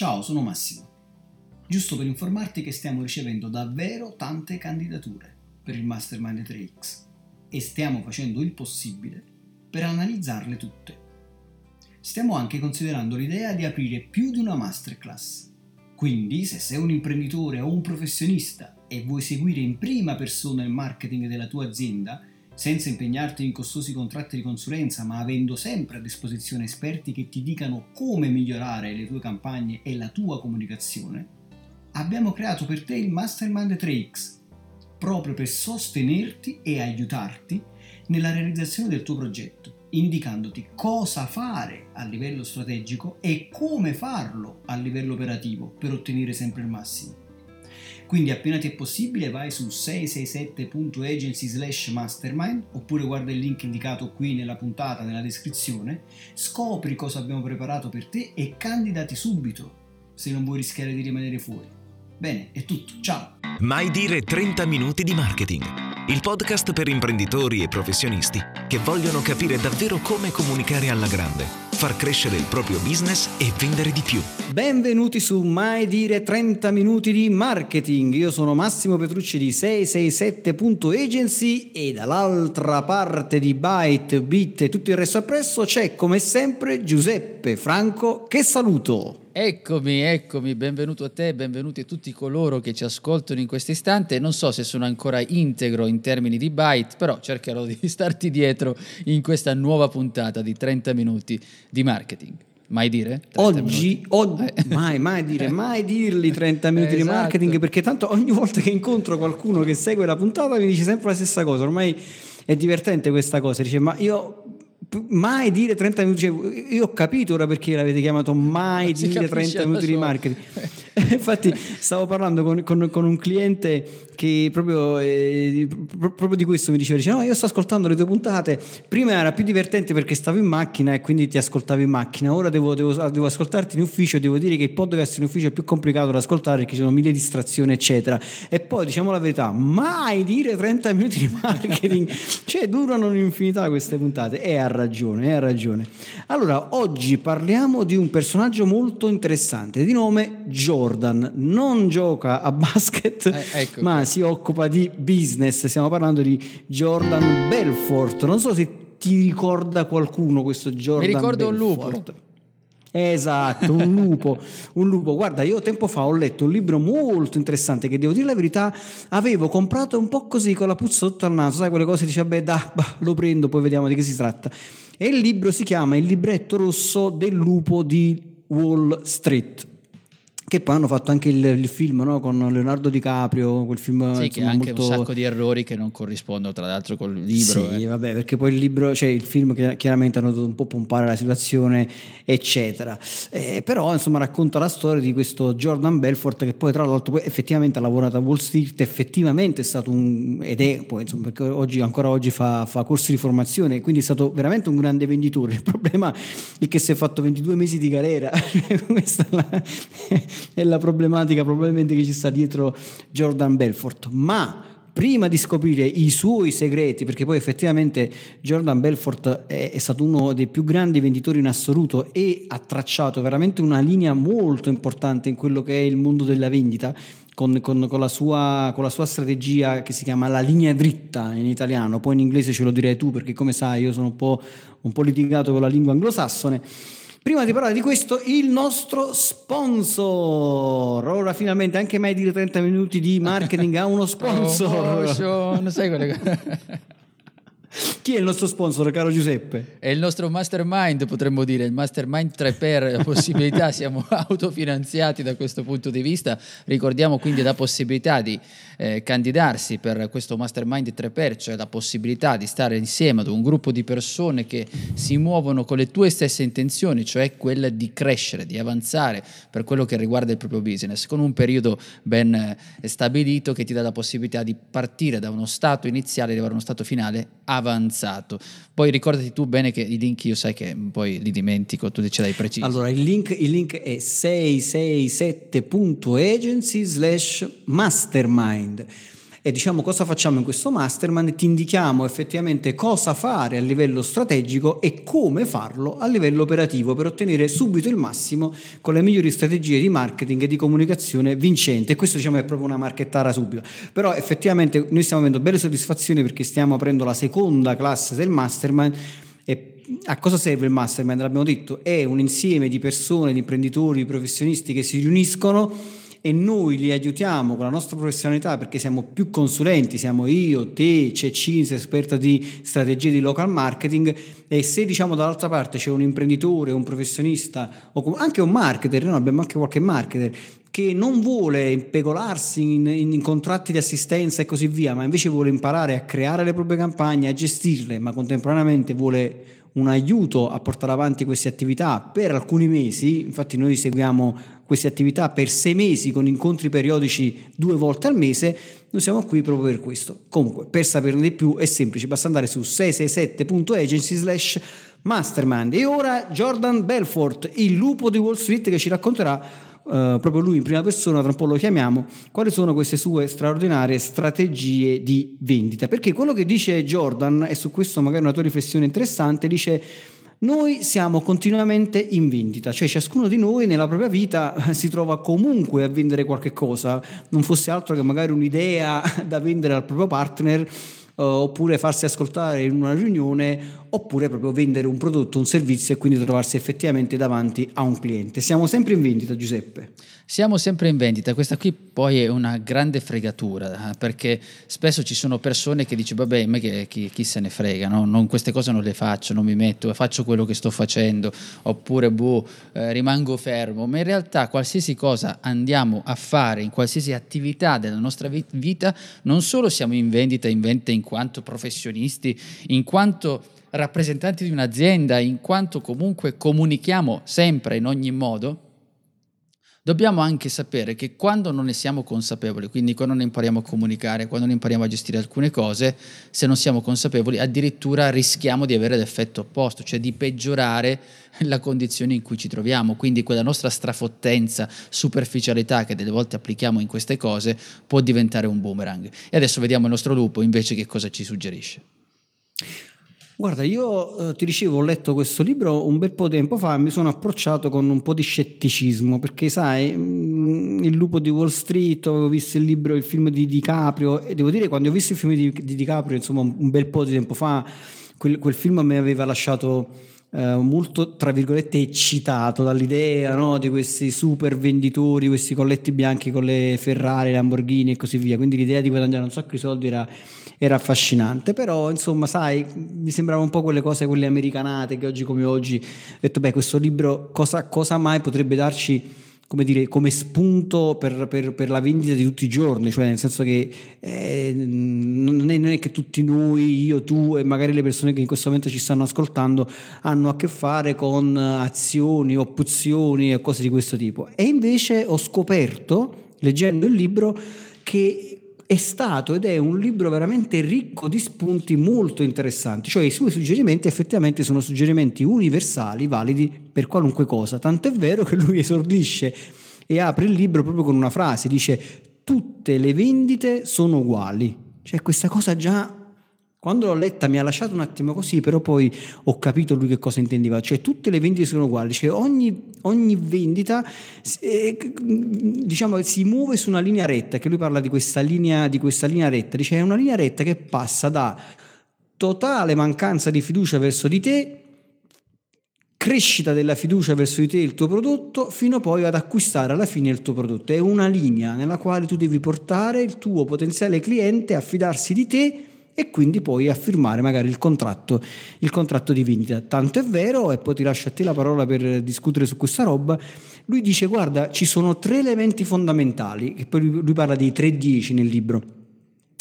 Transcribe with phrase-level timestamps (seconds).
[0.00, 0.88] Ciao, sono Massimo.
[1.68, 7.02] Giusto per informarti che stiamo ricevendo davvero tante candidature per il Mastermind 3X
[7.50, 9.22] e stiamo facendo il possibile
[9.68, 10.98] per analizzarle tutte.
[12.00, 15.52] Stiamo anche considerando l'idea di aprire più di una masterclass.
[15.94, 20.70] Quindi, se sei un imprenditore o un professionista e vuoi seguire in prima persona il
[20.70, 22.22] marketing della tua azienda,
[22.60, 27.42] senza impegnarti in costosi contratti di consulenza, ma avendo sempre a disposizione esperti che ti
[27.42, 31.26] dicano come migliorare le tue campagne e la tua comunicazione,
[31.92, 34.40] abbiamo creato per te il Mastermind 3X,
[34.98, 37.62] proprio per sostenerti e aiutarti
[38.08, 44.76] nella realizzazione del tuo progetto, indicandoti cosa fare a livello strategico e come farlo a
[44.76, 47.19] livello operativo per ottenere sempre il massimo.
[48.10, 54.10] Quindi appena ti è possibile vai su 667.agency slash mastermind oppure guarda il link indicato
[54.10, 56.02] qui nella puntata nella descrizione,
[56.34, 61.38] scopri cosa abbiamo preparato per te e candidati subito se non vuoi rischiare di rimanere
[61.38, 61.68] fuori.
[62.18, 63.38] Bene, è tutto, ciao!
[63.60, 65.62] Mai dire 30 minuti di marketing.
[66.08, 71.96] Il podcast per imprenditori e professionisti che vogliono capire davvero come comunicare alla grande, far
[71.96, 74.20] crescere il proprio business e vendere di più.
[74.52, 78.12] Benvenuti su Mai dire 30 minuti di marketing.
[78.12, 84.98] Io sono Massimo Petrucci di 667.agency e dall'altra parte di Byte, Bit e tutto il
[84.98, 89.28] resto appresso c'è come sempre Giuseppe Franco che saluto.
[89.32, 94.18] Eccomi, eccomi, benvenuto a te, benvenuti a tutti coloro che ci ascoltano in questo istante.
[94.18, 98.76] Non so se sono ancora integro in termini di byte, però cercherò di starti dietro
[99.04, 101.38] in questa nuova puntata di 30 minuti
[101.70, 102.32] di marketing.
[102.68, 103.22] Mai dire?
[103.36, 104.64] Oggi, oggi eh.
[104.66, 107.08] mai, mai dire, mai dirli 30 minuti esatto.
[107.08, 110.82] di marketing perché tanto ogni volta che incontro qualcuno che segue la puntata mi dice
[110.82, 111.62] sempre la stessa cosa.
[111.62, 111.96] Ormai
[112.44, 113.62] è divertente questa cosa.
[113.62, 114.42] Dice, ma io
[115.08, 116.20] mai dire 30 minuti.
[116.20, 120.36] Cioè, io ho capito ora perché l'avete chiamato mai dire 30 minuti di marketing.
[121.12, 125.68] Infatti, stavo parlando con, con, con, un cliente che proprio, eh,
[125.98, 128.58] proprio di questo mi diceva: dice, No, io sto ascoltando le tue puntate.
[128.88, 132.34] Prima era più divertente perché stavo in macchina e quindi ti ascoltavo in macchina.
[132.34, 134.18] Ora devo, devo, devo ascoltarti in ufficio.
[134.18, 136.90] Devo dire che il podcast in ufficio è più complicato da ascoltare perché ci sono
[136.90, 138.18] mille distrazioni, eccetera.
[138.48, 142.08] E poi diciamo la verità: mai dire 30 minuti di marketing,
[142.44, 144.42] cioè durano un'infinità queste puntate.
[144.42, 145.86] E ha ragione, ha ragione.
[146.26, 151.32] Allora, oggi parliamo di un personaggio molto interessante di nome Jordan.
[151.34, 153.82] Non gioca a basket, eh, ecco.
[153.82, 158.24] ma si occupa di business, stiamo parlando di Jordan Belfort.
[158.24, 161.86] Non so se ti ricorda qualcuno questo Jordan Mi ricordo Belfort.
[161.86, 162.28] un lupo.
[162.92, 164.38] Esatto, un lupo,
[164.74, 165.14] un lupo.
[165.14, 168.74] Guarda, io tempo fa ho letto un libro molto interessante che devo dire la verità,
[169.10, 172.22] avevo comprato un po' così con la puzza sotto al naso, sai quelle cose, dice
[172.22, 174.50] vabbè, da, bah, lo prendo, poi vediamo di che si tratta.
[174.96, 179.69] E il libro si chiama Il libretto rosso del lupo di Wall Street
[180.50, 182.18] che poi hanno fatto anche il, il film no?
[182.18, 184.82] con Leonardo DiCaprio, quel film sì, che ha anche molto...
[184.82, 187.68] un sacco di errori che non corrispondono tra l'altro col libro.
[187.70, 187.86] Sì, eh.
[187.86, 191.14] vabbè, perché poi il libro, cioè il film chiaramente hanno dovuto un po' pompare la
[191.14, 191.88] situazione,
[192.24, 192.98] eccetera.
[193.30, 197.22] Eh, però insomma racconta la storia di questo Jordan Belfort che poi tra l'altro poi
[197.24, 201.44] effettivamente ha lavorato a Wall Street, effettivamente è stato un, ed è poi insomma perché
[201.44, 205.52] oggi, ancora oggi fa, fa corsi di formazione, quindi è stato veramente un grande venditore.
[205.52, 206.12] Il problema
[206.58, 208.32] è che si è fatto 22 mesi di galera,
[208.88, 209.62] questa è la
[210.54, 212.76] è la problematica probabilmente che ci sta dietro
[213.10, 214.08] Jordan Belfort.
[214.10, 220.04] Ma prima di scoprire i suoi segreti, perché poi effettivamente Jordan Belfort è, è, stato
[220.04, 225.28] uno dei più grandi venditori in assoluto e ha tracciato veramente una linea molto importante
[225.28, 226.94] in quello che è il mondo della vendita.
[227.32, 231.46] Con, con, la sua, con la sua strategia che si chiama la linea dritta in
[231.46, 234.42] italiano, poi in inglese ce lo direi tu perché come sai io sono un po',
[234.82, 236.60] un po litigato con la lingua anglosassone
[237.22, 241.06] Prima di parlare di questo, il nostro sponsor.
[241.06, 245.20] Ora finalmente anche mai dire 30 minuti di marketing ha uno sponsor.
[245.22, 246.18] Oh, non sai quelle
[248.02, 249.76] Chi è il nostro sponsor, caro Giuseppe?
[249.78, 255.62] È il nostro mastermind, potremmo dire, il mastermind 3 per possibilità, siamo autofinanziati da questo
[255.62, 256.36] punto di vista.
[256.64, 258.36] Ricordiamo quindi la possibilità di
[258.76, 263.40] eh, candidarsi per questo mastermind 3 per, cioè la possibilità di stare insieme ad un
[263.40, 268.46] gruppo di persone che si muovono con le tue stesse intenzioni, cioè quella di crescere,
[268.46, 273.52] di avanzare per quello che riguarda il proprio business, con un periodo ben eh, stabilito
[273.52, 276.64] che ti dà la possibilità di partire da uno stato iniziale e arrivare a uno
[276.64, 277.28] stato finale
[277.60, 278.40] avanzato.
[278.74, 282.22] Poi ricordati tu bene che i link io sai che poi li dimentico, tu ce
[282.22, 282.66] l'hai preciso.
[282.66, 288.84] Allora, il link, il link è 667.agency slash mastermind.
[289.42, 291.34] E diciamo cosa facciamo in questo mastermind?
[291.34, 297.06] Ti indichiamo effettivamente cosa fare a livello strategico e come farlo a livello operativo per
[297.06, 298.52] ottenere subito il massimo
[298.82, 301.92] con le migliori strategie di marketing e di comunicazione vincente.
[301.92, 303.62] E questo diciamo è proprio una marchettara subito.
[303.94, 308.94] Però effettivamente noi stiamo avendo belle soddisfazioni perché stiamo aprendo la seconda classe del mastermind
[309.46, 311.18] e a cosa serve il mastermind?
[311.18, 316.32] L'abbiamo detto, è un insieme di persone, di imprenditori, di professionisti che si riuniscono e
[316.32, 321.30] noi li aiutiamo con la nostra professionalità perché siamo più consulenti, siamo io, te, c'è
[321.30, 324.14] Cins, esperta di strategie di local marketing
[324.46, 329.14] e se diciamo dall'altra parte c'è un imprenditore, un professionista o anche un marketer, noi
[329.14, 330.30] abbiamo anche qualche marketer
[330.70, 335.48] che non vuole impegolarsi in, in, contratti di assistenza e così via, ma invece vuole
[335.48, 340.92] imparare a creare le proprie campagne, a gestirle, ma contemporaneamente vuole un aiuto a portare
[340.92, 344.38] avanti queste attività per alcuni mesi, infatti noi seguiamo
[344.70, 348.56] queste attività per sei mesi con incontri periodici due volte al mese,
[348.90, 350.20] noi siamo qui proprio per questo.
[350.28, 354.60] Comunque, per saperne di più è semplice, basta andare su 667.agency slash
[355.02, 355.74] mastermind.
[355.74, 360.58] E ora Jordan Belfort, il lupo di Wall Street, che ci racconterà Uh, proprio lui
[360.58, 365.36] in prima persona, tra un po' lo chiamiamo, quali sono queste sue straordinarie strategie di
[365.40, 365.88] vendita.
[365.88, 369.82] Perché quello che dice Jordan, e su questo magari una tua riflessione interessante, dice
[370.42, 375.84] noi siamo continuamente in vendita, cioè ciascuno di noi nella propria vita si trova comunque
[375.84, 380.60] a vendere qualche cosa, non fosse altro che magari un'idea da vendere al proprio partner
[380.60, 385.98] uh, oppure farsi ascoltare in una riunione, oppure proprio vendere un prodotto, un servizio e
[385.98, 388.40] quindi trovarsi effettivamente davanti a un cliente.
[388.40, 389.92] Siamo sempre in vendita, Giuseppe.
[390.30, 395.16] Siamo sempre in vendita, questa qui poi è una grande fregatura, eh, perché spesso ci
[395.16, 398.04] sono persone che dicono, vabbè, me che, chi, chi, se ne frega, no?
[398.04, 401.32] non, queste cose non le faccio, non mi metto, faccio quello che sto facendo,
[401.62, 407.12] oppure boh, eh, rimango fermo, ma in realtà qualsiasi cosa andiamo a fare, in qualsiasi
[407.12, 412.38] attività della nostra vita, non solo siamo in vendita, in vendita in quanto professionisti,
[412.68, 418.68] in quanto rappresentanti di un'azienda, in quanto comunque comunichiamo sempre in ogni modo,
[419.82, 424.26] dobbiamo anche sapere che quando non ne siamo consapevoli, quindi quando non impariamo a comunicare,
[424.26, 425.96] quando non impariamo a gestire alcune cose,
[426.30, 431.00] se non siamo consapevoli, addirittura rischiamo di avere l'effetto opposto, cioè di peggiorare
[431.40, 432.94] la condizione in cui ci troviamo.
[432.94, 437.56] Quindi quella nostra strafottenza, superficialità che delle volte applichiamo in queste cose
[437.86, 439.10] può diventare un boomerang.
[439.30, 441.82] E adesso vediamo il nostro lupo invece che cosa ci suggerisce.
[443.40, 446.74] Guarda, io eh, ti dicevo, ho letto questo libro un bel po' di tempo fa
[446.74, 451.18] e mi sono approcciato con un po' di scetticismo, perché sai, mh, mm, Il lupo
[451.18, 454.90] di Wall Street, avevo visto il libro, il film di DiCaprio e devo dire, quando
[454.90, 457.64] ho visto il film di, di DiCaprio, insomma, un bel po' di tempo fa,
[458.18, 459.88] quel, quel film mi aveva lasciato
[460.32, 466.44] eh, molto, tra virgolette, eccitato dall'idea no, di questi super venditori, questi colletti bianchi con
[466.44, 470.08] le Ferrari, Lamborghini e così via, quindi l'idea di guadagnare un sacco di soldi era
[470.62, 475.24] era affascinante, però insomma sai, mi sembrava un po' quelle cose, quelle americanate che oggi
[475.24, 479.02] come oggi ho detto, beh questo libro cosa, cosa mai potrebbe darci
[479.50, 483.18] come, dire, come spunto per, per, per, la vendita di tutti i giorni, cioè nel
[483.18, 483.68] senso che
[483.98, 488.20] eh, non, è, non, è, che tutti noi, io, tu e magari le persone che
[488.20, 489.68] in questo momento ci stanno ascoltando
[490.02, 494.28] hanno a che fare con azioni, opzioni e cose di questo tipo.
[494.36, 497.36] E invece ho scoperto, leggendo il libro,
[497.82, 498.29] che
[498.70, 503.32] è stato ed è un libro veramente ricco di spunti molto interessanti, cioè i suoi
[503.32, 509.34] suggerimenti effettivamente sono suggerimenti universali, validi per qualunque cosa, tant'è vero che lui esordisce
[509.84, 511.82] e apre il libro proprio con una frase, dice
[512.22, 515.92] tutte le vendite sono uguali, cioè questa cosa già
[516.60, 519.98] quando l'ho letta mi ha lasciato un attimo così, però poi ho capito lui che
[519.98, 520.60] cosa intendeva.
[520.60, 523.82] Cioè tutte le vendite sono uguali, cioè ogni, ogni vendita
[524.40, 528.78] eh, diciamo, si muove su una linea retta, che lui parla di questa linea, di
[528.78, 531.34] questa linea retta, dice è una linea retta che passa da
[532.18, 534.62] totale mancanza di fiducia verso di te,
[535.96, 539.86] crescita della fiducia verso di te e il tuo prodotto, fino poi ad acquistare alla
[539.86, 540.74] fine il tuo prodotto.
[540.74, 545.26] È una linea nella quale tu devi portare il tuo potenziale cliente a fidarsi di
[545.26, 545.64] te
[546.00, 548.22] e quindi poi a firmare magari il contratto,
[548.60, 549.60] il contratto di vendita.
[549.60, 552.84] Tanto è vero, e poi ti lascio a te la parola per discutere su questa
[552.84, 553.18] roba,
[553.66, 558.26] lui dice guarda ci sono tre elementi fondamentali, e poi lui parla dei 3-10 nel
[558.26, 558.62] libro.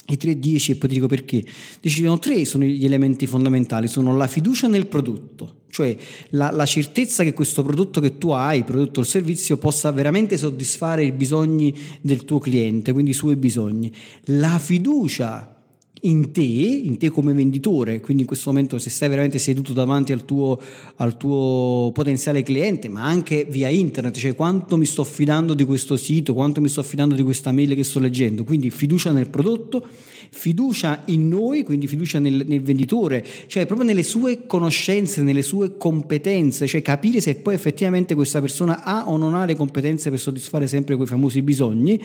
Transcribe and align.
I 0.07 0.17
3-10 0.19 0.71
e 0.71 0.75
poi 0.75 0.89
ti 0.89 0.95
dico 0.95 1.07
perché. 1.07 1.45
Dicono 1.79 2.19
tre 2.19 2.43
sono 2.43 2.65
gli 2.65 2.83
elementi 2.83 3.25
fondamentali, 3.25 3.87
sono 3.87 4.17
la 4.17 4.27
fiducia 4.27 4.67
nel 4.67 4.87
prodotto, 4.87 5.61
cioè 5.69 5.95
la, 6.31 6.51
la, 6.51 6.65
certezza 6.65 7.23
che 7.23 7.31
questo 7.31 7.63
prodotto 7.63 8.01
che 8.01 8.17
tu 8.17 8.31
hai, 8.31 8.63
prodotto 8.63 9.01
o 9.01 9.03
servizio, 9.03 9.57
possa 9.57 9.91
veramente 9.91 10.35
soddisfare 10.35 11.05
i 11.05 11.11
bisogni 11.11 11.73
del 12.01 12.25
tuo 12.25 12.39
cliente, 12.39 12.91
quindi 12.91 13.11
i 13.11 13.13
suoi 13.13 13.35
bisogni. 13.35 13.93
La 14.25 14.57
fiducia 14.57 15.53
in 16.01 16.31
te, 16.31 16.41
in 16.41 16.97
te 16.97 17.09
come 17.09 17.33
venditore, 17.33 17.99
quindi 17.99 18.23
in 18.23 18.27
questo 18.27 18.51
momento 18.51 18.77
se 18.77 18.89
stai 18.89 19.09
veramente 19.09 19.39
seduto 19.39 19.73
davanti 19.73 20.11
al 20.11 20.23
tuo, 20.25 20.59
al 20.97 21.17
tuo 21.17 21.91
potenziale 21.93 22.43
cliente, 22.43 22.87
ma 22.87 23.03
anche 23.03 23.45
via 23.49 23.69
internet, 23.69 24.17
cioè 24.17 24.35
quanto 24.35 24.77
mi 24.77 24.85
sto 24.85 25.03
fidando 25.03 25.53
di 25.53 25.65
questo 25.65 25.97
sito, 25.97 26.33
quanto 26.33 26.61
mi 26.61 26.69
sto 26.69 26.83
fidando 26.83 27.15
di 27.15 27.23
questa 27.23 27.51
mail 27.51 27.75
che 27.75 27.83
sto 27.83 27.99
leggendo, 27.99 28.43
quindi 28.43 28.69
fiducia 28.69 29.11
nel 29.11 29.29
prodotto, 29.29 29.85
fiducia 30.31 31.03
in 31.05 31.27
noi, 31.27 31.63
quindi 31.63 31.87
fiducia 31.87 32.19
nel, 32.19 32.45
nel 32.47 32.61
venditore, 32.61 33.25
cioè 33.47 33.65
proprio 33.65 33.87
nelle 33.87 34.03
sue 34.03 34.45
conoscenze, 34.45 35.21
nelle 35.21 35.41
sue 35.41 35.75
competenze, 35.75 36.67
cioè 36.67 36.81
capire 36.81 37.19
se 37.19 37.35
poi 37.35 37.55
effettivamente 37.55 38.15
questa 38.15 38.39
persona 38.39 38.83
ha 38.83 39.09
o 39.09 39.17
non 39.17 39.33
ha 39.33 39.45
le 39.45 39.55
competenze 39.55 40.09
per 40.09 40.19
soddisfare 40.19 40.67
sempre 40.67 40.95
quei 40.95 41.07
famosi 41.07 41.41
bisogni 41.41 41.99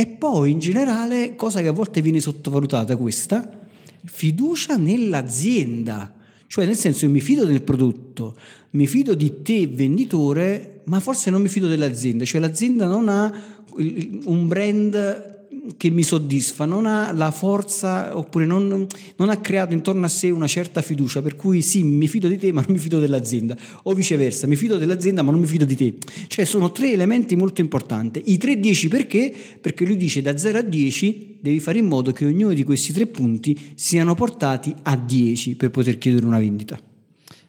e 0.00 0.06
poi 0.06 0.52
in 0.52 0.60
generale, 0.60 1.34
cosa 1.36 1.60
che 1.60 1.68
a 1.68 1.72
volte 1.72 2.00
viene 2.00 2.20
sottovalutata 2.20 2.96
questa, 2.96 3.46
fiducia 4.02 4.76
nell'azienda. 4.76 6.10
Cioè 6.46 6.64
nel 6.64 6.76
senso 6.76 7.04
io 7.04 7.10
mi 7.10 7.20
fido 7.20 7.44
del 7.44 7.60
prodotto, 7.60 8.34
mi 8.70 8.86
fido 8.86 9.12
di 9.12 9.42
te 9.42 9.66
venditore, 9.66 10.80
ma 10.84 11.00
forse 11.00 11.28
non 11.28 11.42
mi 11.42 11.48
fido 11.48 11.68
dell'azienda. 11.68 12.24
Cioè 12.24 12.40
l'azienda 12.40 12.86
non 12.86 13.10
ha 13.10 13.30
un 13.76 14.48
brand 14.48 15.39
che 15.76 15.90
mi 15.90 16.02
soddisfa, 16.02 16.64
non 16.64 16.86
ha 16.86 17.12
la 17.12 17.30
forza 17.30 18.16
oppure 18.16 18.46
non, 18.46 18.86
non, 19.16 19.28
ha 19.28 19.36
creato 19.38 19.72
intorno 19.72 20.04
a 20.06 20.08
sé 20.08 20.30
una 20.30 20.46
certa 20.46 20.82
fiducia, 20.82 21.22
per 21.22 21.36
cui 21.36 21.62
sì, 21.62 21.82
mi 21.82 22.08
fido 22.08 22.28
di 22.28 22.38
te 22.38 22.52
ma 22.52 22.62
non 22.62 22.72
mi 22.72 22.78
fido 22.78 22.98
dell'azienda, 22.98 23.56
o 23.84 23.92
viceversa, 23.92 24.46
mi 24.46 24.56
fido 24.56 24.78
dell'azienda 24.78 25.22
ma 25.22 25.30
non 25.30 25.40
mi 25.40 25.46
fido 25.46 25.64
di 25.64 25.76
te. 25.76 25.94
Cioè 26.26 26.44
sono 26.44 26.72
tre 26.72 26.92
elementi 26.92 27.36
molto 27.36 27.60
importanti. 27.60 28.22
I 28.26 28.38
tre 28.38 28.58
10 28.58 28.88
perché? 28.88 29.32
Perché 29.60 29.84
lui 29.84 29.96
dice 29.96 30.22
da 30.22 30.36
0 30.36 30.58
a 30.58 30.62
10 30.62 31.38
devi 31.40 31.60
fare 31.60 31.78
in 31.78 31.86
modo 31.86 32.12
che 32.12 32.24
ognuno 32.24 32.52
di 32.52 32.64
questi 32.64 32.92
tre 32.92 33.06
punti 33.06 33.72
siano 33.74 34.14
portati 34.14 34.74
a 34.82 34.96
10 34.96 35.56
per 35.56 35.70
poter 35.70 35.98
chiedere 35.98 36.26
una 36.26 36.38
vendita. 36.38 36.78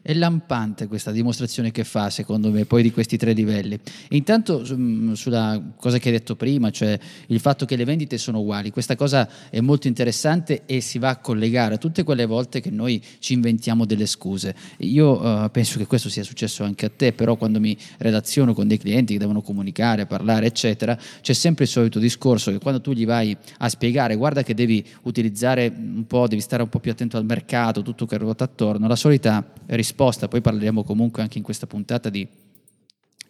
È 0.03 0.15
lampante 0.15 0.87
questa 0.87 1.11
dimostrazione 1.11 1.69
che 1.69 1.83
fa, 1.83 2.09
secondo 2.09 2.49
me, 2.49 2.65
poi 2.65 2.81
di 2.81 2.91
questi 2.91 3.17
tre 3.17 3.33
livelli. 3.33 3.79
Intanto 4.09 4.65
mm, 4.67 5.13
sulla 5.13 5.61
cosa 5.75 5.99
che 5.99 6.09
hai 6.09 6.15
detto 6.15 6.35
prima, 6.35 6.71
cioè 6.71 6.97
il 7.27 7.39
fatto 7.39 7.65
che 7.65 7.75
le 7.75 7.85
vendite 7.85 8.17
sono 8.17 8.39
uguali, 8.39 8.71
questa 8.71 8.95
cosa 8.95 9.29
è 9.51 9.59
molto 9.59 9.87
interessante 9.87 10.63
e 10.65 10.81
si 10.81 10.97
va 10.97 11.09
a 11.09 11.17
collegare 11.17 11.75
a 11.75 11.77
tutte 11.77 12.01
quelle 12.01 12.25
volte 12.25 12.61
che 12.61 12.71
noi 12.71 12.99
ci 13.19 13.33
inventiamo 13.33 13.85
delle 13.85 14.07
scuse. 14.07 14.55
Io 14.77 15.21
uh, 15.21 15.51
penso 15.51 15.77
che 15.77 15.85
questo 15.85 16.09
sia 16.09 16.23
successo 16.23 16.63
anche 16.63 16.87
a 16.87 16.91
te, 16.95 17.13
però 17.13 17.35
quando 17.35 17.59
mi 17.59 17.77
relaziono 17.99 18.55
con 18.55 18.67
dei 18.67 18.79
clienti 18.79 19.13
che 19.13 19.19
devono 19.19 19.43
comunicare, 19.43 20.07
parlare, 20.07 20.47
eccetera, 20.47 20.97
c'è 21.21 21.33
sempre 21.33 21.65
il 21.65 21.69
solito 21.69 21.99
discorso 21.99 22.49
che 22.49 22.57
quando 22.57 22.81
tu 22.81 22.93
gli 22.93 23.05
vai 23.05 23.37
a 23.59 23.69
spiegare, 23.69 24.15
guarda 24.15 24.41
che 24.41 24.55
devi 24.55 24.83
utilizzare 25.03 25.71
un 25.71 26.07
po', 26.07 26.27
devi 26.27 26.41
stare 26.41 26.63
un 26.63 26.69
po' 26.69 26.79
più 26.79 26.89
attento 26.89 27.17
al 27.17 27.25
mercato, 27.25 27.83
tutto 27.83 28.07
che 28.07 28.17
ruota 28.17 28.45
attorno, 28.45 28.87
la 28.87 28.95
solita 28.95 29.45
risposta 29.67 29.89
risposta, 29.91 30.29
poi 30.29 30.41
parleremo 30.41 30.83
comunque 30.83 31.21
anche 31.21 31.37
in 31.37 31.43
questa 31.43 31.67
puntata 31.67 32.09
di 32.09 32.25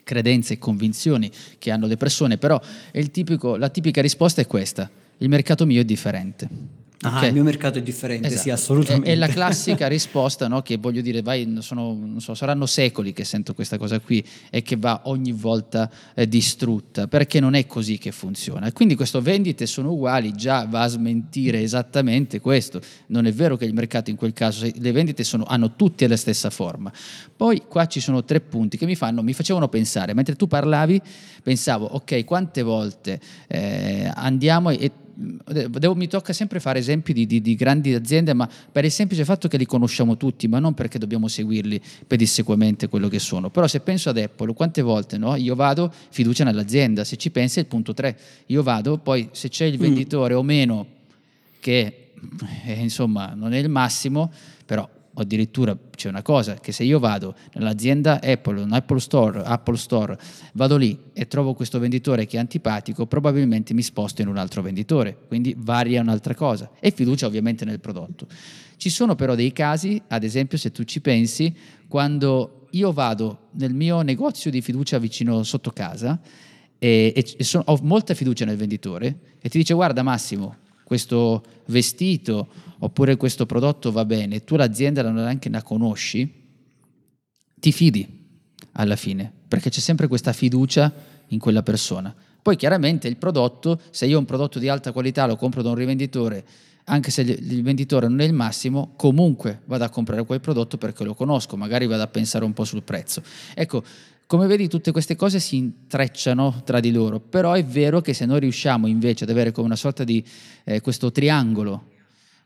credenze 0.04 0.54
e 0.54 0.60
convinzioni 0.60 1.32
che 1.58 1.72
hanno 1.72 1.88
le 1.88 1.98
persone, 1.98 2.38
però 2.38 2.62
tipico, 3.12 3.56
la 3.58 3.70
tipica 3.70 4.02
risposta 4.02 4.42
è 4.42 4.48
questa, 4.48 4.90
il 5.18 5.30
mercato 5.30 5.66
mio 5.66 5.82
è 5.82 5.86
differente. 5.86 6.80
Ah, 7.04 7.18
okay. 7.18 7.28
il 7.30 7.34
mio 7.34 7.44
mercato 7.44 7.80
è 7.80 7.82
differente, 7.82 8.28
esatto. 8.28 8.42
sì, 8.44 8.50
assolutamente. 8.52 9.10
È, 9.10 9.14
è 9.14 9.16
la 9.16 9.28
classica 9.30 9.88
risposta, 9.88 10.48
no? 10.48 10.62
che 10.62 10.78
voglio 10.78 11.02
dire, 11.02 11.22
vai, 11.24 11.58
sono, 11.60 12.16
so, 12.18 12.36
saranno 12.36 12.68
secoli 12.68 13.12
che 13.12 13.24
sento 13.24 13.56
questa 13.56 13.78
cosa 13.78 14.00
qui 14.00 14.24
e 14.52 14.62
che 14.62 14.76
va 14.76 15.02
ogni 15.06 15.32
volta 15.32 15.90
eh, 16.14 16.28
distrutta, 16.28 17.08
perché 17.08 17.40
non 17.40 17.56
è 17.56 17.66
così 17.66 17.98
che 17.98 18.12
funziona. 18.12 18.72
quindi 18.72 18.96
questo 18.96 19.20
vendite 19.20 19.66
sono 19.66 19.92
uguali, 19.92 20.34
già 20.34 20.66
va 20.66 20.82
a 20.82 20.88
smentire 20.88 21.62
esattamente 21.62 22.40
questo. 22.40 22.80
Non 23.08 23.26
è 23.26 23.34
vero 23.34 23.58
che 23.58 23.66
il 23.66 23.74
mercato 23.74 24.12
in 24.12 24.16
quel 24.16 24.34
caso, 24.34 24.70
le 24.72 24.92
vendite 24.92 25.24
sono, 25.24 25.44
hanno 25.46 25.76
tutte 25.76 26.08
la 26.08 26.18
stessa 26.18 26.52
forma. 26.52 26.92
Poi 27.36 27.64
qua 27.68 27.88
ci 27.88 28.00
sono 28.00 28.24
tre 28.24 28.42
punti 28.42 28.78
che 28.78 28.86
mi, 28.86 28.96
fanno, 28.96 29.24
mi 29.24 29.34
facevano 29.34 29.68
pensare, 29.70 30.14
mentre 30.14 30.36
tu 30.36 30.46
parlavi, 30.46 31.02
pensavo, 31.42 31.86
ok, 31.86 32.24
quante 32.26 32.62
volte 32.62 33.20
eh, 33.48 34.12
andiamo 34.14 34.70
e 34.70 34.92
devo, 35.70 35.96
mi 35.96 36.08
tocca 36.08 36.34
sempre 36.34 36.60
fare 36.60 36.80
esempi 36.80 37.14
di, 37.14 37.26
di, 37.26 37.42
di, 37.42 37.56
grandi 37.56 37.94
aziende, 37.94 38.34
ma 38.34 38.50
per 38.72 38.86
il 38.86 38.92
semplice 38.92 39.24
fatto 39.26 39.48
che 39.48 39.58
li 39.58 39.66
conosciamo 39.66 40.18
tutti, 40.18 40.48
ma 40.48 40.60
non 40.60 40.74
perché 40.74 40.98
dobbiamo 40.98 41.28
seguirli 41.28 41.80
pedissequamente 42.08 42.88
quello 42.88 43.08
che 43.08 43.20
sono. 43.20 43.50
Però 43.50 43.68
se 43.68 43.80
penso 43.82 44.10
ad 44.10 44.18
Apple, 44.18 44.54
quante 44.54 44.82
volte 44.82 45.18
no? 45.18 45.36
io 45.36 45.56
vado, 45.56 45.92
fiducia 46.10 46.44
nell'azienda, 46.44 47.04
se 47.04 47.18
ci 47.18 47.30
pensi 47.30 47.60
è 47.60 47.62
il 47.62 47.68
punto 47.68 47.94
3, 47.94 48.18
io 48.48 48.64
vado, 48.64 48.98
poi 48.98 49.30
se 49.32 49.50
c'è 49.50 49.66
il 49.66 49.78
mm. 49.78 49.82
venditore 49.82 50.34
mm. 50.34 50.38
o 50.38 50.44
meno 50.44 50.88
che 51.60 52.12
eh, 52.66 52.74
insomma 52.74 53.34
non 53.36 53.54
è 53.54 53.58
il 53.58 53.70
massimo, 53.70 54.32
però 54.66 54.88
o 55.14 55.22
addirittura 55.22 55.78
c'è 55.96 56.10
una 56.10 56.22
cosa 56.22 56.56
che 56.56 56.72
se 56.72 56.84
io 56.84 57.00
vado 57.00 57.36
nell'azienda 57.54 58.22
Apple, 58.22 58.62
un 58.62 58.72
Apple 58.72 59.00
Store, 59.00 59.42
Apple 59.42 59.78
Store, 59.78 60.18
vado 60.54 60.78
lì 60.78 60.98
e 61.14 61.28
trovo 61.28 61.54
questo 61.54 61.80
venditore 61.80 62.26
che 62.26 62.38
è 62.38 62.40
antipatico, 62.40 63.06
probabilmente 63.06 63.74
mi 63.74 63.82
sposto 63.82 64.22
in 64.22 64.28
un 64.28 64.38
altro 64.38 64.62
venditore, 64.62 65.18
quindi 65.28 65.56
varia 65.58 66.02
un'altra 66.02 66.36
cosa 66.36 66.72
e 66.80 66.92
fiducia 66.92 67.26
ovviamente 67.26 67.66
nel 67.66 67.80
prodotto. 67.80 68.28
Ci 68.78 68.90
sono 68.90 69.16
però 69.16 69.36
dei 69.36 69.52
casi, 69.52 70.02
ad 70.08 70.24
esempio 70.24 70.58
se 70.58 70.72
tu 70.72 70.84
ci 70.84 71.02
pensi, 71.02 71.56
quando 71.88 72.68
io 72.72 72.92
vado 72.92 73.50
nel 73.52 73.74
mio 73.74 74.02
negozio 74.02 74.50
di 74.50 74.62
fiducia 74.62 74.98
vicino 74.98 75.44
sotto 75.44 75.72
casa 75.72 76.20
e, 76.80 77.14
e, 77.16 77.36
e 77.38 77.44
sono, 77.44 77.64
ho 77.68 77.78
molta 77.84 78.14
fiducia 78.14 78.46
nel 78.46 78.58
venditore 78.58 79.36
e 79.40 79.50
ti 79.50 79.58
dice 79.58 79.74
guarda 79.74 80.02
Massimo, 80.04 80.56
questo 80.92 81.42
vestito 81.68 82.50
oppure 82.80 83.16
questo 83.16 83.46
prodotto 83.46 83.94
va 83.94 84.04
bene, 84.04 84.44
tu 84.44 84.58
l'azienda 84.58 85.02
non 85.02 85.14
neanche 85.14 85.50
la 85.50 85.64
conosci, 85.64 86.30
ti 87.56 87.72
fidi 87.72 88.06
alla 88.74 88.98
fine, 88.98 89.32
perché 89.48 89.70
c'è 89.70 89.80
sempre 89.80 90.08
questa 90.08 90.34
fiducia 90.34 90.92
in 91.28 91.40
quella 91.40 91.64
persona. 91.64 92.14
Poi 92.42 92.58
chiaramente 92.58 93.08
il 93.08 93.16
prodotto, 93.16 93.80
se 93.90 94.06
io 94.06 94.18
ho 94.18 94.20
un 94.20 94.26
prodotto 94.26 94.60
di 94.60 94.68
alta 94.68 94.92
qualità 94.92 95.26
lo 95.28 95.38
compro 95.38 95.62
da 95.62 95.70
un 95.70 95.76
rivenditore, 95.76 96.44
anche 96.84 97.10
se 97.10 97.22
il 97.22 97.64
venditore 97.64 98.10
non 98.10 98.20
è 98.20 98.26
il 98.26 98.34
massimo, 98.34 98.92
comunque 98.98 99.62
vado 99.68 99.86
a 99.86 99.90
comprare 99.90 100.26
quel 100.26 100.42
prodotto 100.42 100.78
perché 100.78 101.06
lo 101.06 101.14
conosco, 101.14 101.56
magari 101.56 101.88
vado 101.88 102.04
a 102.04 102.08
pensare 102.08 102.44
un 102.44 102.52
po' 102.52 102.66
sul 102.66 102.84
prezzo. 102.84 103.24
Ecco, 103.54 103.82
come 104.32 104.48
vedi 104.48 104.70
tutte 104.70 104.94
queste 104.94 105.18
cose 105.18 105.42
si 105.42 105.58
intrecciano 105.58 106.62
tra 106.64 106.80
di 106.80 106.94
loro, 106.94 107.20
però 107.20 107.52
è 107.52 107.66
vero 107.66 108.00
che 108.00 108.14
se 108.14 108.26
noi 108.26 108.40
riusciamo 108.40 108.88
invece 108.88 109.26
ad 109.26 109.30
avere 109.30 109.52
come 109.52 109.68
una 109.68 109.76
sorta 109.76 110.06
di 110.06 110.24
eh, 110.64 110.80
questo 110.80 111.12
triangolo, 111.12 111.90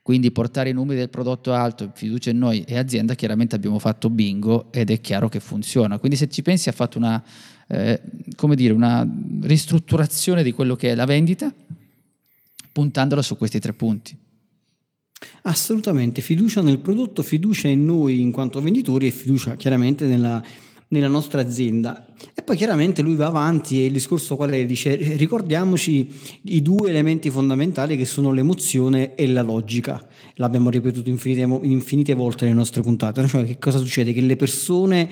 quindi 0.02 0.32
portare 0.32 0.72
i 0.72 0.74
numeri 0.74 0.98
del 0.98 1.12
prodotto 1.12 1.54
alto, 1.54 1.92
fiducia 1.94 2.32
in 2.32 2.40
noi 2.40 2.64
e 2.64 2.80
azienda, 2.80 3.14
chiaramente 3.14 3.54
abbiamo 3.54 3.78
fatto 3.78 4.10
bingo 4.10 4.72
ed 4.72 4.90
è 4.90 5.00
chiaro 5.00 5.30
che 5.30 5.40
funziona. 5.40 6.00
Quindi 6.00 6.18
se 6.18 6.28
ci 6.28 6.42
pensi 6.42 6.70
ha 6.70 6.72
fatto 6.72 6.98
una, 6.98 7.24
eh, 7.68 8.02
come 8.36 8.56
dire, 8.56 8.74
una 8.74 9.08
ristrutturazione 9.42 10.42
di 10.42 10.54
quello 10.54 10.76
che 10.76 10.90
è 10.90 10.96
la 10.96 11.06
vendita, 11.06 11.54
puntandola 12.72 13.22
su 13.22 13.38
questi 13.38 13.60
tre 13.60 13.74
punti. 13.74 14.18
Assolutamente, 15.44 16.22
fiducia 16.22 16.64
nel 16.64 16.80
prodotto, 16.80 17.22
fiducia 17.22 17.68
in 17.68 17.86
noi 17.86 18.22
in 18.22 18.32
quanto 18.32 18.60
venditori 18.60 19.06
e 19.06 19.12
fiducia 19.12 19.56
chiaramente 19.56 20.08
nella 20.08 20.44
nella 20.90 21.08
nostra 21.08 21.42
azienda. 21.42 22.06
E 22.34 22.42
poi 22.42 22.56
chiaramente 22.56 23.02
lui 23.02 23.16
va 23.16 23.28
avanti 23.28 23.82
e 23.82 23.86
il 23.86 23.94
discorso 23.94 24.36
qual 24.36 24.52
è? 24.52 24.66
Dice 24.66 24.96
ricordiamoci 24.96 26.10
i 26.44 26.62
due 26.62 26.90
elementi 26.90 27.30
fondamentali 27.30 27.98
che 27.98 28.06
sono 28.06 28.32
l'emozione 28.32 29.16
e 29.16 29.28
la 29.28 29.42
logica. 29.42 30.06
L'abbiamo 30.36 30.70
ripetuto 30.70 31.10
infinite, 31.10 31.42
infinite 31.64 32.14
volte 32.14 32.46
nelle 32.46 32.58
nostre 32.58 32.82
puntate. 32.82 33.28
Cioè, 33.28 33.46
che 33.46 33.58
cosa 33.58 33.78
succede? 33.80 34.14
Che 34.14 34.22
le 34.22 34.36
persone 34.36 35.10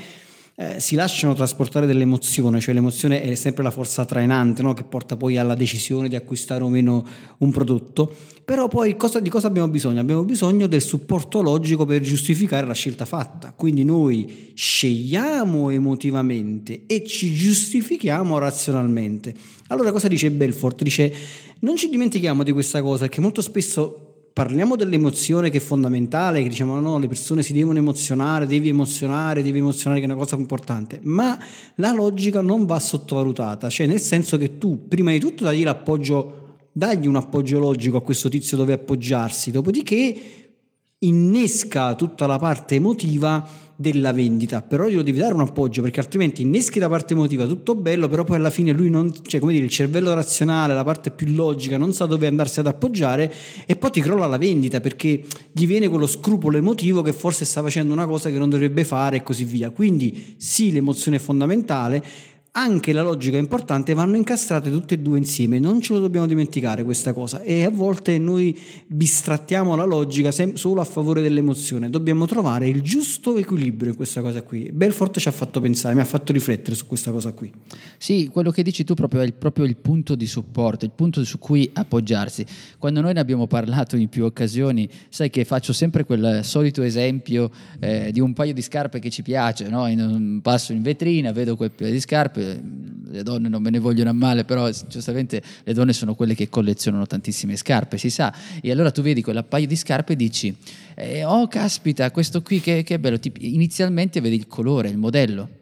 eh, 0.55 0.79
si 0.79 0.95
lasciano 0.95 1.33
trasportare 1.33 1.87
dell'emozione, 1.87 2.59
cioè 2.59 2.75
l'emozione 2.75 3.23
è 3.23 3.33
sempre 3.35 3.63
la 3.63 3.71
forza 3.71 4.05
trainante 4.05 4.61
no? 4.61 4.73
che 4.73 4.83
porta 4.83 5.17
poi 5.17 5.37
alla 5.37 5.55
decisione 5.55 6.07
di 6.07 6.15
acquistare 6.15 6.63
o 6.63 6.69
meno 6.69 7.03
un 7.39 7.51
prodotto, 7.51 8.13
però 8.45 8.67
poi 8.67 8.95
cosa, 8.95 9.19
di 9.19 9.29
cosa 9.29 9.47
abbiamo 9.47 9.69
bisogno? 9.69 9.99
Abbiamo 9.99 10.23
bisogno 10.23 10.67
del 10.67 10.81
supporto 10.81 11.41
logico 11.41 11.85
per 11.85 12.01
giustificare 12.01 12.67
la 12.67 12.73
scelta 12.73 13.05
fatta, 13.05 13.53
quindi 13.55 13.83
noi 13.83 14.51
scegliamo 14.53 15.71
emotivamente 15.71 16.83
e 16.85 17.03
ci 17.03 17.33
giustifichiamo 17.33 18.37
razionalmente. 18.37 19.33
Allora 19.67 19.91
cosa 19.91 20.07
dice 20.07 20.29
Belfort? 20.29 20.83
Dice 20.83 21.13
non 21.59 21.77
ci 21.77 21.89
dimentichiamo 21.89 22.43
di 22.43 22.51
questa 22.51 22.81
cosa 22.81 23.07
che 23.07 23.21
molto 23.21 23.41
spesso 23.41 24.02
parliamo 24.33 24.75
dell'emozione 24.75 25.51
che 25.51 25.59
è 25.59 25.61
fondamentale, 25.61 26.41
che 26.41 26.49
diciamo 26.49 26.79
no, 26.79 26.97
le 26.97 27.07
persone 27.07 27.43
si 27.43 27.53
devono 27.53 27.77
emozionare, 27.77 28.47
devi 28.47 28.69
emozionare, 28.69 29.43
devi 29.43 29.59
emozionare 29.59 30.01
che 30.01 30.07
è 30.07 30.09
una 30.09 30.19
cosa 30.19 30.35
importante, 30.35 30.99
ma 31.03 31.37
la 31.75 31.91
logica 31.91 32.41
non 32.41 32.65
va 32.65 32.79
sottovalutata, 32.79 33.69
cioè 33.69 33.85
nel 33.85 34.01
senso 34.01 34.37
che 34.37 34.57
tu 34.57 34.87
prima 34.87 35.11
di 35.11 35.19
tutto 35.19 35.43
dagli 35.43 35.63
l'appoggio, 35.63 36.57
dagli 36.71 37.05
un 37.05 37.15
appoggio 37.15 37.59
logico 37.59 37.97
a 37.97 38.01
questo 38.01 38.27
tizio 38.27 38.57
dove 38.57 38.73
appoggiarsi, 38.73 39.51
dopodiché 39.51 40.21
innesca 40.97 41.93
tutta 41.93 42.25
la 42.25 42.39
parte 42.39 42.75
emotiva 42.75 43.47
della 43.75 44.13
vendita, 44.13 44.61
però 44.61 44.87
glielo 44.87 45.01
devi 45.01 45.17
dare 45.17 45.33
un 45.33 45.41
appoggio 45.41 45.81
perché 45.81 45.99
altrimenti 45.99 46.41
inneschi 46.41 46.79
la 46.79 46.89
parte 46.89 47.13
emotiva, 47.13 47.45
tutto 47.45 47.75
bello, 47.75 48.07
però 48.07 48.23
poi 48.23 48.37
alla 48.37 48.49
fine 48.49 48.71
lui 48.71 48.89
non, 48.89 49.11
cioè 49.25 49.39
come 49.39 49.53
dire, 49.53 49.65
il 49.65 49.71
cervello 49.71 50.13
razionale, 50.13 50.73
la 50.73 50.83
parte 50.83 51.11
più 51.11 51.27
logica, 51.33 51.77
non 51.77 51.93
sa 51.93 52.05
dove 52.05 52.27
andarsi 52.27 52.59
ad 52.59 52.67
appoggiare 52.67 53.33
e 53.65 53.75
poi 53.75 53.91
ti 53.91 54.01
crolla 54.01 54.27
la 54.27 54.37
vendita 54.37 54.79
perché 54.79 55.23
gli 55.51 55.65
viene 55.65 55.89
quello 55.89 56.07
scrupolo 56.07 56.57
emotivo 56.57 57.01
che 57.01 57.13
forse 57.13 57.45
sta 57.45 57.61
facendo 57.61 57.93
una 57.93 58.05
cosa 58.05 58.29
che 58.29 58.37
non 58.37 58.49
dovrebbe 58.49 58.83
fare 58.83 59.17
e 59.17 59.23
così 59.23 59.43
via. 59.43 59.71
Quindi 59.71 60.35
sì, 60.37 60.71
l'emozione 60.71 61.17
è 61.17 61.19
fondamentale, 61.19 62.03
anche 62.55 62.93
la 62.93 63.01
logica 63.01 63.37
è 63.37 63.39
importante, 63.39 63.95
vanno 63.95 64.15
incastrate 64.15 64.69
tutte 64.69 64.93
e 64.93 64.99
due 64.99 65.17
insieme, 65.17 65.57
non 65.57 65.81
ce 65.81 65.93
lo 65.93 65.99
dobbiamo 65.99 66.27
dimenticare 66.27 66.83
questa 66.83 67.11
cosa 67.11 67.41
e 67.41 67.63
a 67.63 67.71
volte 67.71 68.19
noi 68.19 68.59
bistrattiamo 68.85 69.75
la 69.75 69.85
logica 69.85 70.31
solo 70.53 70.79
a 70.79 70.83
favore 70.83 71.23
dell'emozione, 71.23 71.89
dobbiamo 71.89 72.27
trovare 72.27 72.67
il 72.67 72.83
giusto 72.83 73.37
equilibrio 73.37 73.89
in 73.89 73.95
questa 73.95 74.21
cosa 74.21 74.43
qui. 74.43 74.69
Belfort 74.71 75.17
ci 75.17 75.27
ha 75.27 75.31
fatto 75.31 75.59
pensare, 75.61 75.95
mi 75.95 76.01
ha 76.01 76.05
fatto 76.05 76.31
riflettere 76.31 76.75
su 76.75 76.85
questa 76.85 77.09
cosa 77.09 77.31
qui. 77.31 77.51
Sì, 77.97 78.29
quello 78.31 78.51
che 78.51 78.61
dici 78.61 78.83
tu 78.83 78.93
proprio 78.93 79.21
è 79.21 79.25
il, 79.25 79.33
proprio 79.33 79.65
il 79.65 79.75
punto 79.75 80.13
di 80.13 80.27
supporto, 80.27 80.85
il 80.85 80.91
punto 80.93 81.23
su 81.25 81.39
cui 81.39 81.67
appoggiarsi. 81.73 82.45
Quando 82.77 83.01
noi 83.01 83.13
ne 83.13 83.19
abbiamo 83.19 83.47
parlato 83.47 83.95
in 83.95 84.09
più 84.09 84.25
occasioni, 84.25 84.87
sai 85.09 85.31
che 85.31 85.43
faccio 85.43 85.73
sempre 85.73 86.03
quel 86.03 86.41
solito 86.43 86.83
esempio 86.83 87.49
eh, 87.79 88.11
di 88.11 88.19
un 88.19 88.33
paio 88.33 88.53
di 88.53 88.61
scarpe 88.61 88.99
che 88.99 89.09
ci 89.09 89.23
piace, 89.23 89.69
no? 89.69 89.87
in, 89.87 90.39
passo 90.43 90.71
in 90.71 90.83
vetrina, 90.83 91.31
vedo 91.31 91.55
quel 91.55 91.71
paio 91.71 91.91
di 91.91 91.99
scarpe, 91.99 92.41
le 93.13 93.23
donne 93.23 93.47
non 93.47 93.61
me 93.61 93.69
ne 93.69 93.79
vogliono 93.79 94.09
a 94.09 94.13
male, 94.13 94.43
però 94.43 94.69
giustamente 94.87 95.41
le 95.63 95.73
donne 95.73 95.93
sono 95.93 96.15
quelle 96.15 96.33
che 96.33 96.49
collezionano 96.49 97.05
tantissime 97.05 97.55
scarpe, 97.55 97.97
si 97.97 98.09
sa. 98.09 98.33
E 98.61 98.71
allora 98.71 98.91
tu 98.91 99.01
vedi 99.01 99.21
quella 99.21 99.43
paio 99.43 99.67
di 99.67 99.75
scarpe 99.75 100.13
e 100.13 100.15
dici, 100.15 100.55
eh, 100.95 101.23
oh 101.23 101.47
caspita, 101.47 102.09
questo 102.11 102.41
qui 102.41 102.59
che, 102.59 102.83
che 102.83 102.99
bello. 102.99 103.19
inizialmente 103.39 104.19
vedi 104.19 104.35
il 104.35 104.47
colore, 104.47 104.89
il 104.89 104.97
modello. 104.97 105.61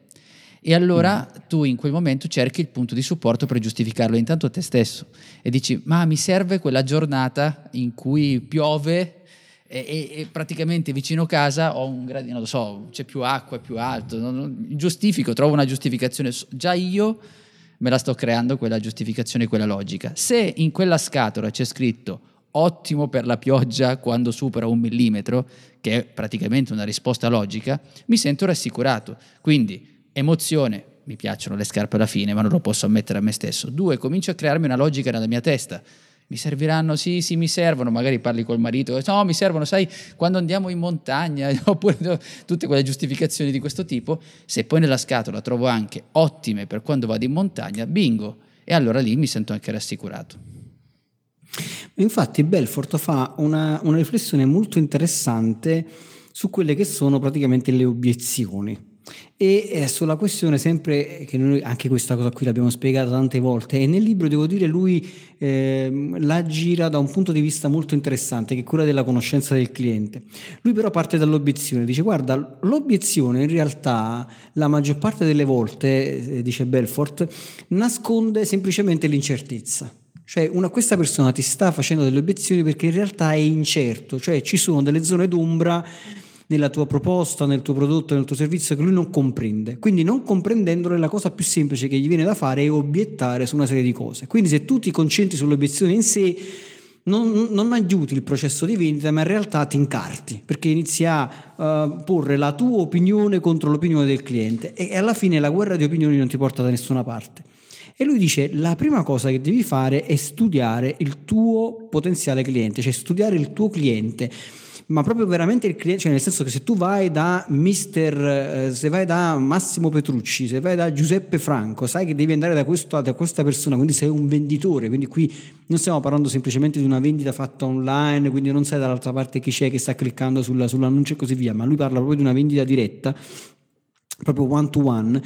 E 0.64 0.76
allora 0.76 1.28
mm. 1.28 1.42
tu 1.48 1.64
in 1.64 1.76
quel 1.76 1.92
momento 1.92 2.28
cerchi 2.28 2.62
il 2.62 2.68
punto 2.68 2.94
di 2.94 3.02
supporto 3.02 3.48
per 3.48 3.60
giustificarlo 3.60 4.16
intanto 4.16 4.46
a 4.46 4.50
te 4.50 4.62
stesso 4.62 5.08
e 5.42 5.50
dici, 5.50 5.82
ma 5.86 6.06
mi 6.06 6.16
serve 6.16 6.60
quella 6.60 6.84
giornata 6.84 7.68
in 7.72 7.96
cui 7.96 8.40
piove 8.40 9.21
e, 9.72 10.12
e, 10.12 10.28
praticamente 10.30 10.92
vicino 10.92 11.26
casa 11.26 11.78
ho 11.78 11.88
un 11.88 12.04
gradino, 12.04 12.34
non 12.34 12.42
lo 12.42 12.48
so, 12.48 12.90
c'è 12.92 13.06
più 13.06 13.22
acqua, 13.22 13.58
è 13.58 13.62
più 13.62 13.78
alto, 13.80 14.20
non, 14.20 14.36
non, 14.36 14.66
giustifico, 14.72 15.32
trovo 15.32 15.54
una 15.54 15.64
giustificazione, 15.64 16.30
già 16.50 16.74
io 16.74 17.20
me 17.78 17.90
la 17.90 17.98
sto 17.98 18.14
creando 18.14 18.58
quella 18.58 18.80
giustificazione, 18.80 19.48
quella 19.48 19.66
logica. 19.66 20.12
Se 20.14 20.54
in 20.58 20.72
quella 20.72 20.98
scatola 20.98 21.50
c'è 21.50 21.64
scritto 21.64 22.20
ottimo 22.52 23.08
per 23.08 23.26
la 23.26 23.38
pioggia 23.38 23.96
quando 23.98 24.32
supera 24.32 24.68
un 24.68 24.78
millimetro, 24.78 25.48
che 25.80 26.00
è 26.00 26.04
praticamente 26.04 26.74
una 26.74 26.84
risposta 26.84 27.30
logica, 27.30 27.80
mi 28.08 28.18
sento 28.18 28.46
rassicurato. 28.46 29.18
Quindi 29.40 30.04
emozione, 30.12 30.84
mi 31.06 31.16
piacciono 31.16 31.56
le 31.56 31.64
scarpe 31.64 31.96
alla 31.96 32.06
fine, 32.08 32.34
ma 32.34 32.42
non 32.42 32.52
lo 32.52 32.60
posso 32.60 32.86
ammettere 32.86 33.20
a 33.20 33.22
me 33.22 33.32
stesso. 33.32 33.70
Due, 33.70 33.98
comincio 33.98 34.32
a 34.32 34.34
crearmi 34.34 34.66
una 34.66 34.76
logica 34.76 35.12
nella 35.12 35.28
mia 35.28 35.42
testa 35.42 35.82
mi 36.32 36.38
serviranno, 36.38 36.96
sì, 36.96 37.20
sì, 37.20 37.36
mi 37.36 37.50
servono, 37.50 37.92
magari 37.92 38.20
parli 38.20 38.44
col 38.44 38.58
marito, 38.58 38.98
no, 39.06 39.26
mi 39.26 39.34
servono, 39.34 39.66
sai, 39.66 39.86
quando 40.16 40.38
andiamo 40.38 40.70
in 40.70 40.80
montagna, 40.80 41.52
oppure 41.66 41.98
tutte 42.46 42.68
quelle 42.68 42.84
giustificazioni 42.84 43.52
di 43.52 43.60
questo 43.60 43.84
tipo, 43.84 44.22
se 44.46 44.64
poi 44.64 44.80
nella 44.80 44.96
scatola 44.96 45.42
trovo 45.42 45.68
anche 45.68 46.06
ottime 46.14 46.68
per 46.68 46.84
quando 46.84 47.06
vado 47.06 47.26
in 47.26 47.34
montagna, 47.34 47.86
bingo, 47.86 48.38
e 48.64 48.74
allora 48.74 49.02
lì 49.02 49.18
mi 49.18 49.28
sento 49.28 49.52
anche 49.52 49.74
rassicurato. 49.74 50.38
Infatti 51.96 52.44
Belfort 52.46 52.96
fa 52.96 53.34
una, 53.40 53.82
una 53.84 53.98
riflessione 53.98 54.46
molto 54.46 54.80
interessante 54.80 55.86
su 56.32 56.50
quelle 56.50 56.76
che 56.76 56.86
sono 56.86 57.20
praticamente 57.20 57.72
le 57.72 57.84
obiezioni. 57.84 58.91
E 59.36 59.88
sulla 59.88 60.18
questione 60.18 60.60
sempre, 60.60 61.26
che 61.28 61.36
noi 61.36 61.64
anche 61.64 61.90
questa 61.90 62.16
cosa 62.16 62.30
qui 62.30 62.46
l'abbiamo 62.46 62.70
spiegata 62.70 63.10
tante 63.10 63.40
volte, 63.40 63.80
e 63.80 63.88
nel 63.88 64.04
libro 64.04 64.28
devo 64.28 64.46
dire 64.46 64.68
lui 64.68 65.10
eh, 65.40 66.12
la 66.20 66.46
gira 66.46 66.90
da 66.90 67.00
un 67.00 67.10
punto 67.10 67.32
di 67.32 67.42
vista 67.42 67.68
molto 67.68 67.96
interessante, 67.96 68.54
che 68.54 68.62
è 68.62 68.64
quella 68.64 68.84
della 68.84 69.04
conoscenza 69.04 69.56
del 69.56 69.72
cliente. 69.72 70.22
Lui 70.62 70.74
però 70.74 70.92
parte 70.92 71.18
dall'obiezione, 71.18 71.86
dice 71.86 72.04
guarda, 72.04 72.60
l'obiezione 72.62 73.42
in 73.42 73.50
realtà 73.50 74.28
la 74.54 74.68
maggior 74.68 75.00
parte 75.00 75.26
delle 75.26 75.44
volte, 75.44 76.38
eh, 76.38 76.42
dice 76.44 76.68
Belfort, 76.68 77.28
nasconde 77.70 78.46
semplicemente 78.46 79.08
l'incertezza. 79.08 79.92
Cioè 80.24 80.50
una, 80.54 80.70
questa 80.70 80.96
persona 80.96 81.32
ti 81.32 81.42
sta 81.42 81.72
facendo 81.72 82.04
delle 82.04 82.20
obiezioni 82.20 82.62
perché 82.62 82.86
in 82.86 82.94
realtà 82.94 83.34
è 83.34 83.38
incerto, 83.38 84.20
cioè 84.20 84.42
ci 84.42 84.56
sono 84.56 84.84
delle 84.84 85.04
zone 85.04 85.28
d'ombra 85.28 85.84
nella 86.52 86.70
tua 86.70 86.86
proposta, 86.86 87.46
nel 87.46 87.62
tuo 87.62 87.74
prodotto, 87.74 88.14
nel 88.14 88.26
tuo 88.26 88.36
servizio 88.36 88.76
che 88.76 88.82
lui 88.82 88.92
non 88.92 89.10
comprende. 89.10 89.80
Quindi 89.80 90.04
non 90.04 90.24
comprendendole 90.24 90.98
la 90.98 91.08
cosa 91.08 91.32
più 91.32 91.46
semplice 91.46 91.88
che 91.88 91.98
gli 91.98 92.08
viene 92.08 92.24
da 92.24 92.36
fare 92.36 92.64
è 92.64 92.72
obiettare 92.72 93.46
su 93.46 93.56
una 93.56 93.66
serie 93.66 93.84
di 93.84 93.94
cose. 93.94 94.28
Quindi 94.28 94.50
se 94.50 94.66
tu 94.66 94.78
ti 94.78 94.92
concentri 94.92 95.38
sull'obiezione 95.38 95.94
in 95.94 96.04
sé, 96.04 96.38
non, 97.04 97.48
non, 97.50 97.72
aiuti 97.72 98.14
il 98.14 98.22
processo 98.22 98.66
di 98.66 98.76
vendita, 98.76 99.10
ma 99.12 99.22
in 99.22 99.28
realtà 99.28 99.66
ti 99.66 99.78
incarti, 99.78 100.42
perché 100.46 100.68
inizi 100.68 101.06
a 101.06 101.54
uh, 101.56 102.04
porre 102.04 102.38
la 102.38 102.54
tua 102.54 102.82
opinione 102.82 103.40
contro 103.40 103.72
l'opinione 103.72 104.06
del 104.06 104.22
cliente 104.22 104.74
e 104.74 104.96
alla 104.96 105.14
fine 105.16 105.40
la 105.40 105.50
guerra 105.50 105.78
di 105.78 105.86
opinioni 105.86 106.18
non 106.18 106.28
ti 106.28 106.38
porta 106.38 106.62
da 106.62 106.70
nessuna 106.70 107.04
parte. 107.04 107.44
E 107.96 108.04
lui 108.04 108.18
dice, 108.18 108.50
la 108.54 108.76
prima 108.76 109.04
cosa 109.04 109.30
che 109.30 109.42
devi 109.42 109.64
fare 109.64 110.06
è 110.06 110.16
studiare 110.16 110.96
il 111.00 111.24
tuo 111.24 111.88
potenziale 111.90 112.44
cliente, 112.44 112.82
cioè 112.82 112.92
studiare 112.92 113.36
il 113.36 113.54
tuo 113.54 113.70
cliente 113.70 114.30
ma 114.92 115.04
proprio 115.04 115.26
veramente 115.26 115.68
il 115.68 115.76
cliente, 115.76 116.04
cioè 116.04 116.12
nel 116.12 116.20
senso 116.20 116.44
che 116.44 116.50
se 116.50 116.64
tu 116.64 116.76
vai 116.76 117.10
da 117.12 117.46
mister, 117.48 118.68
eh, 118.68 118.72
se 118.74 118.90
vai 118.90 119.06
da 119.06 119.38
Massimo 119.38 119.90
Petrucci, 119.90 120.48
se 120.48 120.60
vai 120.60 120.76
da 120.76 120.92
Giuseppe 120.92 121.40
Franco, 121.40 121.88
sai 121.88 122.06
che 122.06 122.14
devi 122.14 122.34
andare 122.34 122.54
da, 122.54 122.66
questo, 122.66 123.00
da 123.00 123.14
questa 123.14 123.44
persona, 123.44 123.76
quindi 123.76 123.94
sei 123.94 124.10
un 124.10 124.28
venditore, 124.28 124.90
quindi 124.90 125.08
qui 125.08 125.34
non 125.68 125.80
stiamo 125.80 126.02
parlando 126.02 126.28
semplicemente 126.28 126.78
di 126.78 126.86
una 126.86 127.00
vendita 127.00 127.32
fatta 127.32 127.66
online, 127.66 128.30
quindi 128.30 128.52
non 128.52 128.66
sai 128.66 128.80
dall'altra 128.80 129.14
parte 129.14 129.40
chi 129.40 129.50
c'è 129.50 129.72
che 129.72 129.80
sta 129.80 129.96
cliccando 129.96 130.44
sulla, 130.44 130.68
sull'annuncio 130.68 131.14
e 131.14 131.16
così 131.16 131.36
via, 131.36 131.54
ma 131.54 131.64
lui 131.64 131.78
parla 131.78 131.98
proprio 131.98 132.18
di 132.18 132.22
una 132.22 132.34
vendita 132.34 132.66
diretta, 132.66 133.16
proprio 134.24 134.52
one 134.52 134.70
to 134.70 134.86
one 134.86 135.22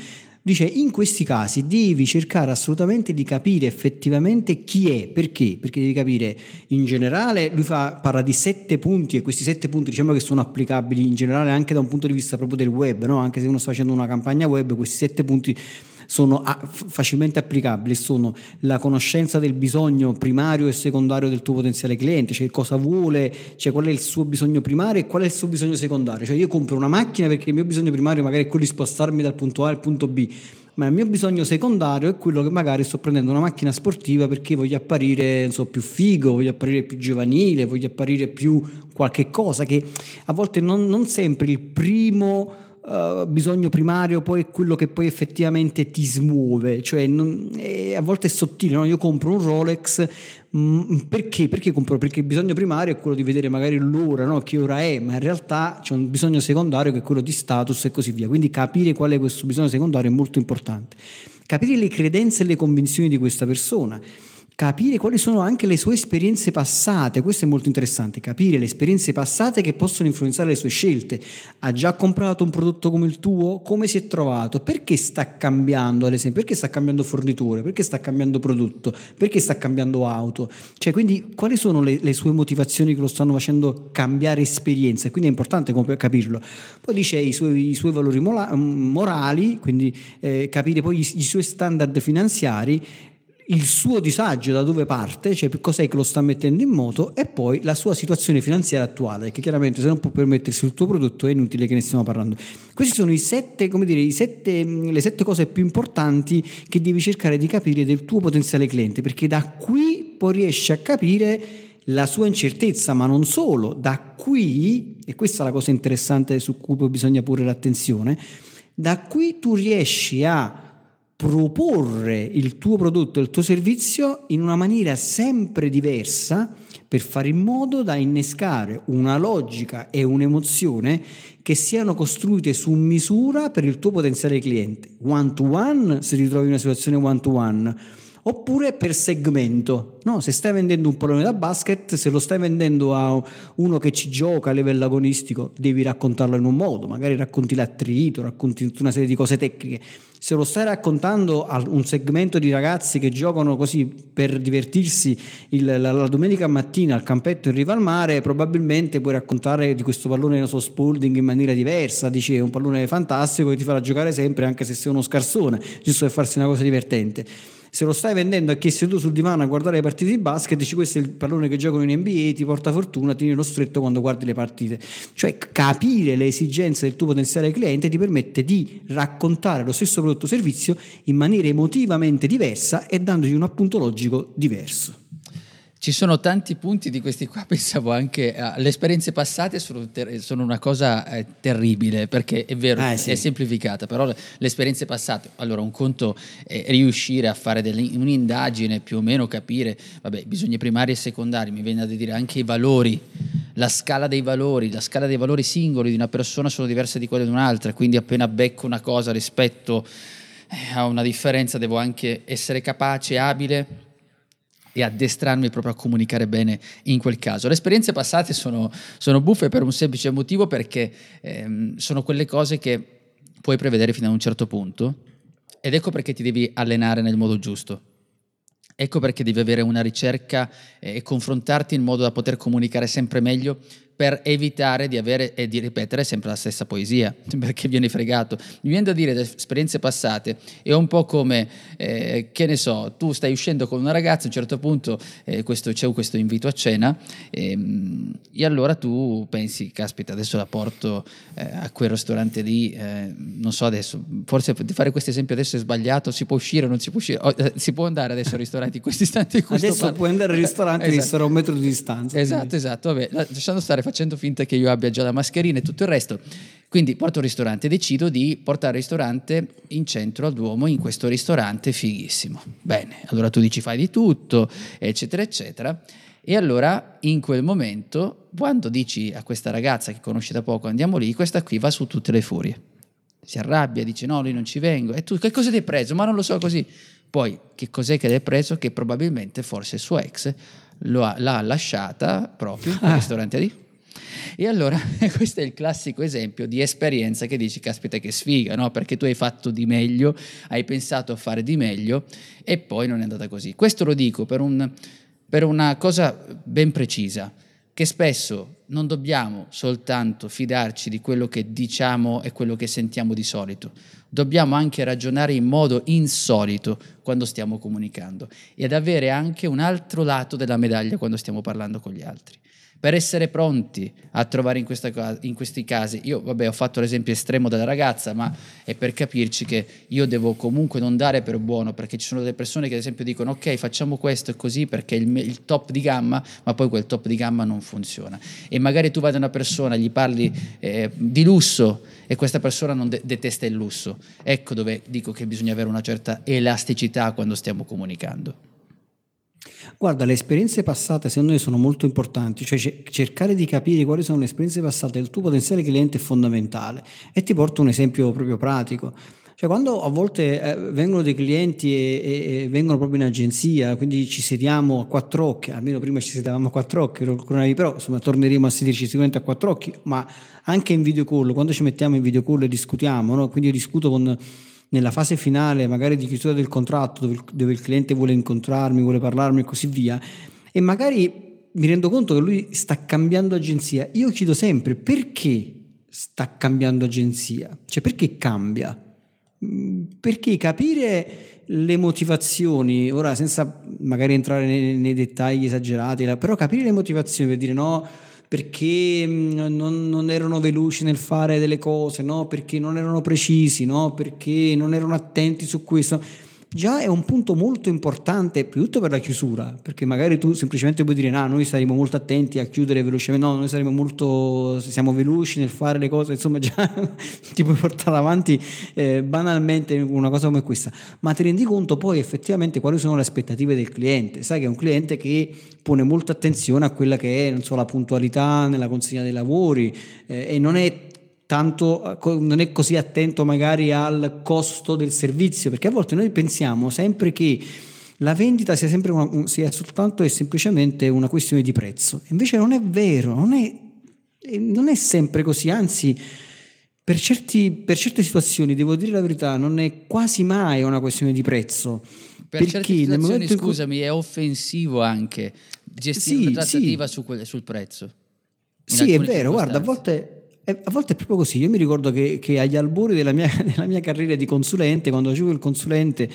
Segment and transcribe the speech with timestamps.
[0.46, 5.58] Dice, in questi casi devi cercare assolutamente di capire effettivamente chi è, perché?
[5.60, 9.90] Perché devi capire in generale, lui fa, parla di sette punti e questi sette punti
[9.90, 13.06] diciamo che sono applicabili in generale anche da un punto di vista proprio del web,
[13.06, 13.18] no?
[13.18, 15.58] anche se uno sta facendo una campagna web, questi sette punti
[16.06, 16.44] sono
[16.88, 22.50] facilmente applicabili, sono la conoscenza del bisogno primario e secondario del tuo potenziale cliente, cioè
[22.50, 25.76] cosa vuole, cioè qual è il suo bisogno primario e qual è il suo bisogno
[25.76, 26.26] secondario.
[26.26, 29.22] Cioè io compro una macchina perché il mio bisogno primario magari è quello di spostarmi
[29.22, 30.30] dal punto A al punto B,
[30.76, 34.56] ma il mio bisogno secondario è quello che magari sto prendendo una macchina sportiva perché
[34.56, 38.62] voglio apparire so, più figo, voglio apparire più giovanile, voglio apparire più
[38.94, 39.84] qualche cosa che
[40.26, 45.08] a volte non, non sempre il primo Uh, bisogno primario poi è quello che poi
[45.08, 47.50] effettivamente ti smuove, cioè non,
[47.96, 48.86] a volte è sottile, no?
[48.86, 50.08] io compro un Rolex
[50.52, 51.48] mh, mm, perché?
[51.48, 51.98] Perché compro?
[51.98, 54.40] Perché il bisogno primario è quello di vedere magari l'ora, no?
[54.42, 57.86] che ora è, ma in realtà c'è un bisogno secondario che è quello di status
[57.86, 60.96] e così via, quindi capire qual è questo bisogno secondario è molto importante.
[61.48, 64.00] Capire le credenze e le convinzioni di questa persona
[64.56, 69.12] capire quali sono anche le sue esperienze passate, questo è molto interessante, capire le esperienze
[69.12, 71.20] passate che possono influenzare le sue scelte.
[71.60, 73.60] Ha già comprato un prodotto come il tuo?
[73.60, 74.62] Come si è trovato?
[74.62, 76.42] Perché sta cambiando, ad esempio?
[76.42, 77.64] Perché sta cambiando fornitore?
[77.64, 78.94] Perché sta cambiando prodotto?
[79.18, 80.50] Perché sta cambiando auto?
[80.78, 85.12] Cioè, quindi, quali sono le, le sue motivazioni che lo stanno facendo cambiare esperienza?
[85.12, 86.42] Quindi è importante capirlo.
[86.80, 91.44] Poi dice i suoi, i suoi valori morali, quindi eh, capire poi i, i suoi
[91.44, 92.82] standard finanziari
[93.48, 97.26] il suo disagio da dove parte, cioè cos'è che lo sta mettendo in moto e
[97.26, 101.28] poi la sua situazione finanziaria attuale, che chiaramente se non può permettersi il tuo prodotto
[101.28, 102.36] è inutile che ne stiamo parlando.
[102.74, 107.86] Queste sono sette, dire, sette, le sette cose più importanti che devi cercare di capire
[107.86, 113.06] del tuo potenziale cliente, perché da qui poi riesci a capire la sua incertezza, ma
[113.06, 118.18] non solo, da qui, e questa è la cosa interessante su cui bisogna porre l'attenzione,
[118.74, 120.65] da qui tu riesci a
[121.16, 126.54] proporre il tuo prodotto, il tuo servizio in una maniera sempre diversa
[126.88, 131.02] per fare in modo da innescare una logica e un'emozione
[131.42, 134.90] che siano costruite su misura per il tuo potenziale cliente.
[135.04, 137.76] One to one se ti trovi in una situazione one to one
[138.28, 140.00] oppure per segmento.
[140.04, 143.24] No, se stai vendendo un pallone da basket, se lo stai vendendo a
[143.56, 148.24] uno che ci gioca a livello agonistico, devi raccontarlo in un modo, magari racconti l'attrito,
[148.24, 149.80] racconti tutta una serie di cose tecniche
[150.26, 155.16] se lo stai raccontando a un segmento di ragazzi che giocano così per divertirsi
[155.50, 159.84] il, la, la, domenica mattina al campetto in riva al mare, probabilmente puoi raccontare di
[159.84, 163.82] questo pallone so, Spalding in maniera diversa, dici è un pallone fantastico che ti farà
[163.82, 167.24] giocare sempre anche se sei uno scarsone, giusto per farsi una cosa divertente
[167.76, 170.18] se lo stai vendendo a chi è seduto sul divano a guardare le partite di
[170.18, 173.44] basket, dici questo è il pallone che giocano in NBA, ti porta fortuna, tieni lo
[173.44, 174.80] stretto quando guardi le partite.
[175.12, 180.24] Cioè capire le esigenze del tuo potenziale cliente ti permette di raccontare lo stesso prodotto
[180.24, 185.05] o servizio in maniera emotivamente diversa e dandogli un appunto logico diverso.
[185.86, 190.42] Ci sono tanti punti di questi qua, pensavo anche alle esperienze passate sono, ter- sono
[190.42, 193.12] una cosa eh, terribile, perché è vero, eh, sì.
[193.12, 197.82] è semplificata, però le, le, esperienze passate, allora un conto è riuscire a fare delle,
[197.82, 202.40] un'indagine, più o meno capire, vabbè, bisogni primari e secondari, mi viene da dire anche
[202.40, 203.00] i valori,
[203.54, 207.08] la scala dei valori, la scala dei valori singoli di una persona sono diverse di
[207.08, 209.86] quelle di un'altra, quindi appena becco una cosa rispetto
[210.50, 213.84] eh, a una differenza devo anche essere capace, abile
[214.78, 217.48] e addestrarmi proprio a comunicare bene in quel caso.
[217.48, 222.58] Le esperienze passate sono, sono buffe per un semplice motivo perché ehm, sono quelle cose
[222.58, 222.86] che
[223.40, 224.96] puoi prevedere fino a un certo punto
[225.62, 227.82] ed ecco perché ti devi allenare nel modo giusto.
[228.76, 233.60] Ecco perché devi avere una ricerca e confrontarti in modo da poter comunicare sempre meglio
[233.96, 238.38] per evitare di avere e di ripetere sempre la stessa poesia, perché viene fregato.
[238.62, 242.94] Mi viene da dire da esperienze passate, è un po' come, eh, che ne so,
[242.98, 246.48] tu stai uscendo con una ragazza, a un certo punto eh, questo, c'è questo invito
[246.48, 246.98] a cena
[247.30, 251.06] e, ehm, e, allora tu pensi, caspita, adesso la porto
[251.36, 255.60] eh, a quel ristorante lì, eh, non so adesso, forse fare questo esempio adesso è
[255.60, 258.34] sbagliato, si può uscire o non si può uscire, oh, eh, si può andare adesso
[258.34, 259.38] al ristorante in questi istanti.
[259.38, 259.96] In adesso parlo.
[259.96, 261.08] puoi andare al ristorante esatto.
[261.08, 262.20] sarà un metro di distanza.
[262.20, 262.56] Esatto, quindi.
[262.56, 265.90] esatto, vabbè, lasciando stare facendo finta che io abbia già la mascherina e tutto il
[265.90, 266.20] resto.
[266.68, 271.08] Quindi porto un ristorante, decido di portare il ristorante in centro al Duomo, in questo
[271.08, 272.42] ristorante fighissimo.
[272.62, 275.80] Bene, allora tu dici fai di tutto, eccetera, eccetera.
[276.22, 280.98] E allora in quel momento, quando dici a questa ragazza che conosci da poco andiamo
[280.98, 282.60] lì, questa qui va su tutte le furie.
[283.24, 284.94] Si arrabbia, dice no, lì non ci vengo.
[284.94, 285.94] E tu che cosa ti hai preso?
[285.94, 286.66] Ma non lo so così.
[287.10, 288.58] Poi che cos'è che hai preso?
[288.58, 290.34] Che probabilmente forse il suo ex
[290.84, 292.96] ha, l'ha lasciata proprio ah.
[292.96, 293.64] ristorante lì.
[294.36, 294.80] E allora
[295.16, 298.72] questo è il classico esempio di esperienza che dici, caspita che sfiga, no?
[298.72, 300.16] Perché tu hai fatto di meglio,
[300.50, 302.06] hai pensato a fare di meglio
[302.44, 303.56] e poi non è andata così.
[303.56, 304.70] Questo lo dico per, un,
[305.30, 307.32] per una cosa ben precisa,
[307.74, 313.24] che spesso non dobbiamo soltanto fidarci di quello che diciamo e quello che sentiamo di
[313.24, 313.72] solito,
[314.10, 320.36] dobbiamo anche ragionare in modo insolito quando stiamo comunicando ed avere anche un altro lato
[320.36, 322.38] della medaglia quando stiamo parlando con gli altri
[322.86, 326.02] per essere pronti a trovare in, questa, in, questi casi.
[326.04, 328.32] Io, vabbè, ho fatto l'esempio estremo della ragazza, ma
[328.64, 332.36] è per capirci che io devo comunque non dare per buono, perché ci sono delle
[332.36, 335.72] persone che ad esempio dicono ok, facciamo questo e così perché è il, il top
[335.72, 338.20] di gamma, ma poi quel top di gamma non funziona.
[338.48, 342.76] E magari tu vai da una persona, gli parli eh, di lusso e questa persona
[342.76, 343.98] non de- detesta il lusso.
[344.22, 348.54] Ecco dove dico che bisogna avere una certa elasticità quando stiamo comunicando.
[349.78, 352.58] Guarda, le esperienze passate secondo me sono molto importanti, cioè
[352.90, 356.84] cercare di capire quali sono le esperienze passate del tuo potenziale cliente è fondamentale.
[357.14, 358.94] E ti porto un esempio proprio pratico.
[359.38, 363.76] Cioè, quando a volte eh, vengono dei clienti e, e, e, vengono proprio in agenzia,
[363.76, 367.04] quindi ci sediamo a quattro occhi, almeno prima ci sedavamo a quattro occhi,
[367.54, 370.08] però insomma torneremo a sederci sicuramente a quattro occhi, ma
[370.44, 373.28] anche in video call, quando ci mettiamo in video call e discutiamo, no?
[373.28, 374.18] quindi io discuto con
[374.70, 378.82] nella fase finale, magari di chiusura del contratto, dove il, dove il cliente vuole incontrarmi,
[378.82, 380.00] vuole parlarmi e così via,
[380.52, 385.54] e magari mi rendo conto che lui sta cambiando agenzia, io chiedo sempre perché
[385.90, 388.78] sta cambiando agenzia, cioè perché cambia?
[389.46, 396.64] Mm, perché capire le motivazioni, ora senza magari entrare nei, nei dettagli esagerati, però capire
[396.64, 397.88] le motivazioni per dire no,
[398.36, 402.28] perché non, non, erano veloci nel fare delle cose, no?
[402.28, 403.94] perché non erano precisi, no?
[403.94, 406.04] perché non erano attenti su questo
[406.50, 410.84] già è un punto molto importante, più tutto per la chiusura, perché magari tu semplicemente
[410.84, 414.94] puoi dire no, noi saremo molto attenti a chiudere velocemente, no, noi saremo molto, siamo
[414.94, 416.54] veloci nel fare le cose, insomma già
[417.34, 418.42] ti puoi portare avanti
[418.74, 423.02] eh, banalmente una cosa come questa, ma ti rendi conto poi effettivamente quali sono le
[423.02, 425.30] aspettative del cliente, sai che è un cliente che
[425.62, 430.28] pone molta attenzione a quella che è, so, la puntualità nella consegna dei lavori eh,
[430.30, 430.94] e non è
[431.26, 436.70] tanto, non è così attento magari al costo del servizio, perché a volte noi pensiamo
[436.70, 437.40] sempre che
[437.98, 442.02] la vendita sia, sempre una, sia soltanto e semplicemente una questione di prezzo.
[442.08, 443.54] Invece non è vero, non è,
[444.38, 445.98] non è sempre così, anzi
[446.84, 451.14] per, certi, per, certe situazioni, devo dire la verità, non è quasi mai una questione
[451.14, 451.82] di prezzo.
[452.28, 455.34] Per perché certe situazioni, scusami, è offensivo anche
[455.64, 456.94] gestire sì, una trattativa sì.
[456.94, 457.92] su quel, sul prezzo.
[458.64, 460.15] Sì, è vero, guarda, a volte
[460.46, 461.40] a volte è proprio così.
[461.40, 465.10] Io mi ricordo che, che agli albori della mia, della mia, carriera di consulente, quando
[465.10, 466.10] facevo il consulente,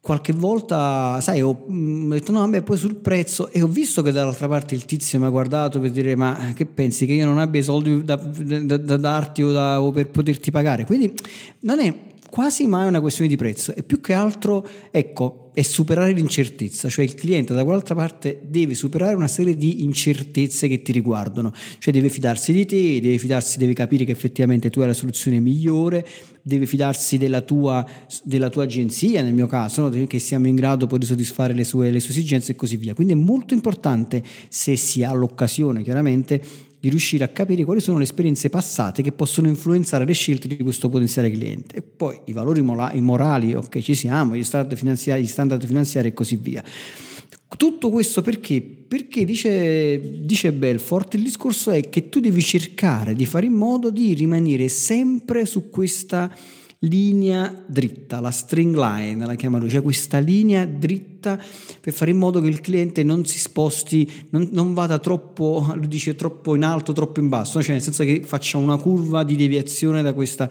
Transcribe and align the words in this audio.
qualche 0.00 0.32
volta, 0.32 1.20
sai, 1.20 1.42
ho, 1.42 1.66
mm, 1.70 2.10
ho 2.10 2.14
detto 2.14 2.32
no, 2.32 2.40
vabbè, 2.40 2.62
poi 2.62 2.76
sul 2.76 2.94
prezzo 2.94 3.50
e 3.50 3.60
ho 3.60 3.66
visto 3.66 4.02
che 4.02 4.12
dall'altra 4.12 4.46
parte 4.48 4.74
il 4.74 4.84
tizio 4.84 5.18
mi 5.18 5.26
ha 5.26 5.30
guardato 5.30 5.80
per 5.80 5.90
dire 5.90 6.14
ma 6.14 6.52
che 6.54 6.64
pensi 6.64 7.06
che 7.06 7.12
io 7.12 7.26
non 7.26 7.38
abbia 7.38 7.60
i 7.60 7.64
soldi 7.64 8.04
da, 8.04 8.14
da, 8.14 8.76
da 8.76 8.96
darti 8.96 9.42
o, 9.42 9.50
da, 9.50 9.82
o 9.82 9.90
per 9.90 10.08
poterti 10.08 10.50
pagare? 10.50 10.84
Quindi 10.84 11.12
non 11.60 11.80
è 11.80 11.92
quasi 12.28 12.66
mai 12.66 12.88
una 12.88 13.00
questione 13.00 13.28
di 13.28 13.36
prezzo, 13.36 13.74
è 13.74 13.82
più 13.82 14.00
che 14.00 14.12
altro, 14.12 14.66
ecco, 14.90 15.50
è 15.54 15.62
superare 15.62 16.12
l'incertezza, 16.12 16.88
cioè 16.90 17.04
il 17.04 17.14
cliente 17.14 17.54
da 17.54 17.64
quell'altra 17.64 17.94
parte 17.94 18.42
deve 18.46 18.74
superare 18.74 19.14
una 19.14 19.26
serie 19.26 19.56
di 19.56 19.84
incertezze 19.84 20.68
che 20.68 20.82
ti 20.82 20.92
riguardano, 20.92 21.52
cioè 21.78 21.94
deve 21.94 22.10
fidarsi 22.10 22.52
di 22.52 22.66
te, 22.66 23.00
deve 23.00 23.16
fidarsi, 23.16 23.56
deve 23.56 23.72
capire 23.72 24.04
che 24.04 24.12
effettivamente 24.12 24.68
tu 24.68 24.80
hai 24.80 24.88
la 24.88 24.92
soluzione 24.92 25.40
migliore, 25.40 26.06
deve 26.42 26.66
fidarsi 26.66 27.16
della 27.16 27.40
tua, 27.40 27.84
della 28.22 28.50
tua 28.50 28.64
agenzia, 28.64 29.22
nel 29.22 29.32
mio 29.32 29.46
caso, 29.46 29.88
no? 29.88 30.06
che 30.06 30.18
siamo 30.18 30.46
in 30.46 30.54
grado 30.54 30.86
poi 30.86 30.98
di 30.98 31.06
soddisfare 31.06 31.54
le 31.54 31.64
sue, 31.64 31.90
le 31.90 32.00
sue 32.00 32.10
esigenze 32.10 32.52
e 32.52 32.54
così 32.54 32.76
via. 32.76 32.94
Quindi 32.94 33.14
è 33.14 33.16
molto 33.16 33.54
importante, 33.54 34.22
se 34.48 34.76
si 34.76 35.02
ha 35.02 35.12
l'occasione 35.12 35.82
chiaramente, 35.82 36.40
di 36.86 36.92
riuscire 36.92 37.24
a 37.24 37.28
capire 37.28 37.64
quali 37.64 37.80
sono 37.80 37.98
le 37.98 38.04
esperienze 38.04 38.48
passate 38.48 39.02
che 39.02 39.10
possono 39.10 39.48
influenzare 39.48 40.04
le 40.04 40.12
scelte 40.12 40.46
di 40.46 40.56
questo 40.58 40.88
potenziale 40.88 41.30
cliente. 41.32 41.76
E 41.76 41.82
poi 41.82 42.20
i 42.26 42.32
valori 42.32 42.62
morali, 42.62 43.54
ok, 43.54 43.80
ci 43.80 43.96
siamo, 43.96 44.36
gli 44.36 44.44
standard 44.44 44.76
finanziari, 44.78 45.22
gli 45.22 45.26
standard 45.26 45.66
finanziari 45.66 46.08
e 46.08 46.12
così 46.14 46.36
via. 46.36 46.62
Tutto 47.56 47.90
questo 47.90 48.22
perché? 48.22 48.62
Perché 48.62 49.24
dice, 49.24 50.00
dice 50.20 50.52
Belfort, 50.52 51.14
il 51.14 51.22
discorso 51.22 51.72
è 51.72 51.88
che 51.88 52.08
tu 52.08 52.20
devi 52.20 52.42
cercare 52.42 53.14
di 53.14 53.26
fare 53.26 53.46
in 53.46 53.54
modo 53.54 53.90
di 53.90 54.14
rimanere 54.14 54.68
sempre 54.68 55.44
su 55.44 55.70
questa 55.70 56.32
linea 56.86 57.64
dritta, 57.66 58.20
la 58.20 58.30
string 58.30 58.74
line 58.74 59.24
la 59.24 59.34
chiama 59.34 59.58
lui, 59.58 59.68
cioè 59.68 59.82
questa 59.82 60.18
linea 60.18 60.64
dritta 60.64 61.40
per 61.80 61.92
fare 61.92 62.10
in 62.10 62.18
modo 62.18 62.40
che 62.40 62.48
il 62.48 62.60
cliente 62.60 63.02
non 63.02 63.24
si 63.24 63.38
sposti, 63.38 64.10
non, 64.30 64.48
non 64.52 64.74
vada 64.74 64.98
troppo, 64.98 65.72
lui 65.74 65.88
dice 65.88 66.14
troppo 66.14 66.54
in 66.54 66.62
alto, 66.62 66.92
troppo 66.92 67.20
in 67.20 67.28
basso, 67.28 67.62
cioè 67.62 67.72
nel 67.72 67.82
senso 67.82 68.04
che 68.04 68.22
faccia 68.24 68.58
una 68.58 68.76
curva 68.76 69.24
di 69.24 69.36
deviazione 69.36 70.02
da 70.02 70.12
questa, 70.12 70.48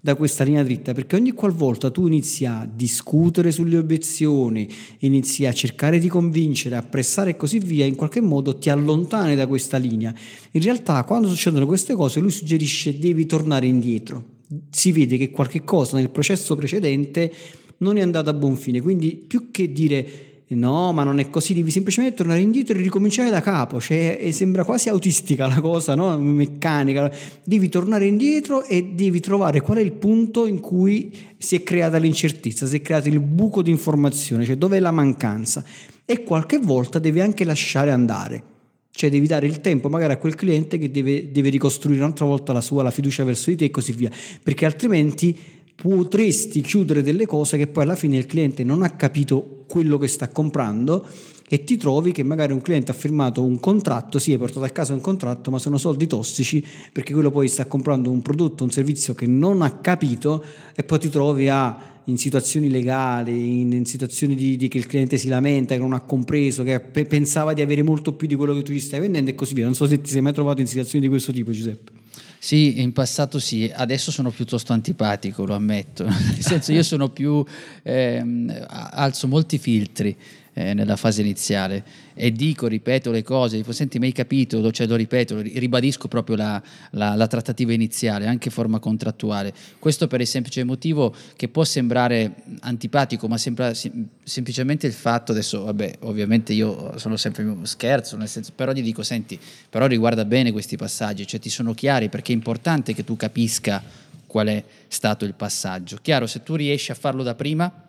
da 0.00 0.14
questa 0.14 0.44
linea 0.44 0.62
dritta, 0.62 0.92
perché 0.92 1.16
ogni 1.16 1.32
qualvolta 1.32 1.90
tu 1.90 2.06
inizi 2.06 2.44
a 2.44 2.68
discutere 2.70 3.50
sulle 3.50 3.78
obiezioni, 3.78 4.68
inizi 5.00 5.46
a 5.46 5.52
cercare 5.52 5.98
di 5.98 6.08
convincere, 6.08 6.76
a 6.76 6.82
pressare 6.82 7.30
e 7.30 7.36
così 7.36 7.58
via, 7.58 7.86
in 7.86 7.94
qualche 7.94 8.20
modo 8.20 8.56
ti 8.56 8.70
allontani 8.70 9.34
da 9.34 9.46
questa 9.46 9.76
linea. 9.78 10.14
In 10.52 10.62
realtà 10.62 11.02
quando 11.04 11.28
succedono 11.28 11.66
queste 11.66 11.94
cose 11.94 12.20
lui 12.20 12.30
suggerisce 12.30 12.98
devi 12.98 13.26
tornare 13.26 13.66
indietro 13.66 14.36
si 14.70 14.92
vede 14.92 15.16
che 15.16 15.30
qualche 15.30 15.62
cosa 15.64 15.96
nel 15.96 16.10
processo 16.10 16.56
precedente 16.56 17.32
non 17.78 17.96
è 17.96 18.00
andata 18.00 18.30
a 18.30 18.34
buon 18.34 18.56
fine. 18.56 18.80
Quindi 18.80 19.16
più 19.16 19.50
che 19.50 19.72
dire 19.72 20.28
no, 20.50 20.92
ma 20.92 21.04
non 21.04 21.18
è 21.18 21.28
così, 21.28 21.52
devi 21.52 21.70
semplicemente 21.70 22.16
tornare 22.16 22.40
indietro 22.40 22.78
e 22.78 22.80
ricominciare 22.80 23.28
da 23.28 23.42
capo, 23.42 23.80
cioè 23.80 24.30
sembra 24.32 24.64
quasi 24.64 24.88
autistica 24.88 25.46
la 25.46 25.60
cosa, 25.60 25.94
no? 25.94 26.18
meccanica. 26.18 27.12
Devi 27.44 27.68
tornare 27.68 28.06
indietro 28.06 28.64
e 28.64 28.92
devi 28.94 29.20
trovare 29.20 29.60
qual 29.60 29.78
è 29.78 29.82
il 29.82 29.92
punto 29.92 30.46
in 30.46 30.60
cui 30.60 31.12
si 31.36 31.56
è 31.56 31.62
creata 31.62 31.98
l'incertezza, 31.98 32.66
si 32.66 32.76
è 32.76 32.82
creato 32.82 33.08
il 33.08 33.20
buco 33.20 33.62
di 33.62 33.70
informazione, 33.70 34.44
cioè 34.44 34.56
è 34.56 34.80
la 34.80 34.90
mancanza. 34.90 35.62
E 36.04 36.22
qualche 36.22 36.58
volta 36.58 36.98
devi 36.98 37.20
anche 37.20 37.44
lasciare 37.44 37.90
andare 37.90 38.56
cioè 38.90 39.10
devi 39.10 39.26
dare 39.26 39.46
il 39.46 39.60
tempo 39.60 39.88
magari 39.88 40.12
a 40.12 40.16
quel 40.16 40.34
cliente 40.34 40.78
che 40.78 40.90
deve, 40.90 41.30
deve 41.30 41.50
ricostruire 41.50 42.00
un'altra 42.00 42.24
volta 42.24 42.52
la 42.52 42.60
sua, 42.60 42.82
la 42.82 42.90
fiducia 42.90 43.24
verso 43.24 43.50
di 43.50 43.56
te 43.56 43.64
e 43.66 43.70
così 43.70 43.92
via, 43.92 44.10
perché 44.42 44.66
altrimenti 44.66 45.36
potresti 45.80 46.60
chiudere 46.60 47.02
delle 47.02 47.24
cose 47.24 47.56
che 47.56 47.68
poi 47.68 47.84
alla 47.84 47.94
fine 47.94 48.16
il 48.16 48.26
cliente 48.26 48.64
non 48.64 48.82
ha 48.82 48.90
capito 48.90 49.64
quello 49.68 49.96
che 49.96 50.08
sta 50.08 50.28
comprando 50.28 51.06
e 51.48 51.64
ti 51.64 51.76
trovi 51.76 52.12
che 52.12 52.22
magari 52.22 52.52
un 52.52 52.60
cliente 52.60 52.90
ha 52.90 52.94
firmato 52.94 53.42
un 53.42 53.58
contratto, 53.58 54.18
sì, 54.18 54.32
hai 54.32 54.38
portato 54.38 54.66
a 54.66 54.70
casa 54.70 54.92
un 54.92 55.00
contratto, 55.00 55.50
ma 55.50 55.58
sono 55.58 55.78
soldi 55.78 56.06
tossici 56.06 56.64
perché 56.92 57.12
quello 57.12 57.30
poi 57.30 57.48
sta 57.48 57.66
comprando 57.66 58.10
un 58.10 58.20
prodotto, 58.20 58.64
un 58.64 58.70
servizio 58.70 59.14
che 59.14 59.26
non 59.26 59.62
ha 59.62 59.70
capito 59.78 60.44
e 60.74 60.82
poi 60.82 60.98
ti 60.98 61.08
trovi 61.08 61.48
a 61.48 61.96
in 62.08 62.16
situazioni 62.16 62.70
legali, 62.70 63.60
in, 63.60 63.72
in 63.72 63.84
situazioni 63.84 64.34
di, 64.34 64.56
di, 64.56 64.68
che 64.68 64.78
il 64.78 64.86
cliente 64.86 65.18
si 65.18 65.28
lamenta, 65.28 65.74
che 65.74 65.80
non 65.80 65.92
ha 65.92 66.00
compreso, 66.00 66.62
che 66.62 66.80
pe- 66.80 67.04
pensava 67.04 67.52
di 67.52 67.60
avere 67.60 67.82
molto 67.82 68.14
più 68.14 68.26
di 68.26 68.34
quello 68.34 68.54
che 68.54 68.62
tu 68.62 68.72
gli 68.72 68.80
stai 68.80 69.00
vendendo 69.00 69.30
e 69.30 69.34
così 69.34 69.54
via. 69.54 69.64
Non 69.64 69.74
so 69.74 69.86
se 69.86 70.00
ti 70.00 70.10
sei 70.10 70.22
mai 70.22 70.32
trovato 70.32 70.60
in 70.60 70.66
situazioni 70.66 71.04
di 71.04 71.10
questo 71.10 71.32
tipo, 71.32 71.50
Giuseppe. 71.50 71.92
Sì, 72.40 72.80
in 72.80 72.92
passato 72.92 73.38
sì, 73.38 73.70
adesso 73.74 74.10
sono 74.10 74.30
piuttosto 74.30 74.72
antipatico, 74.72 75.44
lo 75.44 75.54
ammetto, 75.54 76.04
nel 76.06 76.40
senso 76.40 76.72
io 76.72 76.82
sono 76.82 77.10
più, 77.10 77.44
eh, 77.82 78.24
alzo 78.68 79.26
molti 79.26 79.58
filtri, 79.58 80.16
eh, 80.58 80.74
nella 80.74 80.96
fase 80.96 81.20
iniziale 81.20 81.84
e 82.14 82.32
dico, 82.32 82.66
ripeto 82.66 83.12
le 83.12 83.22
cose, 83.22 83.58
dico 83.58 83.70
senti 83.70 84.00
mi 84.00 84.06
hai 84.06 84.12
capito, 84.12 84.72
cioè, 84.72 84.88
lo 84.88 84.96
ripeto, 84.96 85.40
ribadisco 85.40 86.08
proprio 86.08 86.34
la, 86.34 86.60
la, 86.90 87.14
la, 87.14 87.26
trattativa 87.28 87.72
iniziale, 87.72 88.26
anche 88.26 88.50
forma 88.50 88.80
contrattuale. 88.80 89.54
Questo 89.78 90.08
per 90.08 90.20
il 90.20 90.26
semplice 90.26 90.64
motivo 90.64 91.14
che 91.36 91.46
può 91.48 91.62
sembrare 91.62 92.34
antipatico, 92.60 93.28
ma 93.28 93.38
sembra 93.38 93.72
sem- 93.72 94.08
semplicemente 94.24 94.88
il 94.88 94.92
fatto, 94.94 95.30
adesso 95.30 95.62
vabbè, 95.62 95.98
ovviamente 96.00 96.52
io 96.52 96.98
sono 96.98 97.16
sempre 97.16 97.46
scherzo, 97.62 98.16
nel 98.16 98.28
senso, 98.28 98.50
però 98.52 98.72
gli 98.72 98.82
dico 98.82 99.04
senti, 99.04 99.38
però 99.70 99.86
riguarda 99.86 100.24
bene 100.24 100.50
questi 100.50 100.76
passaggi, 100.76 101.24
cioè 101.24 101.38
ti 101.38 101.50
sono 101.50 101.72
chiari 101.72 102.08
perché 102.08 102.32
è 102.32 102.34
importante 102.34 102.94
che 102.94 103.04
tu 103.04 103.14
capisca 103.14 103.80
qual 104.26 104.48
è 104.48 104.64
stato 104.88 105.24
il 105.24 105.34
passaggio. 105.34 105.98
Chiaro, 106.02 106.26
se 106.26 106.42
tu 106.42 106.56
riesci 106.56 106.90
a 106.90 106.96
farlo 106.96 107.22
da 107.22 107.36
prima 107.36 107.86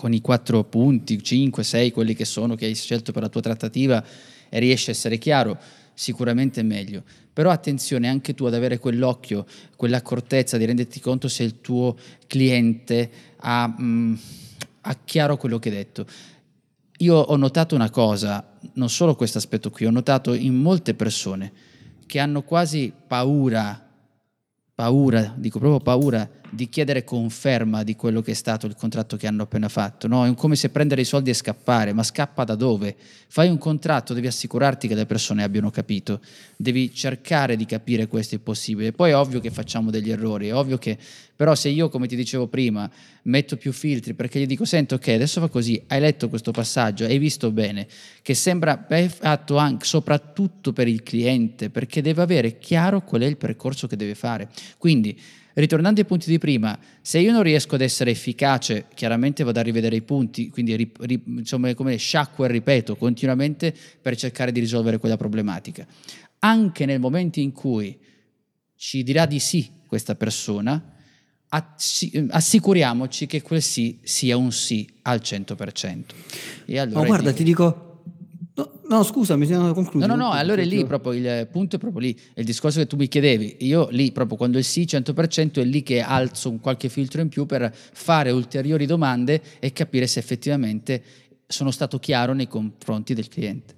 con 0.00 0.14
i 0.14 0.22
quattro 0.22 0.64
punti, 0.64 1.22
5, 1.22 1.62
6, 1.62 1.92
quelli 1.92 2.14
che 2.14 2.24
sono, 2.24 2.54
che 2.54 2.64
hai 2.64 2.74
scelto 2.74 3.12
per 3.12 3.20
la 3.20 3.28
tua 3.28 3.42
trattativa 3.42 4.02
e 4.48 4.58
riesci 4.58 4.88
a 4.88 4.94
essere 4.94 5.18
chiaro, 5.18 5.58
sicuramente 5.92 6.60
è 6.60 6.62
meglio. 6.62 7.02
Però 7.30 7.50
attenzione 7.50 8.08
anche 8.08 8.32
tu 8.32 8.46
ad 8.46 8.54
avere 8.54 8.78
quell'occhio, 8.78 9.44
quell'accortezza 9.76 10.56
di 10.56 10.64
renderti 10.64 11.00
conto 11.00 11.28
se 11.28 11.42
il 11.42 11.60
tuo 11.60 11.98
cliente 12.26 13.10
ha, 13.40 13.68
mh, 13.68 13.84
mm, 13.84 14.14
ha 14.80 14.96
chiaro 15.04 15.36
quello 15.36 15.58
che 15.58 15.68
hai 15.68 15.74
detto. 15.74 16.06
Io 17.00 17.16
ho 17.16 17.36
notato 17.36 17.74
una 17.74 17.90
cosa, 17.90 18.56
non 18.72 18.88
solo 18.88 19.14
questo 19.14 19.36
aspetto 19.36 19.68
qui, 19.68 19.84
ho 19.84 19.90
notato 19.90 20.32
in 20.32 20.54
molte 20.54 20.94
persone 20.94 21.52
che 22.06 22.18
hanno 22.18 22.40
quasi 22.42 22.90
paura, 23.06 23.86
paura, 24.74 25.34
dico 25.36 25.58
proprio 25.58 25.80
paura, 25.80 26.26
di 26.50 26.68
chiedere 26.68 27.04
conferma 27.04 27.82
di 27.82 27.96
quello 27.96 28.20
che 28.20 28.32
è 28.32 28.34
stato 28.34 28.66
il 28.66 28.74
contratto 28.74 29.16
che 29.16 29.26
hanno 29.26 29.42
appena 29.42 29.68
fatto. 29.68 30.06
No? 30.08 30.26
È 30.26 30.34
come 30.34 30.56
se 30.56 30.70
prendere 30.70 31.02
i 31.02 31.04
soldi 31.04 31.30
e 31.30 31.34
scappare, 31.34 31.92
ma 31.92 32.02
scappa 32.02 32.44
da 32.44 32.54
dove? 32.54 32.96
Fai 33.28 33.48
un 33.48 33.58
contratto, 33.58 34.12
devi 34.12 34.26
assicurarti 34.26 34.88
che 34.88 34.94
le 34.94 35.06
persone 35.06 35.42
abbiano 35.42 35.70
capito, 35.70 36.20
devi 36.56 36.92
cercare 36.92 37.56
di 37.56 37.64
capire 37.66 38.06
questo 38.06 38.34
il 38.34 38.40
possibile. 38.40 38.92
Poi 38.92 39.10
è 39.10 39.16
ovvio 39.16 39.40
che 39.40 39.50
facciamo 39.50 39.90
degli 39.90 40.10
errori, 40.10 40.48
è 40.48 40.54
ovvio 40.54 40.78
che 40.78 40.98
però 41.40 41.54
se 41.54 41.70
io, 41.70 41.88
come 41.88 42.06
ti 42.06 42.16
dicevo 42.16 42.48
prima, 42.48 42.90
metto 43.22 43.56
più 43.56 43.72
filtri 43.72 44.12
perché 44.12 44.38
gli 44.38 44.44
dico, 44.44 44.66
sento 44.66 44.96
ok, 44.96 45.08
adesso 45.08 45.40
fa 45.40 45.48
così, 45.48 45.82
hai 45.86 45.98
letto 45.98 46.28
questo 46.28 46.50
passaggio, 46.50 47.06
hai 47.06 47.16
visto 47.16 47.50
bene, 47.50 47.86
che 48.20 48.34
sembra 48.34 48.86
fatto 49.08 49.56
anche 49.56 49.86
soprattutto 49.86 50.74
per 50.74 50.86
il 50.86 51.02
cliente, 51.02 51.70
perché 51.70 52.02
deve 52.02 52.20
avere 52.20 52.58
chiaro 52.58 53.02
qual 53.04 53.22
è 53.22 53.24
il 53.24 53.38
percorso 53.38 53.86
che 53.86 53.96
deve 53.96 54.14
fare. 54.14 54.50
Quindi 54.76 55.18
Ritornando 55.54 56.00
ai 56.00 56.06
punti 56.06 56.30
di 56.30 56.38
prima, 56.38 56.78
se 57.00 57.18
io 57.18 57.32
non 57.32 57.42
riesco 57.42 57.74
ad 57.74 57.80
essere 57.80 58.10
efficace, 58.10 58.86
chiaramente 58.94 59.42
vado 59.42 59.58
a 59.58 59.62
rivedere 59.62 59.96
i 59.96 60.02
punti, 60.02 60.48
quindi 60.48 60.76
ri, 60.76 60.92
ri, 61.00 61.22
insomma, 61.26 61.74
come 61.74 61.96
sciacquo 61.96 62.44
e 62.44 62.48
ripeto 62.48 62.96
continuamente 62.96 63.74
per 64.00 64.16
cercare 64.16 64.52
di 64.52 64.60
risolvere 64.60 64.98
quella 64.98 65.16
problematica. 65.16 65.86
Anche 66.40 66.86
nel 66.86 67.00
momento 67.00 67.40
in 67.40 67.52
cui 67.52 67.98
ci 68.76 69.02
dirà 69.02 69.26
di 69.26 69.40
sì 69.40 69.68
questa 69.86 70.14
persona, 70.14 70.94
assicuriamoci 71.48 73.26
che 73.26 73.42
quel 73.42 73.60
sì 73.60 73.98
sia 74.02 74.36
un 74.36 74.52
sì 74.52 74.88
al 75.02 75.20
100%. 75.22 76.02
E 76.66 76.78
allora 76.78 77.00
oh, 77.00 77.04
guarda, 77.04 77.32
ti 77.32 77.42
dico, 77.42 77.89
No, 78.90 79.04
scusa, 79.04 79.36
mi 79.36 79.46
sono 79.46 79.72
concluso. 79.72 80.04
No, 80.04 80.16
no, 80.16 80.24
no, 80.24 80.30
allora 80.32 80.62
è 80.62 80.64
lì 80.64 80.84
proprio 80.84 81.12
il 81.12 81.46
punto 81.48 81.76
è 81.76 81.78
proprio 81.78 82.00
lì. 82.00 82.18
È 82.34 82.40
il 82.40 82.44
discorso 82.44 82.80
che 82.80 82.88
tu 82.88 82.96
mi 82.96 83.06
chiedevi. 83.06 83.58
Io 83.60 83.86
lì 83.90 84.10
proprio 84.10 84.36
quando 84.36 84.58
il 84.58 84.64
sì 84.64 84.82
100% 84.82 85.60
è 85.60 85.64
lì 85.64 85.84
che 85.84 86.00
alzo 86.00 86.50
un 86.50 86.58
qualche 86.58 86.88
filtro 86.88 87.20
in 87.20 87.28
più 87.28 87.46
per 87.46 87.72
fare 87.72 88.32
ulteriori 88.32 88.86
domande 88.86 89.40
e 89.60 89.72
capire 89.72 90.08
se 90.08 90.18
effettivamente 90.18 91.02
sono 91.46 91.70
stato 91.70 92.00
chiaro 92.00 92.32
nei 92.32 92.48
confronti 92.48 93.14
del 93.14 93.28
cliente. 93.28 93.74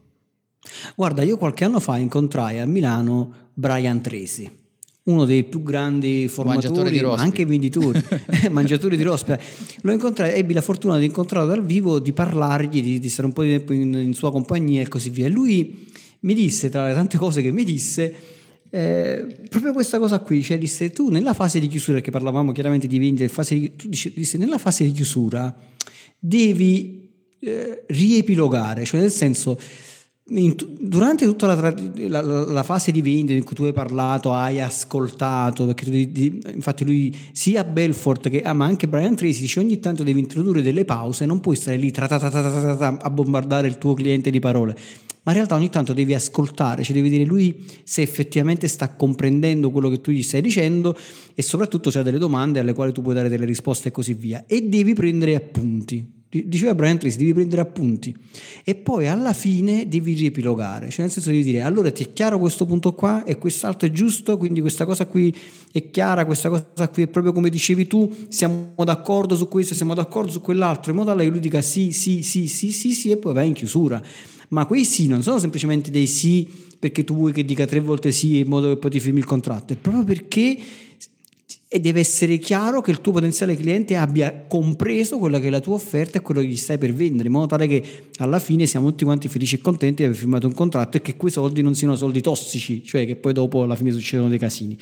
Guarda, 0.94 1.22
io 1.22 1.36
qualche 1.36 1.66
anno 1.66 1.78
fa 1.78 1.98
incontrai 1.98 2.60
a 2.60 2.64
Milano 2.64 3.50
Brian 3.52 4.00
Tracy 4.00 4.61
uno 5.04 5.24
dei 5.24 5.42
più 5.44 5.62
grandi 5.62 6.28
formatori, 6.28 7.00
ma 7.00 7.14
anche 7.14 7.44
venditori, 7.44 8.00
mangiatori 8.50 8.96
di 8.96 9.02
rospi. 9.02 9.34
Lo 9.80 9.92
incontrai, 9.92 10.34
ebbi 10.34 10.54
la 10.54 10.60
fortuna 10.60 10.98
di 10.98 11.06
incontrarlo 11.06 11.48
dal 11.48 11.64
vivo, 11.64 11.98
di 11.98 12.12
parlargli, 12.12 12.82
di, 12.82 13.00
di 13.00 13.08
stare 13.08 13.26
un 13.26 13.32
po' 13.32 13.42
di 13.42 13.50
tempo 13.50 13.72
in, 13.72 13.92
in, 13.94 14.14
sua 14.14 14.30
compagnia 14.30 14.80
e 14.80 14.88
così 14.88 15.10
via. 15.10 15.26
E 15.26 15.30
lui 15.30 15.88
mi 16.20 16.34
disse, 16.34 16.68
tra 16.68 16.86
le 16.86 16.94
tante 16.94 17.18
cose 17.18 17.42
che 17.42 17.50
mi 17.50 17.64
disse, 17.64 18.14
eh, 18.70 19.26
proprio 19.48 19.72
questa 19.72 19.98
cosa 19.98 20.20
qui, 20.20 20.42
cioè 20.42 20.56
disse 20.56 20.90
tu 20.90 21.10
nella 21.10 21.34
fase 21.34 21.58
di 21.58 21.66
chiusura, 21.66 21.94
perché 21.94 22.12
parlavamo 22.12 22.52
chiaramente 22.52 22.86
di 22.86 22.98
vendita, 22.98 23.28
fase 23.32 23.58
di, 23.58 23.74
tu 23.74 23.88
dice, 23.88 24.12
disse 24.14 24.38
nella 24.38 24.58
fase 24.58 24.84
di 24.84 24.92
chiusura 24.92 25.54
devi 26.18 27.10
eh, 27.40 27.82
riepilogare, 27.88 28.84
cioè 28.84 29.00
nel 29.00 29.10
senso 29.10 29.58
in, 30.28 30.54
durante 30.78 31.24
tutta 31.24 31.46
la, 31.46 31.74
la, 32.08 32.20
la, 32.20 32.62
fase 32.62 32.92
di 32.92 33.02
vendita 33.02 33.32
in 33.32 33.44
cui 33.44 33.56
tu 33.56 33.64
hai 33.64 33.72
parlato, 33.72 34.32
hai 34.32 34.60
ascoltato, 34.60 35.66
perché 35.66 35.84
tu, 35.84 35.90
di, 35.90 36.40
infatti 36.54 36.84
lui 36.84 37.14
sia 37.32 37.64
Belfort 37.64 38.30
che 38.30 38.40
ah, 38.42 38.52
ma 38.52 38.64
anche 38.64 38.86
Brian 38.86 39.16
Tracy 39.16 39.40
dice 39.40 39.58
ogni 39.58 39.80
tanto 39.80 40.04
devi 40.04 40.20
introdurre 40.20 40.62
delle 40.62 40.84
pause, 40.84 41.26
non 41.26 41.40
puoi 41.40 41.56
stare 41.56 41.76
lì 41.76 41.90
tra, 41.90 42.06
tra, 42.06 42.18
tra, 42.18 42.98
a 43.00 43.10
bombardare 43.10 43.66
il 43.66 43.78
tuo 43.78 43.94
cliente 43.94 44.30
di 44.30 44.38
parole, 44.38 44.76
ma 45.24 45.32
in 45.32 45.38
realtà 45.38 45.56
ogni 45.56 45.70
tanto 45.70 45.92
devi 45.92 46.14
ascoltare, 46.14 46.84
cioè 46.84 46.94
devi 46.94 47.10
dire 47.10 47.24
lui 47.24 47.64
se 47.82 48.02
effettivamente 48.02 48.68
sta 48.68 48.94
comprendendo 48.94 49.70
quello 49.70 49.88
che 49.88 50.00
tu 50.00 50.12
gli 50.12 50.22
stai 50.22 50.40
dicendo 50.40 50.96
e 51.34 51.42
soprattutto 51.42 51.90
se 51.90 51.98
ha 51.98 52.02
delle 52.02 52.18
domande 52.18 52.60
alle 52.60 52.74
quali 52.74 52.92
tu 52.92 53.02
puoi 53.02 53.14
dare 53.14 53.28
delle 53.28 53.44
risposte 53.44 53.88
e 53.88 53.90
così 53.90 54.14
via. 54.14 54.44
E 54.46 54.62
devi 54.62 54.94
prendere 54.94 55.34
appunti 55.34 56.21
diceva 56.32 56.74
Brian 56.74 56.98
Tracy, 56.98 57.18
devi 57.18 57.34
prendere 57.34 57.60
appunti 57.60 58.16
e 58.64 58.74
poi 58.74 59.06
alla 59.06 59.34
fine 59.34 59.86
devi 59.86 60.14
riepilogare, 60.14 60.88
cioè 60.88 61.02
nel 61.02 61.10
senso 61.10 61.30
devi 61.30 61.42
dire 61.42 61.60
allora 61.60 61.90
ti 61.90 62.04
è 62.04 62.12
chiaro 62.12 62.38
questo 62.38 62.64
punto 62.64 62.94
qua 62.94 63.24
e 63.24 63.36
quest'altro 63.36 63.86
è 63.86 63.90
giusto, 63.90 64.38
quindi 64.38 64.62
questa 64.62 64.86
cosa 64.86 65.06
qui 65.06 65.34
è 65.70 65.90
chiara, 65.90 66.24
questa 66.24 66.48
cosa 66.48 66.88
qui 66.88 67.02
è 67.02 67.06
proprio 67.06 67.32
come 67.34 67.50
dicevi 67.50 67.86
tu, 67.86 68.10
siamo 68.28 68.72
d'accordo 68.84 69.36
su 69.36 69.46
questo, 69.48 69.74
siamo 69.74 69.92
d'accordo 69.92 70.30
su 70.30 70.40
quell'altro, 70.40 70.90
in 70.90 70.96
modo 70.96 71.10
tale 71.10 71.24
che 71.24 71.30
lui 71.30 71.40
dica 71.40 71.60
sì, 71.60 71.92
sì, 71.92 72.22
sì, 72.22 72.46
sì, 72.46 72.72
sì, 72.72 72.92
sì 72.92 73.10
e 73.10 73.18
poi 73.18 73.34
vai 73.34 73.48
in 73.48 73.52
chiusura. 73.52 74.02
Ma 74.48 74.66
quei 74.66 74.84
sì 74.84 75.06
non 75.06 75.22
sono 75.22 75.38
semplicemente 75.38 75.90
dei 75.90 76.06
sì 76.06 76.46
perché 76.78 77.04
tu 77.04 77.14
vuoi 77.14 77.32
che 77.32 77.44
dica 77.44 77.64
tre 77.64 77.80
volte 77.80 78.10
sì 78.10 78.38
in 78.38 78.48
modo 78.48 78.68
che 78.68 78.76
poi 78.76 78.90
ti 78.90 79.00
firmi 79.00 79.18
il 79.18 79.24
contratto, 79.24 79.72
è 79.72 79.76
proprio 79.76 80.04
perché 80.04 80.58
e 81.68 81.80
deve 81.80 82.00
essere 82.00 82.38
chiaro 82.38 82.80
che 82.80 82.90
il 82.90 83.00
tuo 83.00 83.12
potenziale 83.12 83.56
cliente 83.56 83.96
abbia 83.96 84.44
compreso 84.46 85.18
quella 85.18 85.40
che 85.40 85.46
è 85.46 85.50
la 85.50 85.60
tua 85.60 85.74
offerta 85.74 86.18
e 86.18 86.20
quello 86.20 86.40
che 86.40 86.46
gli 86.46 86.56
stai 86.56 86.78
per 86.78 86.92
vendere, 86.92 87.28
in 87.28 87.34
modo 87.34 87.46
tale 87.46 87.66
che 87.66 88.08
alla 88.18 88.38
fine 88.38 88.66
siamo 88.66 88.90
tutti 88.90 89.04
quanti 89.04 89.28
felici 89.28 89.56
e 89.56 89.60
contenti 89.60 90.02
di 90.02 90.04
aver 90.04 90.16
firmato 90.16 90.46
un 90.46 90.54
contratto 90.54 90.96
e 90.96 91.02
che 91.02 91.16
quei 91.16 91.32
soldi 91.32 91.62
non 91.62 91.74
siano 91.74 91.96
soldi 91.96 92.20
tossici, 92.20 92.84
cioè 92.84 93.06
che 93.06 93.16
poi 93.16 93.32
dopo 93.32 93.62
alla 93.62 93.76
fine 93.76 93.92
succedono 93.92 94.28
dei 94.28 94.38
casini. 94.38 94.76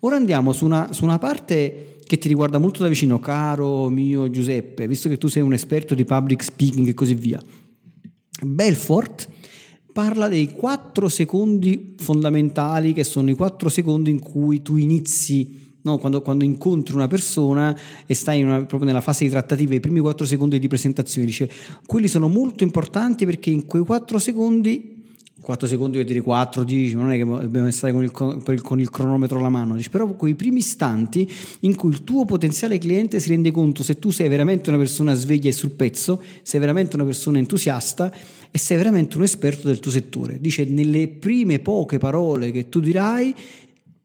Ora 0.00 0.16
andiamo 0.16 0.52
su 0.52 0.64
una, 0.64 0.92
su 0.92 1.04
una 1.04 1.18
parte 1.18 1.98
che 2.06 2.18
ti 2.18 2.28
riguarda 2.28 2.58
molto 2.58 2.82
da 2.82 2.88
vicino, 2.88 3.18
caro 3.18 3.88
mio 3.88 4.30
Giuseppe, 4.30 4.86
visto 4.86 5.08
che 5.08 5.18
tu 5.18 5.26
sei 5.26 5.42
un 5.42 5.52
esperto 5.52 5.94
di 5.94 6.04
public 6.04 6.42
speaking 6.42 6.86
e 6.86 6.94
così 6.94 7.14
via. 7.14 7.42
Belfort 8.42 9.28
parla 9.92 10.28
dei 10.28 10.52
quattro 10.52 11.08
secondi 11.08 11.94
fondamentali 11.96 12.92
che 12.92 13.02
sono 13.02 13.30
i 13.30 13.34
quattro 13.34 13.70
secondi 13.70 14.10
in 14.10 14.20
cui 14.20 14.60
tu 14.60 14.76
inizi 14.76 15.65
No, 15.86 15.98
quando, 15.98 16.20
quando, 16.20 16.42
incontri 16.42 16.96
una 16.96 17.06
persona 17.06 17.78
e 18.06 18.14
stai 18.14 18.42
una, 18.42 18.56
proprio 18.64 18.86
nella 18.86 19.00
fase 19.00 19.22
di 19.22 19.30
trattativa, 19.30 19.72
i 19.72 19.78
primi 19.78 20.00
4 20.00 20.26
secondi 20.26 20.58
di 20.58 20.66
presentazione, 20.66 21.28
dice, 21.28 21.48
quelli 21.86 22.08
sono 22.08 22.28
molto 22.28 22.64
importanti 22.64 23.24
perché 23.24 23.50
in 23.50 23.66
quei 23.66 23.84
4 23.84 24.18
secondi, 24.18 25.04
4 25.40 25.68
secondi 25.68 25.94
vuol 25.98 26.08
dire 26.08 26.22
4, 26.22 26.64
10, 26.64 26.94
non 26.96 27.12
è 27.12 27.16
che 27.16 27.24
dobbiamo 27.24 27.70
stare 27.70 27.92
con 27.92 28.02
il, 28.02 28.10
con 28.62 28.80
il 28.80 28.90
cronometro 28.90 29.38
alla 29.38 29.48
mano, 29.48 29.76
dice, 29.76 29.88
però 29.88 30.08
quei 30.14 30.34
primi 30.34 30.58
istanti 30.58 31.32
in 31.60 31.76
cui 31.76 31.90
il 31.90 32.02
tuo 32.02 32.24
potenziale 32.24 32.78
cliente 32.78 33.20
si 33.20 33.28
rende 33.28 33.52
conto 33.52 33.84
se 33.84 33.96
tu 34.00 34.10
sei 34.10 34.28
veramente 34.28 34.70
una 34.70 34.78
persona 34.78 35.14
sveglia 35.14 35.50
e 35.50 35.52
sul 35.52 35.70
pezzo, 35.70 36.20
sei 36.42 36.58
veramente 36.58 36.96
una 36.96 37.04
persona 37.04 37.38
entusiasta 37.38 38.12
e 38.50 38.58
sei 38.58 38.76
veramente 38.76 39.16
un 39.18 39.22
esperto 39.22 39.68
del 39.68 39.78
tuo 39.78 39.92
settore. 39.92 40.40
Dice, 40.40 40.64
nelle 40.64 41.06
prime 41.06 41.60
poche 41.60 41.98
parole 41.98 42.50
che 42.50 42.68
tu 42.68 42.80
dirai, 42.80 43.32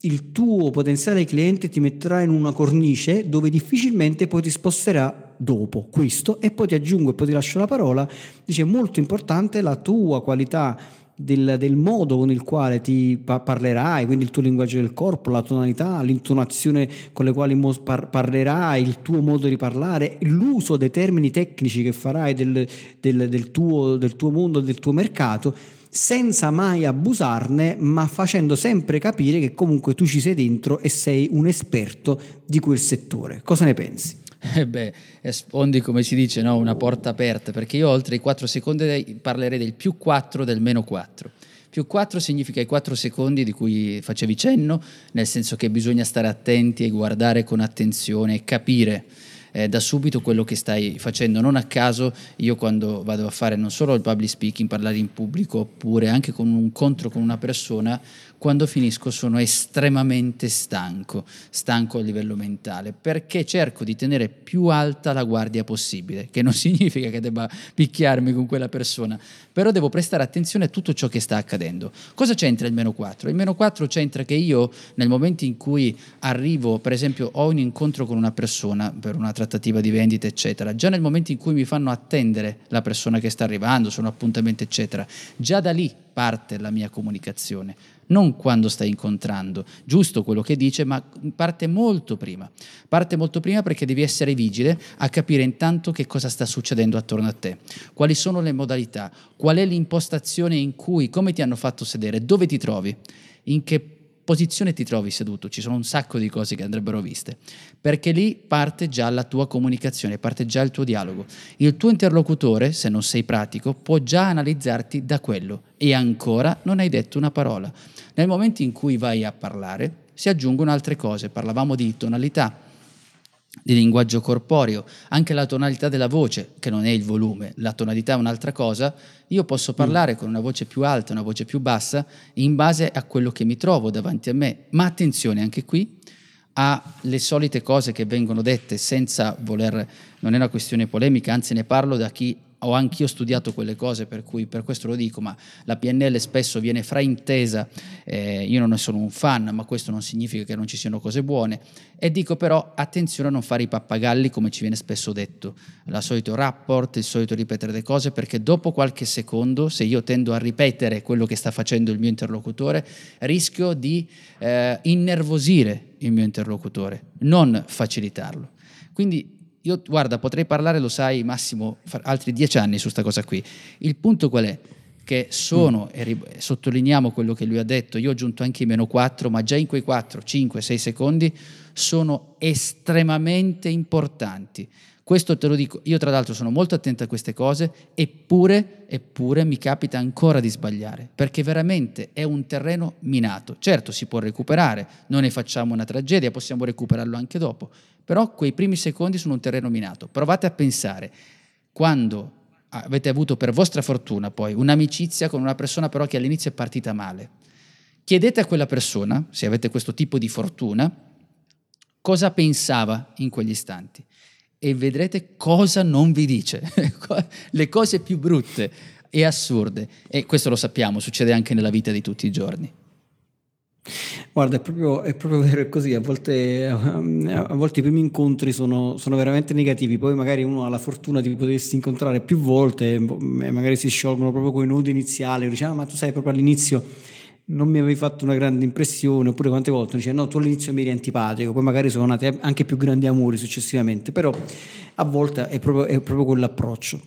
il 0.01 0.31
tuo 0.31 0.71
potenziale 0.71 1.25
cliente 1.25 1.69
ti 1.69 1.79
metterà 1.79 2.21
in 2.21 2.29
una 2.29 2.53
cornice 2.53 3.29
dove 3.29 3.49
difficilmente 3.49 4.27
poi 4.27 4.41
ti 4.41 4.49
sposterà 4.49 5.33
dopo 5.37 5.87
questo 5.91 6.39
e 6.39 6.51
poi 6.51 6.67
ti 6.67 6.75
aggiungo 6.75 7.11
e 7.11 7.13
poi 7.13 7.27
ti 7.27 7.33
lascio 7.33 7.59
la 7.59 7.67
parola, 7.67 8.07
dice 8.43 8.63
molto 8.63 8.99
importante 8.99 9.61
la 9.61 9.75
tua 9.75 10.23
qualità 10.23 10.77
del, 11.13 11.55
del 11.59 11.75
modo 11.75 12.17
con 12.17 12.31
il 12.31 12.41
quale 12.41 12.81
ti 12.81 13.19
pa- 13.23 13.39
parlerai, 13.39 14.05
quindi 14.05 14.23
il 14.23 14.31
tuo 14.31 14.41
linguaggio 14.41 14.77
del 14.77 14.93
corpo, 14.93 15.29
la 15.29 15.43
tonalità, 15.43 16.01
l'intonazione 16.01 16.89
con 17.13 17.25
le 17.25 17.33
quali 17.33 17.59
par- 17.83 18.09
parlerai, 18.09 18.81
il 18.81 19.01
tuo 19.03 19.21
modo 19.21 19.47
di 19.47 19.57
parlare, 19.57 20.17
l'uso 20.21 20.77
dei 20.77 20.89
termini 20.89 21.29
tecnici 21.29 21.83
che 21.83 21.91
farai 21.91 22.33
del, 22.33 22.67
del, 22.99 23.29
del, 23.29 23.51
tuo, 23.51 23.97
del 23.97 24.15
tuo 24.15 24.31
mondo, 24.31 24.61
del 24.61 24.79
tuo 24.79 24.93
mercato 24.93 25.55
senza 25.93 26.51
mai 26.51 26.85
abusarne, 26.85 27.75
ma 27.77 28.07
facendo 28.07 28.55
sempre 28.55 28.97
capire 28.97 29.41
che 29.41 29.53
comunque 29.53 29.93
tu 29.93 30.05
ci 30.05 30.21
sei 30.21 30.33
dentro 30.33 30.79
e 30.79 30.87
sei 30.87 31.27
un 31.33 31.47
esperto 31.47 32.19
di 32.45 32.59
quel 32.59 32.79
settore. 32.79 33.41
Cosa 33.43 33.65
ne 33.65 33.73
pensi? 33.73 34.19
Eh 34.55 34.65
beh, 34.65 34.93
sfondi 35.29 35.81
come 35.81 36.01
si 36.01 36.15
dice, 36.15 36.41
no? 36.41 36.57
una 36.57 36.75
porta 36.75 37.09
aperta, 37.09 37.51
perché 37.51 37.77
io 37.77 37.89
oltre 37.89 38.15
i 38.15 38.19
4 38.19 38.47
secondi 38.47 39.19
parlerei 39.21 39.59
del 39.59 39.73
più 39.73 39.97
4 39.97 40.45
del 40.45 40.61
meno 40.61 40.83
4. 40.83 41.29
Più 41.69 41.85
4 41.85 42.19
significa 42.19 42.59
i 42.59 42.65
4 42.65 42.95
secondi 42.95 43.43
di 43.43 43.51
cui 43.51 44.01
facevi 44.01 44.35
cenno, 44.35 44.81
nel 45.11 45.27
senso 45.27 45.55
che 45.57 45.69
bisogna 45.69 46.03
stare 46.03 46.27
attenti 46.27 46.85
e 46.85 46.89
guardare 46.89 47.43
con 47.43 47.59
attenzione 47.59 48.35
e 48.35 48.43
capire 48.43 49.05
eh, 49.51 49.67
da 49.69 49.79
subito 49.79 50.21
quello 50.21 50.43
che 50.43 50.55
stai 50.55 50.97
facendo. 50.99 51.41
Non 51.41 51.55
a 51.55 51.63
caso 51.63 52.13
io 52.37 52.55
quando 52.55 53.03
vado 53.03 53.27
a 53.27 53.31
fare 53.31 53.55
non 53.55 53.71
solo 53.71 53.93
il 53.93 54.01
public 54.01 54.29
speaking, 54.29 54.69
parlare 54.69 54.97
in 54.97 55.11
pubblico, 55.13 55.59
oppure 55.59 56.09
anche 56.09 56.31
con 56.31 56.47
un 56.47 56.63
incontro 56.63 57.09
con 57.09 57.21
una 57.21 57.37
persona, 57.37 57.99
quando 58.41 58.65
finisco 58.65 59.11
sono 59.11 59.37
estremamente 59.37 60.49
stanco, 60.49 61.25
stanco 61.51 61.99
a 61.99 62.01
livello 62.01 62.35
mentale, 62.35 62.91
perché 62.91 63.45
cerco 63.45 63.83
di 63.83 63.95
tenere 63.95 64.29
più 64.29 64.65
alta 64.65 65.13
la 65.13 65.23
guardia 65.23 65.63
possibile, 65.63 66.29
che 66.31 66.41
non 66.41 66.51
significa 66.51 67.11
che 67.11 67.19
debba 67.19 67.47
picchiarmi 67.75 68.33
con 68.33 68.47
quella 68.47 68.67
persona, 68.67 69.19
però 69.53 69.69
devo 69.69 69.89
prestare 69.89 70.23
attenzione 70.23 70.65
a 70.65 70.69
tutto 70.69 70.91
ciò 70.93 71.07
che 71.07 71.19
sta 71.19 71.37
accadendo. 71.37 71.91
Cosa 72.15 72.33
c'entra 72.33 72.65
il 72.65 72.73
meno 72.73 72.93
4? 72.93 73.29
Il 73.29 73.35
meno 73.35 73.53
4 73.53 73.85
c'entra 73.85 74.23
che 74.23 74.33
io 74.33 74.71
nel 74.95 75.07
momento 75.07 75.45
in 75.45 75.55
cui 75.55 75.95
arrivo, 76.21 76.79
per 76.79 76.93
esempio, 76.93 77.29
ho 77.33 77.47
un 77.47 77.59
incontro 77.59 78.07
con 78.07 78.17
una 78.17 78.31
persona 78.31 78.91
per 78.91 79.15
una 79.15 79.33
trattativa 79.33 79.81
di 79.81 79.91
vendita, 79.91 80.25
eccetera, 80.25 80.73
già 80.73 80.89
nel 80.89 81.01
momento 81.01 81.31
in 81.31 81.37
cui 81.37 81.53
mi 81.53 81.65
fanno 81.65 81.91
attendere 81.91 82.61
la 82.69 82.81
persona 82.81 83.19
che 83.19 83.29
sta 83.29 83.43
arrivando, 83.43 83.91
sono 83.91 84.07
appuntamenti, 84.07 84.63
eccetera, 84.63 85.05
già 85.35 85.59
da 85.59 85.69
lì 85.69 85.93
parte 86.11 86.57
la 86.57 86.71
mia 86.71 86.89
comunicazione 86.89 87.99
non 88.11 88.35
quando 88.35 88.69
stai 88.69 88.89
incontrando. 88.89 89.65
Giusto 89.83 90.23
quello 90.23 90.41
che 90.41 90.55
dice, 90.55 90.83
ma 90.83 91.03
parte 91.35 91.67
molto 91.67 92.17
prima. 92.17 92.49
Parte 92.87 93.15
molto 93.15 93.39
prima 93.39 93.63
perché 93.63 93.85
devi 93.85 94.01
essere 94.03 94.35
vigile 94.35 94.79
a 94.97 95.09
capire 95.09 95.41
intanto 95.43 95.91
che 95.91 96.05
cosa 96.05 96.29
sta 96.29 96.45
succedendo 96.45 96.97
attorno 96.97 97.27
a 97.27 97.33
te, 97.33 97.57
quali 97.93 98.13
sono 98.13 98.41
le 98.41 98.51
modalità, 98.51 99.11
qual 99.35 99.57
è 99.57 99.65
l'impostazione 99.65 100.55
in 100.55 100.75
cui, 100.75 101.09
come 101.09 101.33
ti 101.33 101.41
hanno 101.41 101.55
fatto 101.55 101.83
sedere, 101.83 102.23
dove 102.23 102.45
ti 102.45 102.57
trovi, 102.57 102.95
in 103.45 103.63
che 103.63 103.79
posizione 104.23 104.71
ti 104.71 104.83
trovi 104.83 105.11
seduto, 105.11 105.49
ci 105.49 105.61
sono 105.61 105.75
un 105.75 105.83
sacco 105.83 106.17
di 106.17 106.29
cose 106.29 106.55
che 106.55 106.63
andrebbero 106.63 107.01
viste, 107.01 107.37
perché 107.79 108.11
lì 108.11 108.35
parte 108.35 108.87
già 108.87 109.09
la 109.09 109.23
tua 109.23 109.47
comunicazione, 109.47 110.19
parte 110.19 110.45
già 110.45 110.61
il 110.61 110.71
tuo 110.71 110.83
dialogo. 110.83 111.25
Il 111.57 111.75
tuo 111.75 111.89
interlocutore, 111.89 112.71
se 112.71 112.89
non 112.89 113.03
sei 113.03 113.23
pratico, 113.23 113.73
può 113.73 113.97
già 113.97 114.27
analizzarti 114.27 115.05
da 115.05 115.19
quello 115.19 115.63
e 115.75 115.93
ancora 115.93 116.59
non 116.63 116.79
hai 116.79 116.89
detto 116.89 117.17
una 117.17 117.31
parola. 117.31 117.71
Nel 118.13 118.27
momento 118.27 118.61
in 118.61 118.71
cui 118.71 118.97
vai 118.97 119.23
a 119.23 119.31
parlare, 119.31 120.01
si 120.13 120.29
aggiungono 120.29 120.71
altre 120.71 120.95
cose, 120.95 121.29
parlavamo 121.29 121.75
di 121.75 121.97
tonalità, 121.97 122.55
di 123.63 123.73
linguaggio 123.73 124.21
corporeo, 124.21 124.85
anche 125.09 125.33
la 125.33 125.45
tonalità 125.45 125.89
della 125.89 126.07
voce, 126.07 126.51
che 126.59 126.69
non 126.69 126.85
è 126.85 126.89
il 126.89 127.03
volume, 127.03 127.53
la 127.57 127.73
tonalità 127.73 128.13
è 128.13 128.17
un'altra 128.17 128.51
cosa, 128.51 128.93
io 129.27 129.43
posso 129.43 129.73
parlare 129.73 130.13
mm. 130.13 130.15
con 130.15 130.29
una 130.29 130.39
voce 130.39 130.65
più 130.65 130.83
alta, 130.83 131.13
una 131.13 131.21
voce 131.21 131.45
più 131.45 131.59
bassa, 131.59 132.05
in 132.35 132.55
base 132.55 132.89
a 132.89 133.03
quello 133.03 133.31
che 133.31 133.43
mi 133.43 133.57
trovo 133.57 133.91
davanti 133.91 134.29
a 134.29 134.33
me. 134.33 134.65
Ma 134.69 134.85
attenzione 134.85 135.41
anche 135.41 135.65
qui 135.65 135.99
alle 136.53 137.19
solite 137.19 137.61
cose 137.61 137.91
che 137.91 138.05
vengono 138.05 138.41
dette 138.41 138.77
senza 138.77 139.35
voler, 139.39 139.87
non 140.19 140.33
è 140.33 140.35
una 140.35 140.49
questione 140.49 140.87
polemica, 140.87 141.33
anzi 141.33 141.53
ne 141.53 141.63
parlo 141.63 141.95
da 141.97 142.09
chi 142.09 142.37
ho 142.63 142.73
anch'io 142.73 143.07
studiato 143.07 143.53
quelle 143.53 143.75
cose, 143.75 144.05
per 144.05 144.23
cui 144.23 144.45
per 144.45 144.63
questo 144.63 144.87
lo 144.87 144.95
dico, 144.95 145.19
ma 145.19 145.35
la 145.65 145.77
PNL 145.77 146.19
spesso 146.19 146.59
viene 146.59 146.83
fraintesa, 146.83 147.67
eh, 148.03 148.43
io 148.43 148.59
non 148.59 148.69
ne 148.69 148.77
sono 148.77 148.97
un 148.99 149.09
fan, 149.09 149.49
ma 149.51 149.63
questo 149.65 149.89
non 149.89 150.01
significa 150.03 150.43
che 150.43 150.55
non 150.55 150.67
ci 150.67 150.77
siano 150.77 150.99
cose 150.99 151.23
buone, 151.23 151.59
e 151.97 152.11
dico 152.11 152.35
però 152.35 152.73
attenzione 152.75 153.29
a 153.29 153.31
non 153.31 153.41
fare 153.41 153.63
i 153.63 153.67
pappagalli 153.67 154.29
come 154.29 154.51
ci 154.51 154.61
viene 154.61 154.75
spesso 154.75 155.11
detto, 155.11 155.55
la 155.85 156.01
solito 156.01 156.35
rapport, 156.35 156.97
il 156.97 157.03
solito 157.03 157.33
ripetere 157.33 157.71
le 157.71 157.81
cose, 157.81 158.11
perché 158.11 158.43
dopo 158.43 158.71
qualche 158.71 159.05
secondo, 159.05 159.67
se 159.67 159.83
io 159.83 160.03
tendo 160.03 160.33
a 160.33 160.37
ripetere 160.37 161.01
quello 161.01 161.25
che 161.25 161.35
sta 161.35 161.49
facendo 161.49 161.91
il 161.91 161.97
mio 161.97 162.09
interlocutore, 162.09 162.85
rischio 163.19 163.73
di 163.73 164.07
eh, 164.37 164.79
innervosire 164.83 165.93
il 165.99 166.11
mio 166.11 166.23
interlocutore, 166.23 167.05
non 167.19 167.63
facilitarlo. 167.65 168.49
Quindi 168.93 169.39
io, 169.63 169.81
guarda, 169.85 170.17
potrei 170.17 170.45
parlare, 170.45 170.79
lo 170.79 170.89
sai, 170.89 171.23
massimo 171.23 171.77
altri 172.03 172.33
dieci 172.33 172.57
anni 172.57 172.77
su 172.77 172.83
questa 172.83 173.03
cosa 173.03 173.23
qui. 173.23 173.43
Il 173.79 173.95
punto 173.95 174.29
qual 174.29 174.45
è? 174.45 174.59
Che 175.03 175.27
sono, 175.29 175.85
mm. 175.85 175.99
e 175.99 176.17
sottolineiamo 176.37 177.11
quello 177.11 177.33
che 177.33 177.45
lui 177.45 177.57
ha 177.57 177.63
detto, 177.63 177.97
io 177.97 178.09
ho 178.09 178.11
aggiunto 178.11 178.43
anche 178.43 178.63
i 178.63 178.65
meno 178.65 178.87
4, 178.87 179.29
ma 179.29 179.43
già 179.43 179.55
in 179.55 179.67
quei 179.67 179.83
4, 179.83 180.23
5, 180.23 180.61
6 180.61 180.77
secondi 180.77 181.37
sono 181.73 182.35
estremamente 182.39 183.69
importanti. 183.69 184.67
Questo 185.11 185.37
te 185.37 185.47
lo 185.47 185.55
dico, 185.55 185.81
io 185.83 185.97
tra 185.97 186.09
l'altro 186.09 186.33
sono 186.33 186.51
molto 186.51 186.73
attento 186.73 187.03
a 187.03 187.07
queste 187.07 187.33
cose, 187.33 187.89
eppure, 187.95 188.85
eppure 188.87 189.43
mi 189.43 189.57
capita 189.57 189.97
ancora 189.97 190.39
di 190.39 190.47
sbagliare, 190.47 191.09
perché 191.13 191.43
veramente 191.43 192.11
è 192.13 192.23
un 192.23 192.45
terreno 192.45 192.93
minato. 192.99 193.57
Certo, 193.59 193.91
si 193.91 194.05
può 194.05 194.19
recuperare, 194.19 194.87
non 195.07 195.23
ne 195.23 195.29
facciamo 195.29 195.73
una 195.73 195.83
tragedia, 195.83 196.31
possiamo 196.31 196.63
recuperarlo 196.63 197.17
anche 197.17 197.37
dopo, 197.39 197.71
però 198.05 198.31
quei 198.33 198.53
primi 198.53 198.77
secondi 198.77 199.17
sono 199.17 199.33
un 199.33 199.41
terreno 199.41 199.67
minato. 199.67 200.07
Provate 200.07 200.45
a 200.45 200.51
pensare, 200.51 201.11
quando 201.73 202.31
avete 202.69 203.09
avuto 203.09 203.35
per 203.35 203.51
vostra 203.51 203.81
fortuna 203.81 204.31
poi 204.31 204.53
un'amicizia 204.53 205.27
con 205.27 205.41
una 205.41 205.55
persona 205.55 205.89
però 205.89 206.05
che 206.05 206.15
all'inizio 206.15 206.51
è 206.51 206.53
partita 206.53 206.93
male, 206.93 207.31
chiedete 208.05 208.39
a 208.39 208.45
quella 208.45 208.65
persona, 208.65 209.27
se 209.29 209.45
avete 209.45 209.69
questo 209.69 209.93
tipo 209.93 210.17
di 210.17 210.29
fortuna, 210.29 210.89
cosa 211.99 212.31
pensava 212.31 213.11
in 213.17 213.29
quegli 213.29 213.49
istanti 213.49 214.05
e 214.63 214.75
vedrete 214.75 215.29
cosa 215.37 215.81
non 215.81 216.11
vi 216.11 216.27
dice, 216.27 216.61
le 217.49 217.67
cose 217.67 217.99
più 217.99 218.19
brutte 218.19 218.71
e 219.09 219.25
assurde. 219.25 219.87
E 220.07 220.27
questo 220.27 220.49
lo 220.49 220.55
sappiamo, 220.55 220.99
succede 220.99 221.33
anche 221.33 221.55
nella 221.55 221.71
vita 221.71 221.89
di 221.89 221.99
tutti 221.99 222.27
i 222.27 222.31
giorni. 222.31 222.71
Guarda, 224.31 224.57
è 224.57 224.59
proprio, 224.59 225.01
è 225.01 225.15
proprio 225.15 225.41
vero, 225.41 225.61
è 225.61 225.67
così. 225.67 225.95
A 225.95 225.99
volte, 225.99 226.67
a 226.67 227.55
volte 227.55 227.79
i 227.79 227.81
primi 227.81 228.01
incontri 228.01 228.51
sono, 228.51 228.97
sono, 228.97 229.15
veramente 229.15 229.55
negativi, 229.55 229.97
poi 229.97 230.13
magari 230.13 230.43
uno 230.43 230.63
ha 230.63 230.69
la 230.69 230.77
fortuna 230.77 231.21
di 231.21 231.35
potersi 231.35 231.73
incontrare 231.73 232.21
più 232.21 232.37
volte 232.37 232.93
e 232.93 232.99
magari 232.99 233.75
si 233.75 233.89
sciolgono 233.89 234.29
proprio 234.29 234.51
con 234.51 234.63
i 234.63 234.67
nodi 234.67 234.91
iniziali. 234.91 235.49
Dice, 235.49 235.65
ah, 235.65 235.73
ma 235.73 235.87
tu 235.87 235.95
sai, 235.95 236.11
proprio 236.11 236.33
all'inizio 236.33 236.85
non 237.45 237.67
mi 237.67 237.79
avevi 237.79 237.95
fatto 237.95 238.23
una 238.23 238.35
grande 238.35 238.63
impressione, 238.65 239.29
oppure 239.29 239.49
quante 239.49 239.71
volte 239.71 239.97
dice, 239.97 240.11
no, 240.11 240.27
tu 240.27 240.37
all'inizio 240.37 240.73
mi 240.73 240.81
eri 240.81 240.91
antipatico, 240.91 241.51
poi 241.53 241.63
magari 241.63 241.89
sono 241.89 242.05
nati 242.05 242.27
anche 242.39 242.65
più 242.65 242.77
grandi 242.77 243.07
amori 243.07 243.37
successivamente, 243.37 244.11
però 244.11 244.33
a 244.95 245.03
volte 245.03 245.47
è 245.47 245.59
proprio, 245.59 245.85
è 245.85 245.99
proprio 245.99 246.25
quell'approccio. 246.25 247.01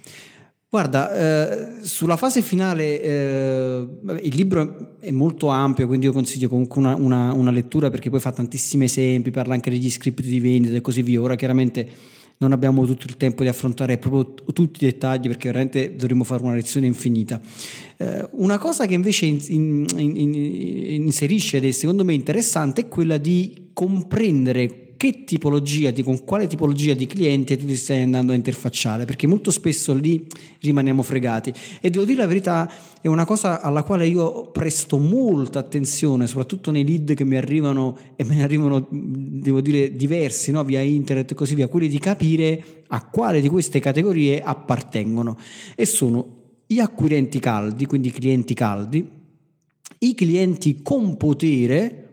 Guarda, 0.74 1.14
eh, 1.14 1.84
sulla 1.84 2.16
fase 2.16 2.42
finale 2.42 3.00
eh, 3.00 3.86
il 4.22 4.34
libro 4.34 4.96
è 4.98 5.12
molto 5.12 5.46
ampio, 5.46 5.86
quindi 5.86 6.06
io 6.06 6.12
consiglio 6.12 6.48
comunque 6.48 6.80
una, 6.80 6.96
una, 6.96 7.32
una, 7.32 7.52
lettura 7.52 7.90
perché 7.90 8.10
poi 8.10 8.18
fa 8.18 8.32
tantissimi 8.32 8.86
esempi, 8.86 9.30
parla 9.30 9.54
anche 9.54 9.70
degli 9.70 9.88
script 9.88 10.22
di 10.22 10.40
vendita 10.40 10.74
e 10.74 10.80
così 10.80 11.02
via. 11.02 11.20
Ora 11.20 11.36
chiaramente 11.36 11.88
non 12.38 12.52
abbiamo 12.52 12.84
tutto 12.84 13.06
il 13.06 13.16
tempo 13.16 13.42
di 13.42 13.48
affrontare 13.48 13.98
proprio 13.98 14.34
tutti 14.52 14.84
i 14.84 14.90
dettagli 14.90 15.28
perché 15.28 15.48
veramente 15.48 15.94
dovremmo 15.94 16.24
fare 16.24 16.42
una 16.42 16.54
lezione 16.54 16.86
infinita. 16.86 17.40
Eh, 17.96 18.28
una 18.32 18.58
cosa 18.58 18.86
che 18.86 18.94
invece 18.94 19.26
in, 19.26 19.38
in, 19.48 19.86
in, 19.96 20.34
inserisce 20.34 21.58
ed 21.58 21.64
è 21.64 21.70
secondo 21.70 22.04
me 22.04 22.12
interessante 22.12 22.82
è 22.82 22.88
quella 22.88 23.18
di 23.18 23.70
comprendere 23.72 24.83
che 25.04 25.24
tipologia, 25.24 25.90
di, 25.90 26.02
con 26.02 26.24
quale 26.24 26.46
tipologia 26.46 26.94
di 26.94 27.06
cliente 27.06 27.58
tu 27.58 27.66
ti 27.66 27.76
stai 27.76 28.00
andando 28.00 28.32
a 28.32 28.36
interfacciare, 28.36 29.04
perché 29.04 29.26
molto 29.26 29.50
spesso 29.50 29.92
lì 29.92 30.26
rimaniamo 30.60 31.02
fregati. 31.02 31.52
E 31.82 31.90
devo 31.90 32.06
dire 32.06 32.20
la 32.20 32.26
verità, 32.26 32.72
è 33.02 33.06
una 33.08 33.26
cosa 33.26 33.60
alla 33.60 33.82
quale 33.82 34.06
io 34.06 34.50
presto 34.50 34.96
molta 34.96 35.58
attenzione, 35.58 36.26
soprattutto 36.26 36.70
nei 36.70 36.86
lead 36.86 37.12
che 37.12 37.24
mi 37.24 37.36
arrivano, 37.36 37.98
e 38.16 38.24
me 38.24 38.36
ne 38.36 38.44
arrivano, 38.44 38.86
devo 38.88 39.60
dire, 39.60 39.94
diversi, 39.94 40.52
no? 40.52 40.64
via 40.64 40.80
internet 40.80 41.32
e 41.32 41.34
così 41.34 41.54
via, 41.54 41.68
quelli 41.68 41.88
di 41.88 41.98
capire 41.98 42.84
a 42.86 43.04
quale 43.04 43.42
di 43.42 43.50
queste 43.50 43.80
categorie 43.80 44.40
appartengono. 44.40 45.36
E 45.74 45.84
sono 45.84 46.26
gli 46.66 46.78
acquirenti 46.78 47.40
caldi, 47.40 47.84
quindi 47.84 48.10
clienti 48.10 48.54
caldi, 48.54 49.06
i 49.98 50.14
clienti 50.14 50.80
con 50.80 51.18
potere, 51.18 52.03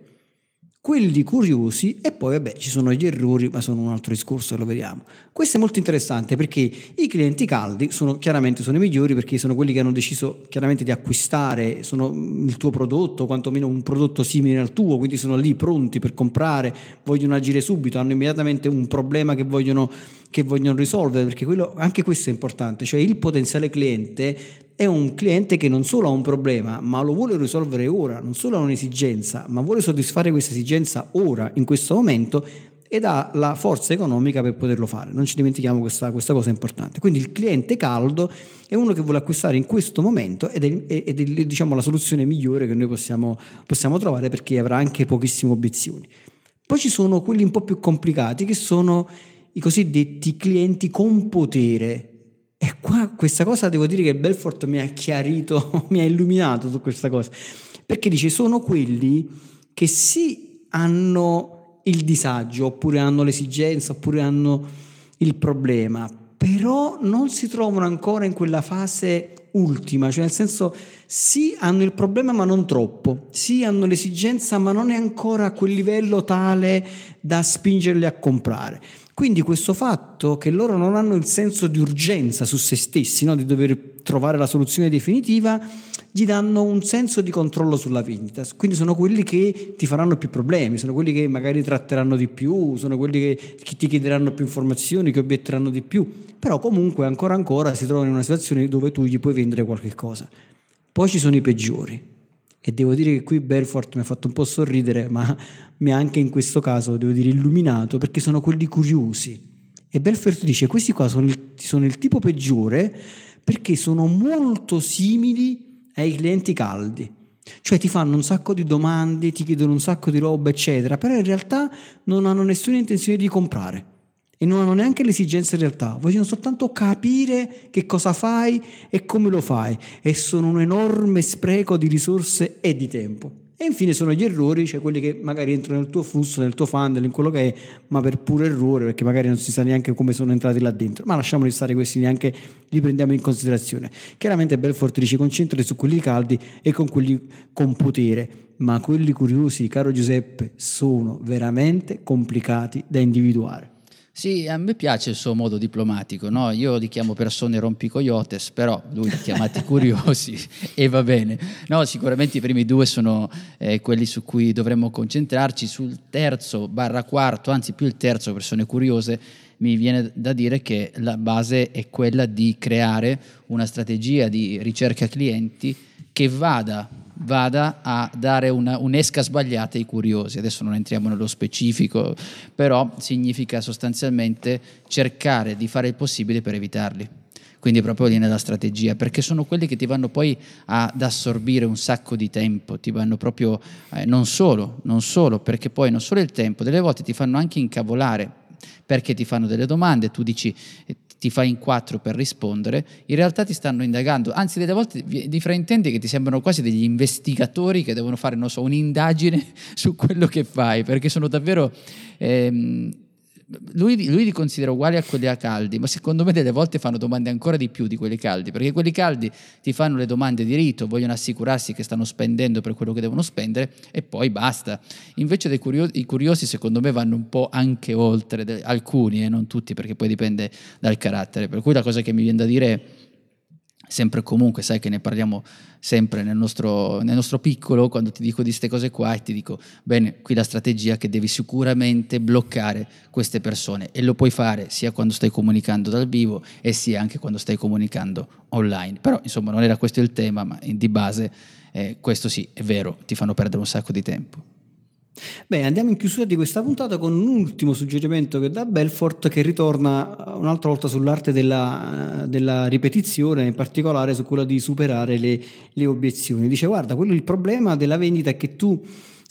quelli 0.81 1.21
curiosi 1.21 1.99
e 2.01 2.11
poi 2.11 2.33
vabbè 2.33 2.53
ci 2.53 2.71
sono 2.71 2.91
gli 2.91 3.05
errori 3.05 3.49
ma 3.49 3.61
sono 3.61 3.81
un 3.81 3.89
altro 3.89 4.13
discorso 4.13 4.57
lo 4.57 4.65
vediamo. 4.65 5.03
Questo 5.31 5.57
è 5.57 5.59
molto 5.59 5.77
interessante 5.77 6.35
perché 6.35 6.71
i 6.95 7.07
clienti 7.07 7.45
caldi 7.45 7.91
sono 7.91 8.17
chiaramente 8.17 8.63
sono 8.63 8.77
i 8.77 8.79
migliori 8.79 9.13
perché 9.13 9.37
sono 9.37 9.53
quelli 9.53 9.73
che 9.73 9.79
hanno 9.79 9.91
deciso 9.91 10.41
chiaramente 10.49 10.83
di 10.83 10.89
acquistare 10.89 11.83
sono 11.83 12.11
il 12.11 12.57
tuo 12.57 12.71
prodotto 12.71 13.27
quantomeno 13.27 13.67
un 13.67 13.83
prodotto 13.83 14.23
simile 14.23 14.59
al 14.59 14.73
tuo 14.73 14.97
quindi 14.97 15.17
sono 15.17 15.35
lì 15.35 15.53
pronti 15.53 15.99
per 15.99 16.15
comprare 16.15 16.75
vogliono 17.03 17.35
agire 17.35 17.61
subito 17.61 17.99
hanno 17.99 18.13
immediatamente 18.13 18.67
un 18.67 18.87
problema 18.87 19.35
che 19.35 19.43
vogliono, 19.43 19.89
che 20.31 20.41
vogliono 20.41 20.77
risolvere 20.77 21.25
perché 21.25 21.45
quello, 21.45 21.73
anche 21.75 22.01
questo 22.01 22.29
è 22.29 22.33
importante 22.33 22.85
cioè 22.85 22.99
il 22.99 23.17
potenziale 23.17 23.69
cliente 23.69 24.35
è 24.81 24.85
un 24.87 25.13
cliente 25.13 25.57
che 25.57 25.69
non 25.69 25.83
solo 25.83 26.07
ha 26.07 26.11
un 26.11 26.23
problema, 26.23 26.79
ma 26.81 27.03
lo 27.03 27.13
vuole 27.13 27.37
risolvere 27.37 27.85
ora, 27.85 28.19
non 28.19 28.33
solo 28.33 28.57
ha 28.57 28.61
un'esigenza, 28.61 29.45
ma 29.47 29.61
vuole 29.61 29.79
soddisfare 29.79 30.31
questa 30.31 30.53
esigenza 30.53 31.09
ora, 31.11 31.51
in 31.53 31.65
questo 31.65 31.93
momento, 31.93 32.43
ed 32.87 33.05
ha 33.05 33.29
la 33.35 33.53
forza 33.53 33.93
economica 33.93 34.41
per 34.41 34.55
poterlo 34.55 34.87
fare. 34.87 35.11
Non 35.13 35.25
ci 35.25 35.35
dimentichiamo 35.35 35.79
questa, 35.79 36.11
questa 36.11 36.33
cosa 36.33 36.49
importante. 36.49 36.99
Quindi 36.99 37.19
il 37.19 37.31
cliente 37.31 37.77
caldo 37.77 38.31
è 38.67 38.73
uno 38.73 38.93
che 38.93 39.01
vuole 39.01 39.19
acquistare 39.19 39.55
in 39.55 39.67
questo 39.67 40.01
momento 40.01 40.49
ed 40.49 40.63
è, 40.63 41.03
ed 41.05 41.19
è 41.19 41.45
diciamo, 41.45 41.75
la 41.75 41.81
soluzione 41.83 42.25
migliore 42.25 42.65
che 42.65 42.73
noi 42.73 42.87
possiamo, 42.87 43.37
possiamo 43.67 43.99
trovare 43.99 44.29
perché 44.29 44.57
avrà 44.57 44.77
anche 44.77 45.05
pochissime 45.05 45.51
obiezioni. 45.51 46.07
Poi 46.65 46.79
ci 46.79 46.89
sono 46.89 47.21
quelli 47.21 47.43
un 47.43 47.51
po' 47.51 47.61
più 47.61 47.79
complicati 47.79 48.45
che 48.45 48.55
sono 48.55 49.07
i 49.53 49.59
cosiddetti 49.59 50.37
clienti 50.37 50.89
con 50.89 51.29
potere, 51.29 52.07
e 52.57 52.75
qua 52.79 53.09
questa 53.15 53.43
cosa 53.43 53.69
devo 53.69 53.87
dire 53.87 54.03
che 54.03 54.15
Belfort 54.15 54.65
mi 54.65 54.79
ha 54.79 54.85
chiarito, 54.85 55.85
mi 55.89 55.99
ha 55.99 56.03
illuminato 56.03 56.69
su 56.69 56.79
questa 56.79 57.09
cosa, 57.09 57.31
perché 57.85 58.09
dice 58.09 58.29
sono 58.29 58.59
quelli 58.59 59.27
che 59.73 59.87
sì 59.87 60.65
hanno 60.69 61.79
il 61.83 62.03
disagio, 62.03 62.67
oppure 62.67 62.99
hanno 62.99 63.23
l'esigenza, 63.23 63.93
oppure 63.93 64.21
hanno 64.21 64.67
il 65.17 65.35
problema, 65.35 66.09
però 66.37 66.97
non 67.01 67.29
si 67.29 67.47
trovano 67.47 67.85
ancora 67.85 68.25
in 68.25 68.33
quella 68.33 68.61
fase 68.61 69.33
ultima, 69.51 70.11
cioè 70.11 70.23
nel 70.23 70.31
senso 70.31 70.75
sì 71.05 71.55
hanno 71.59 71.83
il 71.83 71.93
problema 71.93 72.31
ma 72.31 72.45
non 72.45 72.65
troppo, 72.65 73.27
sì 73.31 73.63
hanno 73.63 73.85
l'esigenza 73.85 74.57
ma 74.57 74.71
non 74.71 74.91
è 74.91 74.95
ancora 74.95 75.45
a 75.45 75.51
quel 75.51 75.73
livello 75.73 76.23
tale 76.23 76.87
da 77.19 77.41
spingerli 77.41 78.05
a 78.05 78.13
comprare. 78.13 78.81
Quindi 79.13 79.41
questo 79.41 79.73
fatto 79.73 80.37
che 80.37 80.49
loro 80.49 80.77
non 80.77 80.95
hanno 80.95 81.15
il 81.15 81.25
senso 81.25 81.67
di 81.67 81.79
urgenza 81.79 82.45
su 82.45 82.57
se 82.57 82.75
stessi, 82.75 83.25
no? 83.25 83.35
di 83.35 83.45
dover 83.45 83.77
trovare 84.03 84.37
la 84.37 84.47
soluzione 84.47 84.89
definitiva, 84.89 85.59
gli 86.13 86.25
danno 86.25 86.63
un 86.63 86.81
senso 86.83 87.21
di 87.21 87.31
controllo 87.31 87.77
sulla 87.77 88.01
vendita. 88.01 88.43
Quindi 88.55 88.75
sono 88.75 88.95
quelli 88.95 89.23
che 89.23 89.75
ti 89.77 89.85
faranno 89.85 90.17
più 90.17 90.29
problemi, 90.29 90.77
sono 90.77 90.93
quelli 90.93 91.13
che 91.13 91.27
magari 91.27 91.61
tratteranno 91.61 92.15
di 92.15 92.27
più, 92.27 92.75
sono 92.75 92.97
quelli 92.97 93.19
che, 93.19 93.55
che 93.61 93.75
ti 93.77 93.87
chiederanno 93.87 94.31
più 94.31 94.45
informazioni, 94.45 95.11
che 95.11 95.19
obietteranno 95.19 95.69
di 95.69 95.81
più. 95.81 96.09
Però 96.37 96.59
comunque 96.59 97.05
ancora 97.05 97.35
ancora 97.35 97.73
si 97.73 97.85
trovano 97.85 98.07
in 98.07 98.13
una 98.13 98.23
situazione 98.23 98.67
dove 98.67 98.91
tu 98.91 99.03
gli 99.03 99.19
puoi 99.19 99.33
vendere 99.33 99.63
qualche 99.63 99.95
cosa. 99.95 100.27
Poi 100.91 101.07
ci 101.07 101.19
sono 101.19 101.35
i 101.35 101.41
peggiori. 101.41 102.10
E 102.63 102.71
devo 102.71 102.93
dire 102.93 103.13
che 103.13 103.23
qui 103.23 103.39
Belfort 103.39 103.95
mi 103.95 104.01
ha 104.01 104.03
fatto 104.03 104.27
un 104.27 104.33
po' 104.33 104.45
sorridere, 104.45 105.09
ma 105.09 105.35
mi 105.77 105.91
ha 105.91 105.97
anche 105.97 106.19
in 106.19 106.29
questo 106.29 106.59
caso, 106.59 106.95
devo 106.95 107.11
dire, 107.11 107.29
illuminato, 107.29 107.97
perché 107.97 108.19
sono 108.19 108.39
quelli 108.39 108.67
curiosi. 108.67 109.49
E 109.89 109.99
Belfort 109.99 110.43
dice, 110.43 110.67
questi 110.67 110.91
qua 110.91 111.07
sono 111.07 111.25
il, 111.25 111.53
sono 111.55 111.85
il 111.85 111.97
tipo 111.97 112.19
peggiore 112.19 112.95
perché 113.43 113.75
sono 113.75 114.05
molto 114.05 114.79
simili 114.79 115.87
ai 115.95 116.15
clienti 116.15 116.53
caldi. 116.53 117.11
Cioè 117.61 117.79
ti 117.79 117.89
fanno 117.89 118.15
un 118.15 118.23
sacco 118.23 118.53
di 118.53 118.63
domande, 118.63 119.31
ti 119.31 119.43
chiedono 119.43 119.71
un 119.71 119.79
sacco 119.79 120.11
di 120.11 120.19
roba, 120.19 120.51
eccetera, 120.51 120.97
però 120.97 121.15
in 121.15 121.23
realtà 121.23 121.69
non 122.03 122.27
hanno 122.27 122.43
nessuna 122.43 122.77
intenzione 122.77 123.17
di 123.17 123.27
comprare 123.27 123.85
e 124.41 124.45
non 124.47 124.61
hanno 124.61 124.73
neanche 124.73 125.03
l'esigenza 125.03 125.53
in 125.53 125.61
realtà, 125.61 125.99
vogliono 126.01 126.23
soltanto 126.23 126.71
capire 126.71 127.67
che 127.69 127.85
cosa 127.85 128.11
fai 128.11 128.59
e 128.89 129.05
come 129.05 129.29
lo 129.29 129.39
fai 129.39 129.77
e 130.01 130.15
sono 130.15 130.47
un 130.47 130.59
enorme 130.59 131.21
spreco 131.21 131.77
di 131.77 131.87
risorse 131.87 132.59
e 132.59 132.75
di 132.75 132.87
tempo. 132.87 133.31
E 133.55 133.65
infine 133.65 133.93
sono 133.93 134.13
gli 134.13 134.23
errori, 134.23 134.65
cioè 134.65 134.81
quelli 134.81 134.99
che 134.99 135.19
magari 135.21 135.53
entrano 135.53 135.81
nel 135.81 135.91
tuo 135.91 136.01
flusso, 136.01 136.41
nel 136.41 136.55
tuo 136.55 136.65
funnel, 136.65 137.03
in 137.03 137.11
quello 137.11 137.29
che 137.29 137.53
è, 137.53 137.55
ma 137.89 138.01
per 138.01 138.17
puro 138.17 138.43
errore, 138.43 138.85
perché 138.85 139.03
magari 139.03 139.27
non 139.27 139.37
si 139.37 139.51
sa 139.51 139.61
neanche 139.61 139.93
come 139.93 140.11
sono 140.11 140.31
entrati 140.31 140.59
là 140.59 140.71
dentro. 140.71 141.03
Ma 141.05 141.15
lasciamoli 141.15 141.51
stare 141.51 141.75
questi, 141.75 141.99
neanche 141.99 142.33
li 142.67 142.81
prendiamo 142.81 143.13
in 143.13 143.21
considerazione. 143.21 143.91
Chiaramente 144.17 144.57
Belfort 144.57 144.97
dice 144.97 145.17
concentrati 145.17 145.63
su 145.63 145.75
quelli 145.75 145.99
caldi 145.99 146.39
e 146.63 146.71
con 146.71 146.89
quelli 146.89 147.27
con 147.53 147.75
potere, 147.75 148.29
ma 148.57 148.79
quelli 148.79 149.11
curiosi, 149.11 149.67
caro 149.67 149.91
Giuseppe, 149.91 150.53
sono 150.55 151.19
veramente 151.21 151.99
complicati 152.01 152.83
da 152.87 152.97
individuare. 152.97 153.70
Sì, 154.13 154.45
a 154.47 154.57
me 154.57 154.75
piace 154.75 155.11
il 155.11 155.15
suo 155.15 155.33
modo 155.33 155.57
diplomatico, 155.57 156.29
no? 156.29 156.51
io 156.51 156.75
li 156.75 156.89
chiamo 156.89 157.13
persone 157.13 157.59
rompicoyotes, 157.59 158.51
però 158.51 158.81
lui 158.91 159.05
li 159.07 159.15
ha 159.15 159.17
chiamati 159.17 159.63
curiosi 159.65 160.37
e 160.73 160.89
va 160.89 161.01
bene. 161.01 161.39
No, 161.67 161.85
sicuramente 161.85 162.37
i 162.37 162.41
primi 162.41 162.65
due 162.65 162.85
sono 162.85 163.29
eh, 163.57 163.79
quelli 163.79 164.05
su 164.05 164.23
cui 164.23 164.51
dovremmo 164.51 164.91
concentrarci, 164.91 165.65
sul 165.65 165.97
terzo 166.09 166.67
barra 166.67 167.05
quarto, 167.05 167.51
anzi 167.51 167.71
più 167.71 167.85
il 167.85 167.95
terzo, 167.95 168.33
persone 168.33 168.65
curiose, 168.65 169.19
mi 169.57 169.77
viene 169.77 170.11
da 170.13 170.33
dire 170.33 170.61
che 170.61 170.91
la 170.97 171.15
base 171.15 171.71
è 171.71 171.89
quella 171.89 172.25
di 172.25 172.57
creare 172.59 173.19
una 173.47 173.65
strategia 173.65 174.27
di 174.27 174.61
ricerca 174.61 175.07
clienti 175.07 175.75
che 176.11 176.27
vada 176.27 176.87
vada 177.23 177.79
a 177.81 178.09
dare 178.15 178.49
una, 178.49 178.77
un'esca 178.77 179.21
sbagliata 179.21 179.77
ai 179.77 179.85
curiosi. 179.85 180.37
Adesso 180.37 180.63
non 180.63 180.73
entriamo 180.73 181.09
nello 181.09 181.27
specifico, 181.27 182.15
però 182.53 182.91
significa 182.97 183.61
sostanzialmente 183.61 184.59
cercare 184.87 185.55
di 185.55 185.67
fare 185.67 185.87
il 185.87 185.95
possibile 185.95 186.41
per 186.41 186.55
evitarli. 186.55 187.09
Quindi 187.59 187.83
proprio 187.83 188.07
lì 188.07 188.17
nella 188.17 188.39
strategia, 188.39 188.95
perché 188.95 189.21
sono 189.21 189.43
quelli 189.43 189.67
che 189.67 189.75
ti 189.75 189.85
vanno 189.85 190.09
poi 190.09 190.35
ad 190.65 190.99
assorbire 190.99 191.63
un 191.63 191.77
sacco 191.77 192.15
di 192.15 192.27
tempo, 192.31 192.79
ti 192.79 192.89
vanno 192.89 193.17
proprio, 193.17 193.61
eh, 193.93 194.05
non 194.05 194.25
solo, 194.25 194.79
non 194.83 195.03
solo, 195.03 195.39
perché 195.39 195.69
poi 195.69 195.91
non 195.91 196.01
solo 196.01 196.21
il 196.21 196.31
tempo, 196.31 196.63
delle 196.63 196.79
volte 196.79 197.03
ti 197.03 197.13
fanno 197.13 197.37
anche 197.37 197.59
incavolare, 197.59 198.29
perché 198.83 199.13
ti 199.13 199.25
fanno 199.25 199.45
delle 199.45 199.67
domande, 199.67 200.09
tu 200.09 200.23
dici 200.23 200.53
ti 201.21 201.29
fai 201.29 201.49
in 201.49 201.59
quattro 201.59 201.99
per 201.99 202.15
rispondere, 202.15 202.83
in 203.05 203.15
realtà 203.15 203.43
ti 203.43 203.53
stanno 203.53 203.83
indagando, 203.83 204.31
anzi 204.31 204.57
delle 204.57 204.73
volte 204.73 205.03
ti 205.03 205.39
fraintendi 205.39 205.91
che 205.91 205.99
ti 205.99 206.07
sembrano 206.07 206.41
quasi 206.41 206.63
degli 206.63 206.81
investigatori 206.81 207.83
che 207.83 207.93
devono 207.93 208.15
fare, 208.15 208.35
non 208.35 208.49
so, 208.49 208.63
un'indagine 208.63 209.53
su 209.75 209.93
quello 209.93 210.25
che 210.25 210.43
fai, 210.43 210.83
perché 210.83 211.09
sono 211.09 211.27
davvero... 211.27 211.71
Ehm, 212.17 212.91
lui, 213.73 214.07
lui, 214.07 214.23
li 214.23 214.31
considera 214.31 214.71
uguali 214.71 214.97
a 214.97 215.03
quelli 215.03 215.27
a 215.27 215.35
caldi, 215.35 215.79
ma 215.79 215.87
secondo 215.87 216.23
me 216.23 216.31
delle 216.31 216.51
volte 216.51 216.79
fanno 216.79 216.97
domande 216.97 217.29
ancora 217.29 217.57
di 217.57 217.69
più 217.69 217.87
di 217.87 217.95
quelli 217.95 218.17
caldi, 218.17 218.51
perché 218.51 218.71
quelli 218.71 218.91
caldi 218.91 219.31
ti 219.61 219.73
fanno 219.73 219.97
le 219.97 220.05
domande 220.05 220.45
di 220.45 220.55
rito, 220.55 220.87
vogliono 220.87 221.13
assicurarsi 221.13 221.73
che 221.73 221.83
stanno 221.83 222.03
spendendo 222.03 222.61
per 222.61 222.73
quello 222.73 222.93
che 222.93 223.01
devono 223.01 223.21
spendere 223.21 223.71
e 223.91 224.01
poi 224.01 224.29
basta. 224.29 224.79
Invece 225.15 225.57
curiosi, 225.59 225.91
i 225.95 226.05
curiosi 226.05 226.45
secondo 226.45 226.79
me 226.79 226.91
vanno 226.91 227.15
un 227.15 227.29
po' 227.29 227.49
anche 227.51 227.93
oltre, 227.93 228.61
alcuni 228.63 229.21
e 229.21 229.25
eh, 229.25 229.29
non 229.29 229.47
tutti, 229.47 229.73
perché 229.73 229.95
poi 229.95 230.07
dipende 230.07 230.49
dal 230.79 230.97
carattere. 230.97 231.47
Per 231.47 231.61
cui 231.61 231.73
la 231.73 231.83
cosa 231.83 232.01
che 232.01 232.13
mi 232.13 232.23
viene 232.23 232.37
da 232.37 232.45
dire 232.45 232.73
è 232.73 232.81
sempre 233.91 234.23
comunque, 234.23 234.63
sai 234.63 234.79
che 234.79 234.89
ne 234.89 235.01
parliamo 235.01 235.43
sempre 235.77 236.23
nel 236.23 236.37
nostro, 236.37 237.01
nel 237.01 237.15
nostro 237.15 237.39
piccolo, 237.39 237.89
quando 237.89 238.11
ti 238.11 238.21
dico 238.23 238.41
di 238.41 238.49
queste 238.49 238.69
cose 238.69 238.89
qua 238.89 239.13
e 239.13 239.21
ti 239.21 239.33
dico, 239.33 239.59
bene, 239.83 240.21
qui 240.21 240.33
la 240.33 240.43
strategia 240.43 240.93
è 240.93 240.97
che 240.97 241.09
devi 241.09 241.27
sicuramente 241.27 242.21
bloccare 242.21 242.87
queste 243.09 243.41
persone 243.41 243.89
e 243.91 244.01
lo 244.01 244.13
puoi 244.13 244.29
fare 244.29 244.69
sia 244.69 244.91
quando 244.91 245.13
stai 245.13 245.29
comunicando 245.29 245.89
dal 245.89 246.07
vivo 246.07 246.41
e 246.61 246.71
sia 246.71 247.01
anche 247.01 247.19
quando 247.19 247.37
stai 247.37 247.57
comunicando 247.57 248.45
online. 248.49 248.99
Però 249.01 249.19
insomma 249.21 249.51
non 249.51 249.61
era 249.61 249.75
questo 249.75 249.99
il 249.99 250.13
tema, 250.13 250.45
ma 250.45 250.57
di 250.63 250.89
base 250.89 251.31
eh, 251.73 251.97
questo 251.99 252.29
sì, 252.29 252.47
è 252.53 252.63
vero, 252.63 252.97
ti 253.05 253.15
fanno 253.15 253.33
perdere 253.33 253.57
un 253.57 253.67
sacco 253.67 253.91
di 253.91 254.01
tempo. 254.01 254.60
Bene, 255.45 255.65
andiamo 255.65 255.89
in 255.89 255.97
chiusura 255.97 256.25
di 256.25 256.35
questa 256.35 256.63
puntata 256.63 256.97
con 256.97 257.11
un 257.11 257.27
ultimo 257.27 257.73
suggerimento 257.73 258.39
che 258.39 258.49
dà 258.49 258.65
Belfort 258.65 259.27
che 259.27 259.41
ritorna 259.41 260.35
un'altra 260.37 260.69
volta 260.69 260.87
sull'arte 260.87 261.33
della, 261.33 262.25
della 262.27 262.67
ripetizione, 262.67 263.45
in 263.45 263.53
particolare 263.53 264.13
su 264.13 264.23
quella 264.23 264.45
di 264.45 264.59
superare 264.59 265.17
le, 265.17 265.41
le 265.73 265.85
obiezioni. 265.85 266.47
Dice 266.47 266.65
guarda, 266.65 266.95
quello 266.95 267.13
il 267.13 267.23
problema 267.23 267.75
della 267.75 267.97
vendita 267.97 268.29
è 268.29 268.37
che 268.37 268.55
tu 268.55 268.81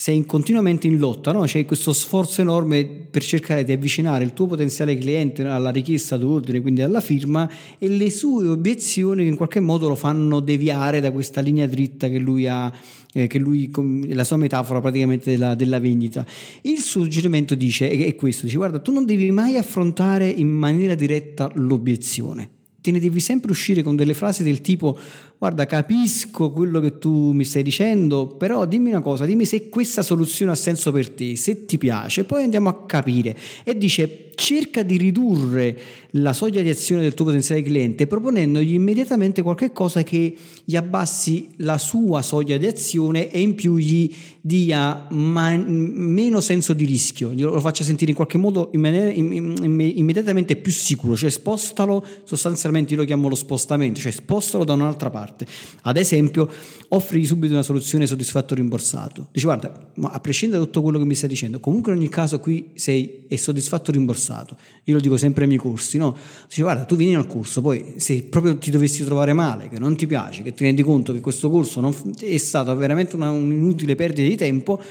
sei 0.01 0.24
continuamente 0.24 0.86
in 0.86 0.96
lotta, 0.96 1.30
no? 1.30 1.42
c'è 1.42 1.66
questo 1.66 1.92
sforzo 1.92 2.40
enorme 2.40 2.86
per 2.86 3.22
cercare 3.22 3.64
di 3.64 3.72
avvicinare 3.72 4.24
il 4.24 4.32
tuo 4.32 4.46
potenziale 4.46 4.96
cliente 4.96 5.44
alla 5.44 5.68
richiesta 5.68 6.16
d'ordine, 6.16 6.62
quindi 6.62 6.80
alla 6.80 7.03
firma, 7.03 7.46
e 7.76 7.86
le 7.86 8.11
sue 8.11 8.48
obiezioni 8.48 9.26
in 9.26 9.36
qualche 9.36 9.61
modo 9.61 9.88
lo 9.88 9.94
fanno 9.94 10.40
deviare 10.40 11.01
da 11.01 11.12
questa 11.12 11.42
linea 11.42 11.66
dritta 11.66 12.09
che 12.09 12.16
lui 12.16 12.48
ha 12.48 12.72
eh, 13.12 13.26
che 13.26 13.38
lui, 13.38 13.70
la 14.14 14.24
sua 14.24 14.38
metafora 14.38 14.80
praticamente 14.80 15.32
della, 15.32 15.55
della 15.55 15.78
vendita. 15.78 16.24
Il 16.62 16.78
suggerimento 16.78 17.55
dice, 17.55 17.90
è 17.90 18.14
questo, 18.14 18.46
dice 18.46 18.57
guarda, 18.57 18.78
tu 18.78 18.94
non 18.94 19.05
devi 19.05 19.30
mai 19.30 19.59
affrontare 19.59 20.30
in 20.30 20.48
maniera 20.48 20.94
diretta 20.94 21.51
l'obiezione, 21.57 22.48
te 22.80 22.90
ne 22.90 23.01
devi 23.01 23.20
sempre 23.20 23.51
uscire 23.51 23.82
con 23.82 23.96
delle 23.96 24.14
frasi 24.14 24.44
del 24.44 24.62
tipo 24.62 24.98
guarda 25.41 25.64
capisco 25.64 26.51
quello 26.51 26.80
che 26.80 26.99
tu 26.99 27.32
mi 27.32 27.45
stai 27.45 27.62
dicendo, 27.62 28.26
però 28.26 28.66
dimmi 28.66 28.91
una 28.91 29.01
cosa, 29.01 29.24
dimmi 29.24 29.47
se 29.47 29.70
questa 29.70 30.03
soluzione 30.03 30.53
ha 30.53 30.55
senso 30.55 30.93
per 30.93 31.09
te, 31.09 31.34
se 31.34 31.64
ti 31.64 31.78
piace, 31.78 32.24
poi 32.24 32.43
andiamo 32.43 32.68
a 32.68 32.84
capire. 32.84 33.34
E 33.64 33.74
dice 33.78 34.32
cerca 34.34 34.82
di 34.82 34.99
ridurre 34.99 35.78
la 36.14 36.32
soglia 36.32 36.62
di 36.62 36.68
azione 36.68 37.02
del 37.02 37.14
tuo 37.14 37.26
potenziale 37.26 37.62
cliente 37.62 38.06
proponendogli 38.06 38.74
immediatamente 38.74 39.42
qualche 39.42 39.72
cosa 39.72 40.02
che 40.02 40.36
gli 40.64 40.76
abbassi 40.76 41.50
la 41.58 41.78
sua 41.78 42.22
soglia 42.22 42.56
di 42.56 42.66
azione 42.66 43.30
e 43.30 43.40
in 43.40 43.54
più 43.54 43.76
gli 43.76 44.12
dia 44.40 45.06
man- 45.11 45.66
meno 45.68 46.40
senso 46.40 46.72
di 46.72 46.84
rischio, 46.84 47.32
lo 47.34 47.61
faccia 47.61 47.84
sentire 47.84 48.11
in 48.11 48.16
qualche 48.16 48.38
modo 48.38 48.70
in 48.72 48.80
maniera 48.80 49.11
in- 49.11 49.32
in- 49.32 49.92
immediatamente 49.96 50.56
più 50.56 50.72
sicuro, 50.72 51.16
cioè 51.16 51.30
spostalo, 51.30 52.04
sostanzialmente 52.24 52.94
io 52.94 53.00
lo 53.00 53.06
chiamo 53.06 53.28
lo 53.28 53.34
spostamento, 53.34 54.00
cioè 54.00 54.12
spostalo 54.12 54.64
da 54.64 54.72
un'altra 54.72 55.11
parte. 55.11 55.46
Ad 55.82 55.96
esempio, 55.96 56.48
offrigli 56.93 57.26
subito 57.26 57.53
una 57.53 57.62
soluzione 57.62 58.07
soddisfatto 58.07 58.55
rimborsato. 58.55 59.28
Dici 59.32 59.45
guarda, 59.45 59.72
ma 59.95 60.11
a 60.11 60.20
prescindere 60.20 60.61
da 60.61 60.66
tutto 60.66 60.82
quello 60.82 60.99
che 60.99 61.05
mi 61.05 61.14
stai 61.14 61.28
dicendo, 61.28 61.61
comunque 61.61 61.93
in 61.93 61.99
ogni 61.99 62.09
caso 62.09 62.41
qui 62.41 62.70
sei 62.74 63.26
soddisfatto 63.34 63.93
rimborsato. 63.93 64.57
Io 64.84 64.95
lo 64.95 65.01
dico 65.01 65.16
sempre 65.16 65.43
ai 65.43 65.49
miei 65.49 65.61
corsi, 65.61 65.99
no? 65.99 66.16
Dici 66.49 66.62
guarda, 66.62 66.84
tu 66.84 66.97
vieni 66.97 67.14
al 67.14 67.26
corso, 67.26 67.61
poi 67.61 67.95
se 67.97 68.22
proprio 68.24 68.57
ti 68.57 68.70
dovessi 68.70 69.05
trovare 69.05 69.32
male, 69.32 69.68
che 69.68 69.78
non 69.78 69.97
ti 69.97 70.07
piace, 70.07 70.43
che 70.43 70.53
ti 70.53 70.64
rendi 70.64 70.82
conto 70.82 71.12
che 71.12 71.20
questo 71.20 71.49
corso 71.49 71.80
non, 71.80 71.95
è 72.18 72.36
stato 72.38 72.74
veramente 72.74 73.14
una, 73.14 73.30
un'inutile 73.30 73.95
perdita 73.95 74.28
di 74.28 74.36
tempo, 74.36 74.82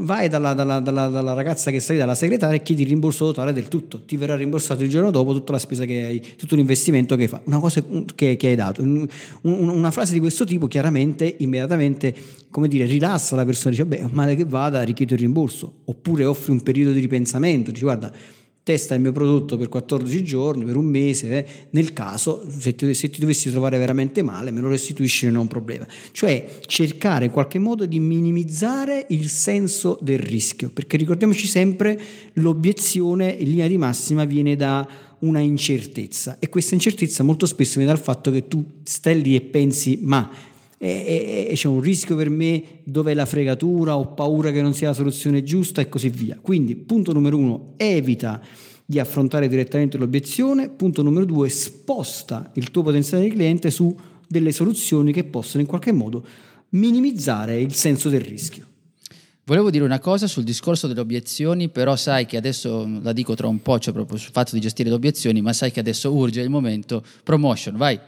vai 0.00 0.28
dalla, 0.28 0.54
dalla, 0.54 0.80
dalla, 0.80 1.08
dalla, 1.08 1.34
ragazza 1.34 1.70
che 1.70 1.80
stai 1.80 1.96
dalla 1.96 2.14
segretaria 2.14 2.56
e 2.56 2.62
chiedi 2.62 2.82
il 2.82 2.88
rimborso 2.88 3.26
totale 3.26 3.52
del 3.52 3.68
tutto, 3.68 4.02
ti 4.02 4.16
verrà 4.16 4.36
rimborsato 4.36 4.82
il 4.82 4.88
giorno 4.88 5.10
dopo 5.10 5.32
tutta 5.32 5.52
la 5.52 5.58
spesa 5.58 5.84
che 5.84 6.04
hai, 6.04 6.34
tutto 6.36 6.56
l'investimento 6.56 7.16
che 7.16 7.22
hai 7.22 7.28
fatto, 7.28 7.48
una 7.48 7.60
cosa 7.60 7.82
che, 8.14 8.36
che 8.36 8.46
hai 8.46 8.54
dato. 8.54 8.82
Un, 8.82 9.06
una 9.42 9.90
frase 9.90 10.12
di 10.12 10.20
questo 10.20 10.44
tipo 10.44 10.66
chiaramente, 10.66 11.36
immediatamente, 11.38 12.14
come 12.50 12.68
dire, 12.68 12.86
rilassa 12.86 13.36
la 13.36 13.44
persona, 13.44 13.70
dice, 13.70 13.86
beh, 13.86 14.08
male 14.10 14.34
che 14.34 14.44
vada, 14.44 14.82
richiedo 14.82 15.14
il 15.14 15.20
rimborso, 15.20 15.80
oppure 15.84 16.24
offri 16.24 16.52
un 16.52 16.62
periodo 16.62 16.92
di 16.92 17.00
ripensamento, 17.00 17.70
dici, 17.70 17.82
guarda, 17.82 18.12
testa 18.62 18.94
il 18.94 19.00
mio 19.00 19.12
prodotto 19.12 19.56
per 19.56 19.68
14 19.68 20.22
giorni, 20.22 20.64
per 20.64 20.76
un 20.76 20.84
mese, 20.84 21.28
eh, 21.30 21.46
nel 21.70 21.92
caso 21.92 22.44
se 22.48 22.74
ti, 22.74 22.94
se 22.94 23.10
ti, 23.10 23.20
dovessi 23.20 23.50
trovare 23.50 23.78
veramente 23.78 24.22
male 24.22 24.50
me 24.50 24.60
lo 24.60 24.68
restituisci 24.68 25.26
non 25.26 25.36
è 25.36 25.38
un 25.38 25.48
problema. 25.48 25.86
Cioè 26.12 26.60
cercare 26.66 27.26
in 27.26 27.30
qualche 27.30 27.58
modo 27.58 27.86
di 27.86 27.98
minimizzare 27.98 29.06
il 29.08 29.28
senso 29.28 29.98
del 30.00 30.18
rischio, 30.18 30.70
perché 30.70 30.96
ricordiamoci 30.96 31.46
sempre 31.46 32.00
l'obiezione 32.34 33.30
in 33.30 33.48
linea 33.48 33.66
di 33.66 33.78
massima 33.78 34.24
viene 34.24 34.54
da 34.56 34.86
una 35.20 35.40
incertezza 35.40 36.36
e 36.38 36.48
questa 36.48 36.74
incertezza 36.74 37.22
molto 37.22 37.46
spesso 37.46 37.78
viene 37.78 37.92
dal 37.92 38.02
fatto 38.02 38.30
che 38.30 38.48
tu 38.48 38.64
stai 38.82 39.22
lì 39.22 39.36
e 39.36 39.40
pensi 39.40 40.00
ma 40.02 40.28
e, 40.84 41.46
e, 41.48 41.54
c'è 41.54 41.68
un 41.68 41.80
rischio 41.80 42.16
per 42.16 42.28
me, 42.28 42.80
dove 42.82 43.12
è 43.12 43.14
la 43.14 43.24
fregatura, 43.24 43.96
ho 43.96 44.14
paura 44.14 44.50
che 44.50 44.60
non 44.60 44.74
sia 44.74 44.88
la 44.88 44.94
soluzione 44.94 45.44
giusta 45.44 45.80
e 45.80 45.88
così 45.88 46.08
via. 46.08 46.36
Quindi 46.40 46.74
punto 46.74 47.12
numero 47.12 47.36
uno, 47.36 47.74
evita 47.76 48.40
di 48.84 48.98
affrontare 48.98 49.46
direttamente 49.46 49.96
l'obiezione, 49.96 50.70
punto 50.70 51.02
numero 51.02 51.24
due, 51.24 51.48
sposta 51.50 52.50
il 52.54 52.72
tuo 52.72 52.82
potenziale 52.82 53.28
cliente 53.28 53.70
su 53.70 53.96
delle 54.26 54.50
soluzioni 54.50 55.12
che 55.12 55.22
possono 55.22 55.62
in 55.62 55.68
qualche 55.68 55.92
modo 55.92 56.26
minimizzare 56.70 57.60
il 57.60 57.74
senso 57.74 58.08
del 58.08 58.22
rischio. 58.22 58.66
Volevo 59.44 59.70
dire 59.70 59.84
una 59.84 60.00
cosa 60.00 60.26
sul 60.26 60.42
discorso 60.42 60.88
delle 60.88 61.00
obiezioni, 61.00 61.68
però 61.68 61.94
sai 61.94 62.26
che 62.26 62.36
adesso 62.36 62.88
la 63.00 63.12
dico 63.12 63.36
tra 63.36 63.46
un 63.46 63.62
po', 63.62 63.78
cioè 63.78 63.92
proprio 63.92 64.18
sul 64.18 64.32
fatto 64.32 64.54
di 64.54 64.60
gestire 64.60 64.88
le 64.88 64.96
obiezioni, 64.96 65.40
ma 65.42 65.52
sai 65.52 65.70
che 65.70 65.78
adesso 65.78 66.12
urge 66.12 66.40
il 66.40 66.50
momento 66.50 67.04
promotion, 67.22 67.76
vai. 67.76 67.98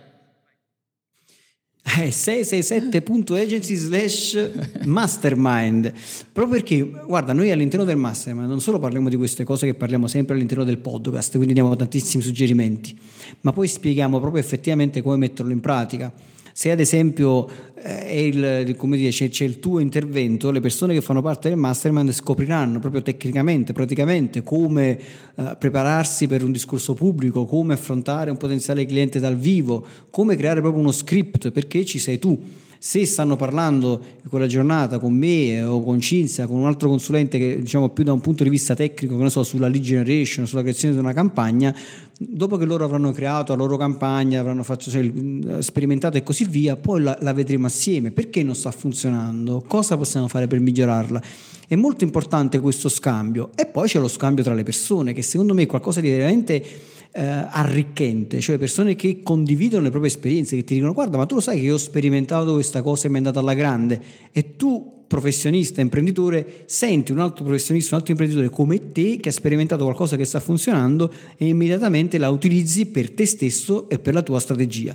Eh, 1.87 2.09
667.agency 2.09 3.75
slash 3.77 4.51
mastermind. 4.85 5.93
Proprio 6.33 6.59
perché 6.59 6.83
guarda 7.07 7.35
noi 7.35 7.51
all'interno 7.51 7.85
del 7.85 7.99
mastermind 7.99 8.49
non 8.49 8.61
solo 8.61 8.79
parliamo 8.79 9.11
di 9.11 9.17
queste 9.17 9.45
cose 9.45 9.67
che 9.67 9.75
parliamo 9.75 10.07
sempre 10.07 10.35
all'interno 10.35 10.65
del 10.65 10.79
podcast 10.79 11.37
quindi 11.37 11.53
diamo 11.53 11.77
tantissimi 11.77 12.23
suggerimenti 12.23 12.99
ma 13.43 13.53
poi 13.53 13.69
spieghiamo 13.69 14.19
proprio 14.19 14.43
effettivamente 14.43 15.03
come 15.03 15.17
metterlo 15.17 15.53
in 15.53 15.61
pratica 15.61 16.11
se 16.57 16.71
ad 16.71 16.79
esempio 16.79 17.49
eh, 17.83 18.29
il, 18.29 18.77
dire, 18.77 19.11
c'è, 19.11 19.29
c'è, 19.29 19.45
il 19.45 19.59
tuo 19.59 19.81
intervento, 19.81 20.53
le 20.53 20.61
persone 20.61 20.95
che 20.95 21.01
fanno 21.01 21.21
parte 21.21 21.49
del 21.49 21.59
mastermind 21.59 22.13
scopriranno 22.13 22.79
proprio 22.79 23.03
tecnicamente, 23.03 23.73
praticamente 23.73 24.45
come 24.45 24.97
eh, 25.35 25.57
prepararsi 25.59 26.29
per 26.29 26.45
un 26.45 26.53
discorso 26.53 26.95
pubblico, 26.95 27.45
come 27.45 27.75
affrontare 27.75 28.31
un 28.31 28.37
potenziale 28.37 28.87
cliente 28.87 29.19
dal 29.19 29.37
vivo, 29.37 29.85
come 30.11 30.37
creare 30.37 30.61
proprio 30.61 30.81
uno 30.81 30.93
script, 30.93 31.51
perché 31.51 31.85
ci 31.85 31.99
sei 31.99 32.21
tu 32.21 32.41
se 32.87 33.07
stanno 33.07 33.35
parlando 33.35 33.99
quella 34.29 34.47
giornata 34.47 34.99
con 34.99 35.15
me 35.15 35.63
o 35.63 35.83
con 35.83 36.01
Cinzia, 36.01 36.47
con 36.47 36.59
un 36.59 36.67
altro 36.67 36.91
consulente 36.91 37.39
che 37.39 37.59
diciamo 37.61 37.89
più 37.89 38.05
da 38.05 38.13
un 38.13 38.21
punto 38.21 38.45
di 38.45 38.51
vista 38.51 38.75
tecnico, 38.75 39.17
che 39.17 39.23
ne 39.23 39.31
so, 39.31 39.43
sulla 39.43 39.69
lead 39.69 39.83
generation, 39.83 40.47
sulla 40.47 40.61
creazione 40.61 40.93
di 40.93 41.01
una 41.01 41.15
campagna, 41.15 41.75
dopo 42.19 42.59
che 42.59 42.67
loro 42.67 42.85
avranno 42.85 43.11
creato 43.11 43.53
la 43.53 43.59
loro 43.59 43.79
campagna, 43.79 44.39
avranno 44.39 44.63
fatto, 44.65 44.91
cioè, 44.91 45.11
sperimentato 45.61 46.19
e 46.19 46.23
così 46.23 46.45
via, 46.45 46.77
poi 46.77 47.01
la, 47.01 47.17
la 47.23 47.33
vedremo 47.33 47.65
assieme. 47.65 48.11
Perché 48.11 48.43
non 48.43 48.55
sta 48.55 48.71
funzionando? 48.71 49.65
Cosa 49.67 49.97
possiamo 49.97 50.29
fare 50.29 50.47
per 50.47 50.61
migliorarla? 50.61 51.23
È 51.67 51.77
molto 51.77 52.05
importante 52.05 52.61
questo 52.61 52.91
scambio. 52.91 53.53
E 53.55 53.65
poi 53.65 53.89
c'è 53.89 53.99
lo 53.99 54.09
scambio 54.09 54.45
tra 54.45 54.53
le 54.53 54.63
persone, 54.63 55.15
che 55.15 55.23
secondo 55.23 55.55
me 55.55 55.63
è 55.63 55.67
qualcosa 55.67 56.03
di 56.03 56.11
veramente 56.11 56.63
eh, 57.17 57.23
arricchente, 57.23 58.41
cioè 58.41 58.59
persone 58.59 58.97
che 58.97 59.23
condividono 59.23 59.85
le 59.85 59.91
proprie 59.91 60.11
esperienze, 60.11 60.57
che 60.57 60.65
ti 60.65 60.75
dicono 60.75 60.93
guarda 60.93 61.17
ma 61.17 61.27
tu 61.27 61.37
lo 61.37 61.41
sai 61.41 61.61
che 61.61 61.67
io 61.67 61.75
ho 61.75 61.79
sperimentato 61.79 62.55
questa 62.55 62.83
cosa 62.83 63.07
e 63.07 63.09
mi 63.09 63.15
è 63.15 63.19
andata 63.19 63.39
alla 63.39 63.55
grande? 63.55 64.01
E 64.33 64.57
tu 64.57 64.94
professionista, 65.07 65.81
imprenditore, 65.81 66.65
senti 66.67 67.13
un 67.13 67.19
altro 67.19 67.45
professionista, 67.45 67.95
un 67.95 68.01
altro 68.01 68.13
imprenditore 68.13 68.51
come 68.51 68.93
te 68.93 69.19
che 69.19 69.29
ha 69.29 69.33
sperimentato 69.33 69.85
qualcosa 69.85 70.17
che 70.17 70.25
sta 70.25 70.41
funzionando 70.41 71.13
e 71.37 71.47
immediatamente 71.47 72.19
la 72.19 72.31
utilizzi 72.31 72.87
per 72.87 73.11
te 73.11 73.27
stesso 73.27 73.89
e 73.89 73.99
per 73.99 74.15
la 74.15 74.23
tua 74.23 74.41
strategia. 74.41 74.95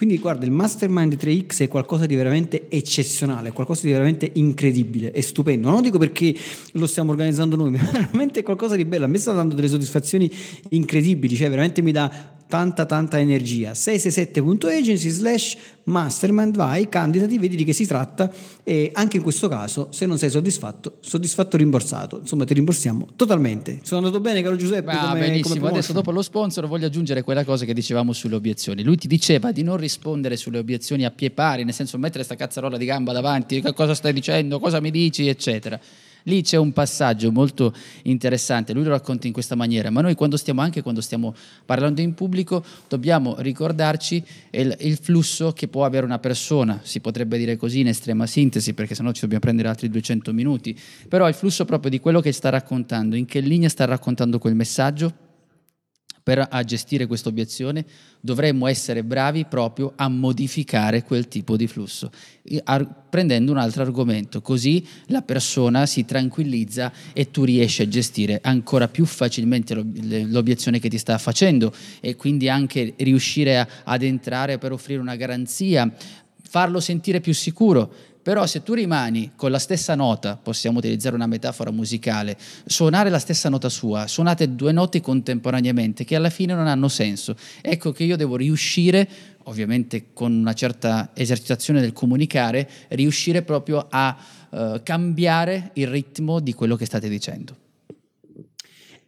Quindi 0.00 0.18
guarda, 0.18 0.46
il 0.46 0.50
Mastermind 0.50 1.12
3X 1.14 1.64
è 1.64 1.68
qualcosa 1.68 2.06
di 2.06 2.14
veramente 2.14 2.70
eccezionale, 2.70 3.52
qualcosa 3.52 3.84
di 3.84 3.92
veramente 3.92 4.30
incredibile 4.32 5.12
e 5.12 5.20
stupendo. 5.20 5.66
Non 5.66 5.76
lo 5.76 5.82
dico 5.82 5.98
perché 5.98 6.34
lo 6.72 6.86
stiamo 6.86 7.10
organizzando 7.10 7.54
noi, 7.54 7.72
ma 7.76 7.82
veramente 7.92 8.40
è 8.40 8.42
qualcosa 8.42 8.76
di 8.76 8.86
bello. 8.86 9.04
A 9.04 9.08
me 9.08 9.18
sta 9.18 9.32
dando 9.32 9.54
delle 9.54 9.68
soddisfazioni 9.68 10.32
incredibili, 10.70 11.36
cioè 11.36 11.50
veramente 11.50 11.82
mi 11.82 11.92
dà 11.92 12.38
tanta 12.50 12.84
tanta 12.84 13.20
energia. 13.20 13.70
667.agency 13.70 15.08
slash 15.08 15.56
mastermind 15.84 16.56
vai 16.56 16.88
candidati 16.88 17.38
vedi 17.38 17.54
di 17.56 17.64
che 17.64 17.72
si 17.72 17.86
tratta 17.86 18.30
e 18.64 18.90
anche 18.92 19.16
in 19.16 19.22
questo 19.22 19.48
caso 19.48 19.88
se 19.90 20.06
non 20.06 20.18
sei 20.18 20.30
soddisfatto 20.30 20.96
soddisfatto 21.00 21.56
rimborsato. 21.56 22.18
Insomma 22.18 22.44
ti 22.44 22.54
rimborsiamo 22.54 23.10
totalmente. 23.14 23.78
Sono 23.82 24.04
andato 24.04 24.20
bene 24.20 24.42
caro 24.42 24.56
Giuseppe 24.56 24.90
ah, 24.90 25.08
come, 25.08 25.20
benissimo. 25.20 25.54
come 25.54 25.68
adesso 25.70 25.92
dopo 25.92 26.10
lo 26.10 26.22
sponsor 26.22 26.66
voglio 26.66 26.86
aggiungere 26.86 27.22
quella 27.22 27.44
cosa 27.44 27.64
che 27.64 27.72
dicevamo 27.72 28.12
sulle 28.12 28.34
obiezioni. 28.34 28.82
Lui 28.82 28.96
ti 28.96 29.06
diceva 29.06 29.52
di 29.52 29.62
non 29.62 29.76
rispondere 29.76 30.36
sulle 30.36 30.58
obiezioni 30.58 31.04
a 31.04 31.10
pie 31.12 31.30
pari 31.30 31.62
nel 31.62 31.74
senso 31.74 31.96
mettere 31.98 32.24
sta 32.24 32.34
cazzarola 32.34 32.76
di 32.76 32.84
gamba 32.84 33.12
davanti 33.12 33.62
cosa 33.72 33.94
stai 33.94 34.12
dicendo 34.12 34.58
cosa 34.58 34.80
mi 34.80 34.90
dici 34.90 35.28
eccetera 35.28 35.78
Lì 36.24 36.42
c'è 36.42 36.56
un 36.56 36.72
passaggio 36.72 37.30
molto 37.32 37.74
interessante, 38.02 38.72
lui 38.72 38.84
lo 38.84 38.90
racconta 38.90 39.26
in 39.26 39.32
questa 39.32 39.54
maniera, 39.54 39.90
ma 39.90 40.00
noi 40.00 40.14
quando 40.14 40.36
stiamo, 40.36 40.60
anche 40.60 40.82
quando 40.82 41.00
stiamo 41.00 41.34
parlando 41.64 42.00
in 42.00 42.14
pubblico, 42.14 42.64
dobbiamo 42.88 43.36
ricordarci 43.38 44.22
il, 44.50 44.76
il 44.80 44.96
flusso 44.96 45.52
che 45.52 45.68
può 45.68 45.84
avere 45.84 46.04
una 46.04 46.18
persona, 46.18 46.80
si 46.82 47.00
potrebbe 47.00 47.38
dire 47.38 47.56
così 47.56 47.80
in 47.80 47.88
estrema 47.88 48.26
sintesi, 48.26 48.74
perché 48.74 48.94
sennò 48.94 49.12
ci 49.12 49.22
dobbiamo 49.22 49.42
prendere 49.42 49.68
altri 49.68 49.88
200 49.88 50.32
minuti, 50.32 50.78
però 51.08 51.28
il 51.28 51.34
flusso 51.34 51.64
proprio 51.64 51.90
di 51.90 52.00
quello 52.00 52.20
che 52.20 52.32
sta 52.32 52.48
raccontando, 52.48 53.16
in 53.16 53.26
che 53.26 53.40
linea 53.40 53.68
sta 53.68 53.84
raccontando 53.84 54.38
quel 54.38 54.54
messaggio, 54.54 55.28
per 56.22 56.48
gestire 56.64 57.06
questa 57.06 57.28
obiezione 57.28 57.84
dovremmo 58.20 58.66
essere 58.66 59.02
bravi 59.02 59.46
proprio 59.46 59.92
a 59.96 60.08
modificare 60.08 61.02
quel 61.02 61.28
tipo 61.28 61.56
di 61.56 61.66
flusso, 61.66 62.10
prendendo 63.08 63.50
un 63.50 63.58
altro 63.58 63.82
argomento, 63.82 64.42
così 64.42 64.86
la 65.06 65.22
persona 65.22 65.86
si 65.86 66.04
tranquillizza 66.04 66.92
e 67.12 67.30
tu 67.30 67.44
riesci 67.44 67.82
a 67.82 67.88
gestire 67.88 68.40
ancora 68.42 68.88
più 68.88 69.06
facilmente 69.06 69.74
l'obiezione 69.74 70.78
che 70.78 70.88
ti 70.88 70.98
sta 70.98 71.16
facendo 71.18 71.72
e 72.00 72.16
quindi 72.16 72.48
anche 72.48 72.94
riuscire 72.98 73.66
ad 73.84 74.02
entrare 74.02 74.58
per 74.58 74.72
offrire 74.72 75.00
una 75.00 75.16
garanzia, 75.16 75.90
farlo 76.42 76.80
sentire 76.80 77.20
più 77.20 77.32
sicuro 77.32 78.09
però 78.30 78.46
se 78.46 78.62
tu 78.62 78.74
rimani 78.74 79.32
con 79.34 79.50
la 79.50 79.58
stessa 79.58 79.96
nota, 79.96 80.36
possiamo 80.36 80.78
utilizzare 80.78 81.16
una 81.16 81.26
metafora 81.26 81.72
musicale, 81.72 82.38
suonare 82.64 83.10
la 83.10 83.18
stessa 83.18 83.48
nota 83.48 83.68
sua, 83.68 84.06
suonate 84.06 84.54
due 84.54 84.70
note 84.70 85.00
contemporaneamente 85.00 86.04
che 86.04 86.14
alla 86.14 86.30
fine 86.30 86.54
non 86.54 86.68
hanno 86.68 86.86
senso. 86.86 87.34
Ecco 87.60 87.90
che 87.90 88.04
io 88.04 88.16
devo 88.16 88.36
riuscire, 88.36 89.08
ovviamente 89.46 90.12
con 90.12 90.32
una 90.32 90.52
certa 90.52 91.10
esercitazione 91.12 91.80
del 91.80 91.92
comunicare, 91.92 92.70
riuscire 92.90 93.42
proprio 93.42 93.84
a 93.90 94.16
uh, 94.48 94.80
cambiare 94.84 95.72
il 95.72 95.88
ritmo 95.88 96.38
di 96.38 96.52
quello 96.52 96.76
che 96.76 96.84
state 96.84 97.08
dicendo. 97.08 97.59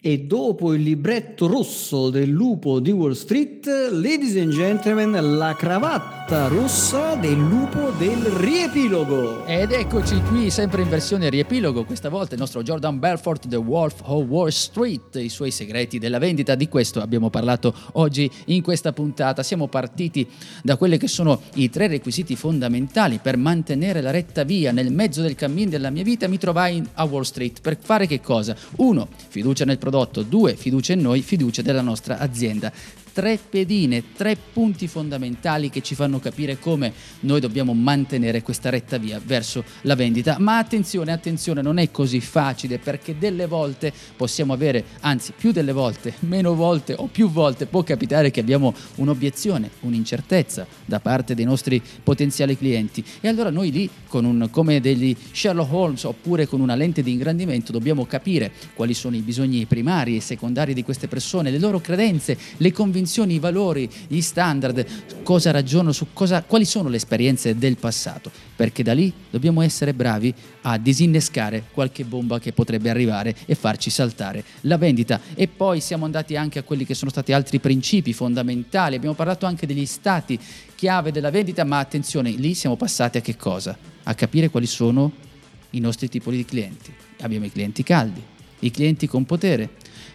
E 0.05 0.18
dopo 0.18 0.74
il 0.74 0.82
libretto 0.82 1.46
rosso 1.46 2.11
del 2.11 2.28
lupo 2.28 2.80
di 2.80 2.90
Wall 2.90 3.12
Street, 3.12 3.64
ladies 3.92 4.36
and 4.36 4.50
gentlemen, 4.50 5.36
la 5.36 5.55
cravatta 5.55 6.48
rossa 6.48 7.14
del 7.14 7.38
lupo 7.38 7.90
del 7.96 8.20
riepilogo. 8.20 9.46
Ed 9.46 9.70
eccoci 9.70 10.20
qui, 10.22 10.50
sempre 10.50 10.82
in 10.82 10.88
versione 10.88 11.30
riepilogo, 11.30 11.84
questa 11.84 12.09
volta 12.09 12.34
il 12.34 12.40
nostro 12.40 12.64
Jordan 12.64 12.98
Belfort, 12.98 13.46
The 13.46 13.55
Wolf 13.55 14.00
of 14.03 14.26
Wall 14.26 14.48
Street, 14.48 15.14
i 15.14 15.28
suoi 15.28 15.53
segreti 15.53 16.00
della 16.00 16.18
vendita. 16.18 16.57
Di 16.57 16.66
questo 16.66 17.00
abbiamo 17.00 17.30
parlato 17.30 17.72
oggi 17.92 18.28
in 18.46 18.61
questa 18.61 18.92
puntata. 18.92 19.44
Siamo 19.44 19.68
partiti 19.68 20.28
da 20.64 20.76
quelli 20.76 20.98
che 20.98 21.07
sono 21.07 21.42
i 21.55 21.70
tre 21.70 21.86
requisiti 21.86 22.34
fondamentali 22.34 23.20
per 23.22 23.36
mantenere 23.36 24.00
la 24.00 24.11
retta 24.11 24.42
via 24.42 24.72
nel 24.72 24.90
mezzo 24.90 25.22
del 25.22 25.36
cammino 25.36 25.70
della 25.70 25.90
mia 25.90 26.03
vita. 26.03 26.26
Mi 26.26 26.38
trovai 26.38 26.84
a 26.94 27.05
Wall 27.05 27.22
Street 27.22 27.61
per 27.61 27.78
fare 27.80 28.09
che 28.09 28.20
cosa? 28.20 28.57
Uno, 28.78 29.07
fiducia 29.28 29.64
nel 29.64 29.78
prodotto 29.78 29.90
prodotto, 29.93 30.22
due, 30.22 30.57
fiducia 30.57 30.95
in 30.95 31.03
noi, 31.03 31.20
fiducia 31.20 31.61
della 31.61 31.82
nostra 31.82 32.18
azienda 32.18 32.72
tre 33.12 33.38
pedine, 33.38 34.12
tre 34.14 34.36
punti 34.52 34.88
fondamentali 34.88 35.68
che 35.68 35.82
ci 35.82 35.94
fanno 35.94 36.18
capire 36.18 36.58
come 36.58 36.92
noi 37.20 37.40
dobbiamo 37.40 37.74
mantenere 37.74 38.42
questa 38.42 38.70
retta 38.70 38.96
via 38.96 39.20
verso 39.24 39.64
la 39.82 39.94
vendita. 39.94 40.36
Ma 40.38 40.58
attenzione, 40.58 41.12
attenzione, 41.12 41.62
non 41.62 41.78
è 41.78 41.90
così 41.90 42.20
facile 42.20 42.78
perché 42.78 43.18
delle 43.18 43.46
volte 43.46 43.92
possiamo 44.16 44.52
avere, 44.52 44.84
anzi 45.00 45.32
più 45.36 45.52
delle 45.52 45.72
volte, 45.72 46.14
meno 46.20 46.54
volte 46.54 46.94
o 46.96 47.06
più 47.06 47.30
volte 47.30 47.66
può 47.66 47.82
capitare 47.82 48.30
che 48.30 48.40
abbiamo 48.40 48.74
un'obiezione, 48.96 49.70
un'incertezza 49.80 50.66
da 50.84 51.00
parte 51.00 51.34
dei 51.34 51.44
nostri 51.44 51.82
potenziali 52.02 52.56
clienti 52.56 53.04
e 53.20 53.28
allora 53.28 53.50
noi 53.50 53.70
lì 53.70 53.90
con 54.08 54.24
un, 54.24 54.48
come 54.50 54.80
degli 54.80 55.14
Sherlock 55.32 55.72
Holmes 55.72 56.04
oppure 56.04 56.46
con 56.46 56.60
una 56.60 56.74
lente 56.74 57.02
di 57.02 57.12
ingrandimento 57.12 57.72
dobbiamo 57.72 58.06
capire 58.06 58.52
quali 58.74 58.94
sono 58.94 59.16
i 59.16 59.20
bisogni 59.20 59.66
primari 59.66 60.16
e 60.16 60.20
secondari 60.20 60.74
di 60.74 60.82
queste 60.82 61.08
persone, 61.08 61.50
le 61.50 61.58
loro 61.58 61.80
credenze, 61.80 62.36
le 62.56 62.72
convinzioni 62.72 63.01
convinzioni, 63.03 63.34
i 63.34 63.38
valori, 63.40 63.90
gli 64.07 64.20
standard, 64.20 64.86
cosa 65.24 65.50
ragiono 65.50 65.90
su 65.90 66.09
cosa, 66.12 66.42
quali 66.42 66.64
sono 66.64 66.88
le 66.88 66.96
esperienze 66.96 67.57
del 67.59 67.76
passato, 67.76 68.30
perché 68.55 68.84
da 68.84 68.92
lì 68.92 69.12
dobbiamo 69.28 69.61
essere 69.62 69.92
bravi 69.92 70.32
a 70.62 70.78
disinnescare 70.78 71.64
qualche 71.72 72.05
bomba 72.05 72.38
che 72.38 72.53
potrebbe 72.53 72.90
arrivare 72.90 73.34
e 73.46 73.57
farci 73.57 73.90
saltare 73.90 74.44
la 74.62 74.78
vendita. 74.78 75.20
E 75.34 75.48
poi 75.48 75.80
siamo 75.80 76.05
andati 76.05 76.36
anche 76.36 76.61
a 76.61 76.62
quelli 76.62 76.86
che 76.86 76.94
sono 76.94 77.11
stati 77.11 77.32
altri 77.32 77.59
principi 77.59 78.12
fondamentali, 78.12 78.94
abbiamo 78.94 79.16
parlato 79.16 79.46
anche 79.46 79.66
degli 79.66 79.86
stati 79.86 80.38
chiave 80.76 81.11
della 81.11 81.30
vendita, 81.30 81.64
ma 81.64 81.78
attenzione, 81.78 82.30
lì 82.30 82.55
siamo 82.55 82.76
passati 82.76 83.18
a 83.18 83.20
che 83.20 83.36
cosa? 83.36 83.76
A 84.05 84.14
capire 84.14 84.48
quali 84.48 84.66
sono 84.66 85.11
i 85.70 85.80
nostri 85.80 86.09
tipi 86.09 86.30
di 86.30 86.44
clienti. 86.44 86.92
Abbiamo 87.20 87.46
i 87.46 87.53
clienti 87.53 87.82
caldi, 87.82 88.22
i 88.61 88.70
clienti 88.70 89.07
con 89.07 89.24
potere, 89.24 89.70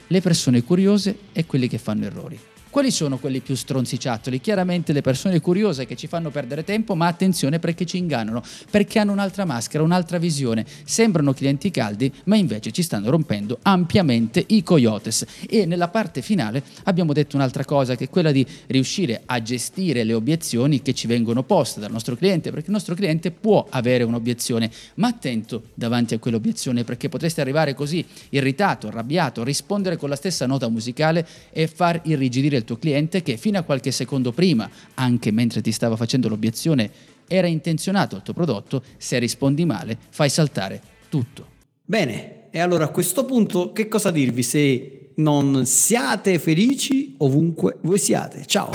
le 0.07 0.21
persone 0.21 0.63
curiose 0.63 1.17
e 1.33 1.45
quelli 1.45 1.67
che 1.67 1.77
fanno 1.77 2.05
errori. 2.05 2.39
Quali 2.69 2.91
sono 2.91 3.17
quelli 3.17 3.39
più 3.39 3.55
stronziciattoli? 3.55 4.41
Chiaramente 4.41 4.91
le 4.91 5.01
persone 5.01 5.39
curiose 5.39 5.85
che 5.85 5.95
ci 5.95 6.05
fanno 6.05 6.29
perdere 6.29 6.65
tempo, 6.65 6.95
ma 6.95 7.07
attenzione 7.07 7.59
perché 7.59 7.85
ci 7.85 7.97
ingannano, 7.97 8.43
perché 8.69 8.99
hanno 8.99 9.13
un'altra 9.13 9.45
maschera, 9.45 9.83
un'altra 9.83 10.17
visione. 10.17 10.65
Sembrano 10.83 11.33
clienti 11.33 11.71
caldi, 11.71 12.11
ma 12.25 12.35
invece 12.35 12.71
ci 12.71 12.83
stanno 12.83 13.09
rompendo 13.09 13.59
ampiamente 13.61 14.43
i 14.47 14.63
coyotes. 14.63 15.25
E 15.49 15.65
nella 15.65 15.87
parte 15.87 16.21
finale 16.21 16.61
abbiamo 16.83 17.13
detto 17.13 17.37
un'altra 17.37 17.63
cosa, 17.63 17.95
che 17.95 18.03
è 18.03 18.09
quella 18.09 18.31
di 18.31 18.45
riuscire 18.67 19.23
a 19.25 19.41
gestire 19.41 20.03
le 20.03 20.13
obiezioni 20.13 20.81
che 20.81 20.93
ci 20.93 21.07
vengono 21.07 21.43
poste 21.43 21.79
dal 21.79 21.91
nostro 21.91 22.15
cliente, 22.15 22.51
perché 22.51 22.67
il 22.67 22.73
nostro 22.73 22.95
cliente 22.95 23.31
può 23.31 23.65
avere 23.69 24.03
un'obiezione, 24.03 24.69
ma 24.95 25.07
attento 25.07 25.69
davanti 25.73 26.13
a 26.13 26.19
quell'obiezione, 26.19 26.83
perché 26.83 27.07
potreste 27.09 27.41
arrivare 27.41 27.73
così 27.73 28.05
irritato, 28.29 28.87
arrabbiato, 28.87 29.43
rispondere 29.43 29.95
con 29.95 30.09
la 30.09 30.15
stessa 30.15 30.45
nota 30.45 30.67
musicale 30.69 31.25
e 31.51 31.67
far 31.67 32.01
irrigidire 32.03 32.57
il 32.57 32.65
tuo 32.67 32.77
cliente 32.77 33.23
che 33.23 33.37
fino 33.37 33.57
a 33.57 33.63
qualche 33.63 33.91
secondo 33.91 34.33
prima, 34.33 34.69
anche 34.95 35.31
mentre 35.31 35.61
ti 35.61 35.71
stava 35.71 35.95
facendo 35.95 36.27
l'obiezione, 36.27 36.91
era 37.27 37.47
intenzionato 37.47 38.15
al 38.15 38.23
tuo 38.23 38.33
prodotto, 38.33 38.83
se 38.97 39.17
rispondi 39.17 39.65
male 39.65 39.97
fai 40.09 40.29
saltare 40.29 40.81
tutto. 41.09 41.55
Bene, 41.83 42.49
e 42.51 42.59
allora 42.59 42.85
a 42.85 42.89
questo 42.89 43.23
punto 43.23 43.71
che 43.71 43.87
cosa 43.87 44.11
dirvi 44.11 44.43
se 44.43 45.11
non 45.15 45.65
siate 45.65 46.37
felici 46.39 47.15
ovunque 47.19 47.77
voi 47.81 47.97
siate? 47.97 48.43
Ciao! 48.45 48.71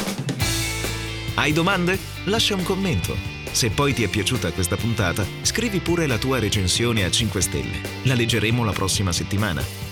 Hai 1.34 1.52
domande? 1.52 1.98
Lascia 2.24 2.54
un 2.54 2.62
commento. 2.62 3.14
Se 3.52 3.70
poi 3.70 3.92
ti 3.92 4.02
è 4.02 4.08
piaciuta 4.08 4.50
questa 4.52 4.76
puntata, 4.76 5.24
scrivi 5.42 5.80
pure 5.80 6.06
la 6.06 6.16
tua 6.16 6.38
recensione 6.38 7.04
a 7.04 7.10
5 7.10 7.40
stelle. 7.42 7.80
La 8.04 8.14
leggeremo 8.14 8.64
la 8.64 8.72
prossima 8.72 9.12
settimana. 9.12 9.91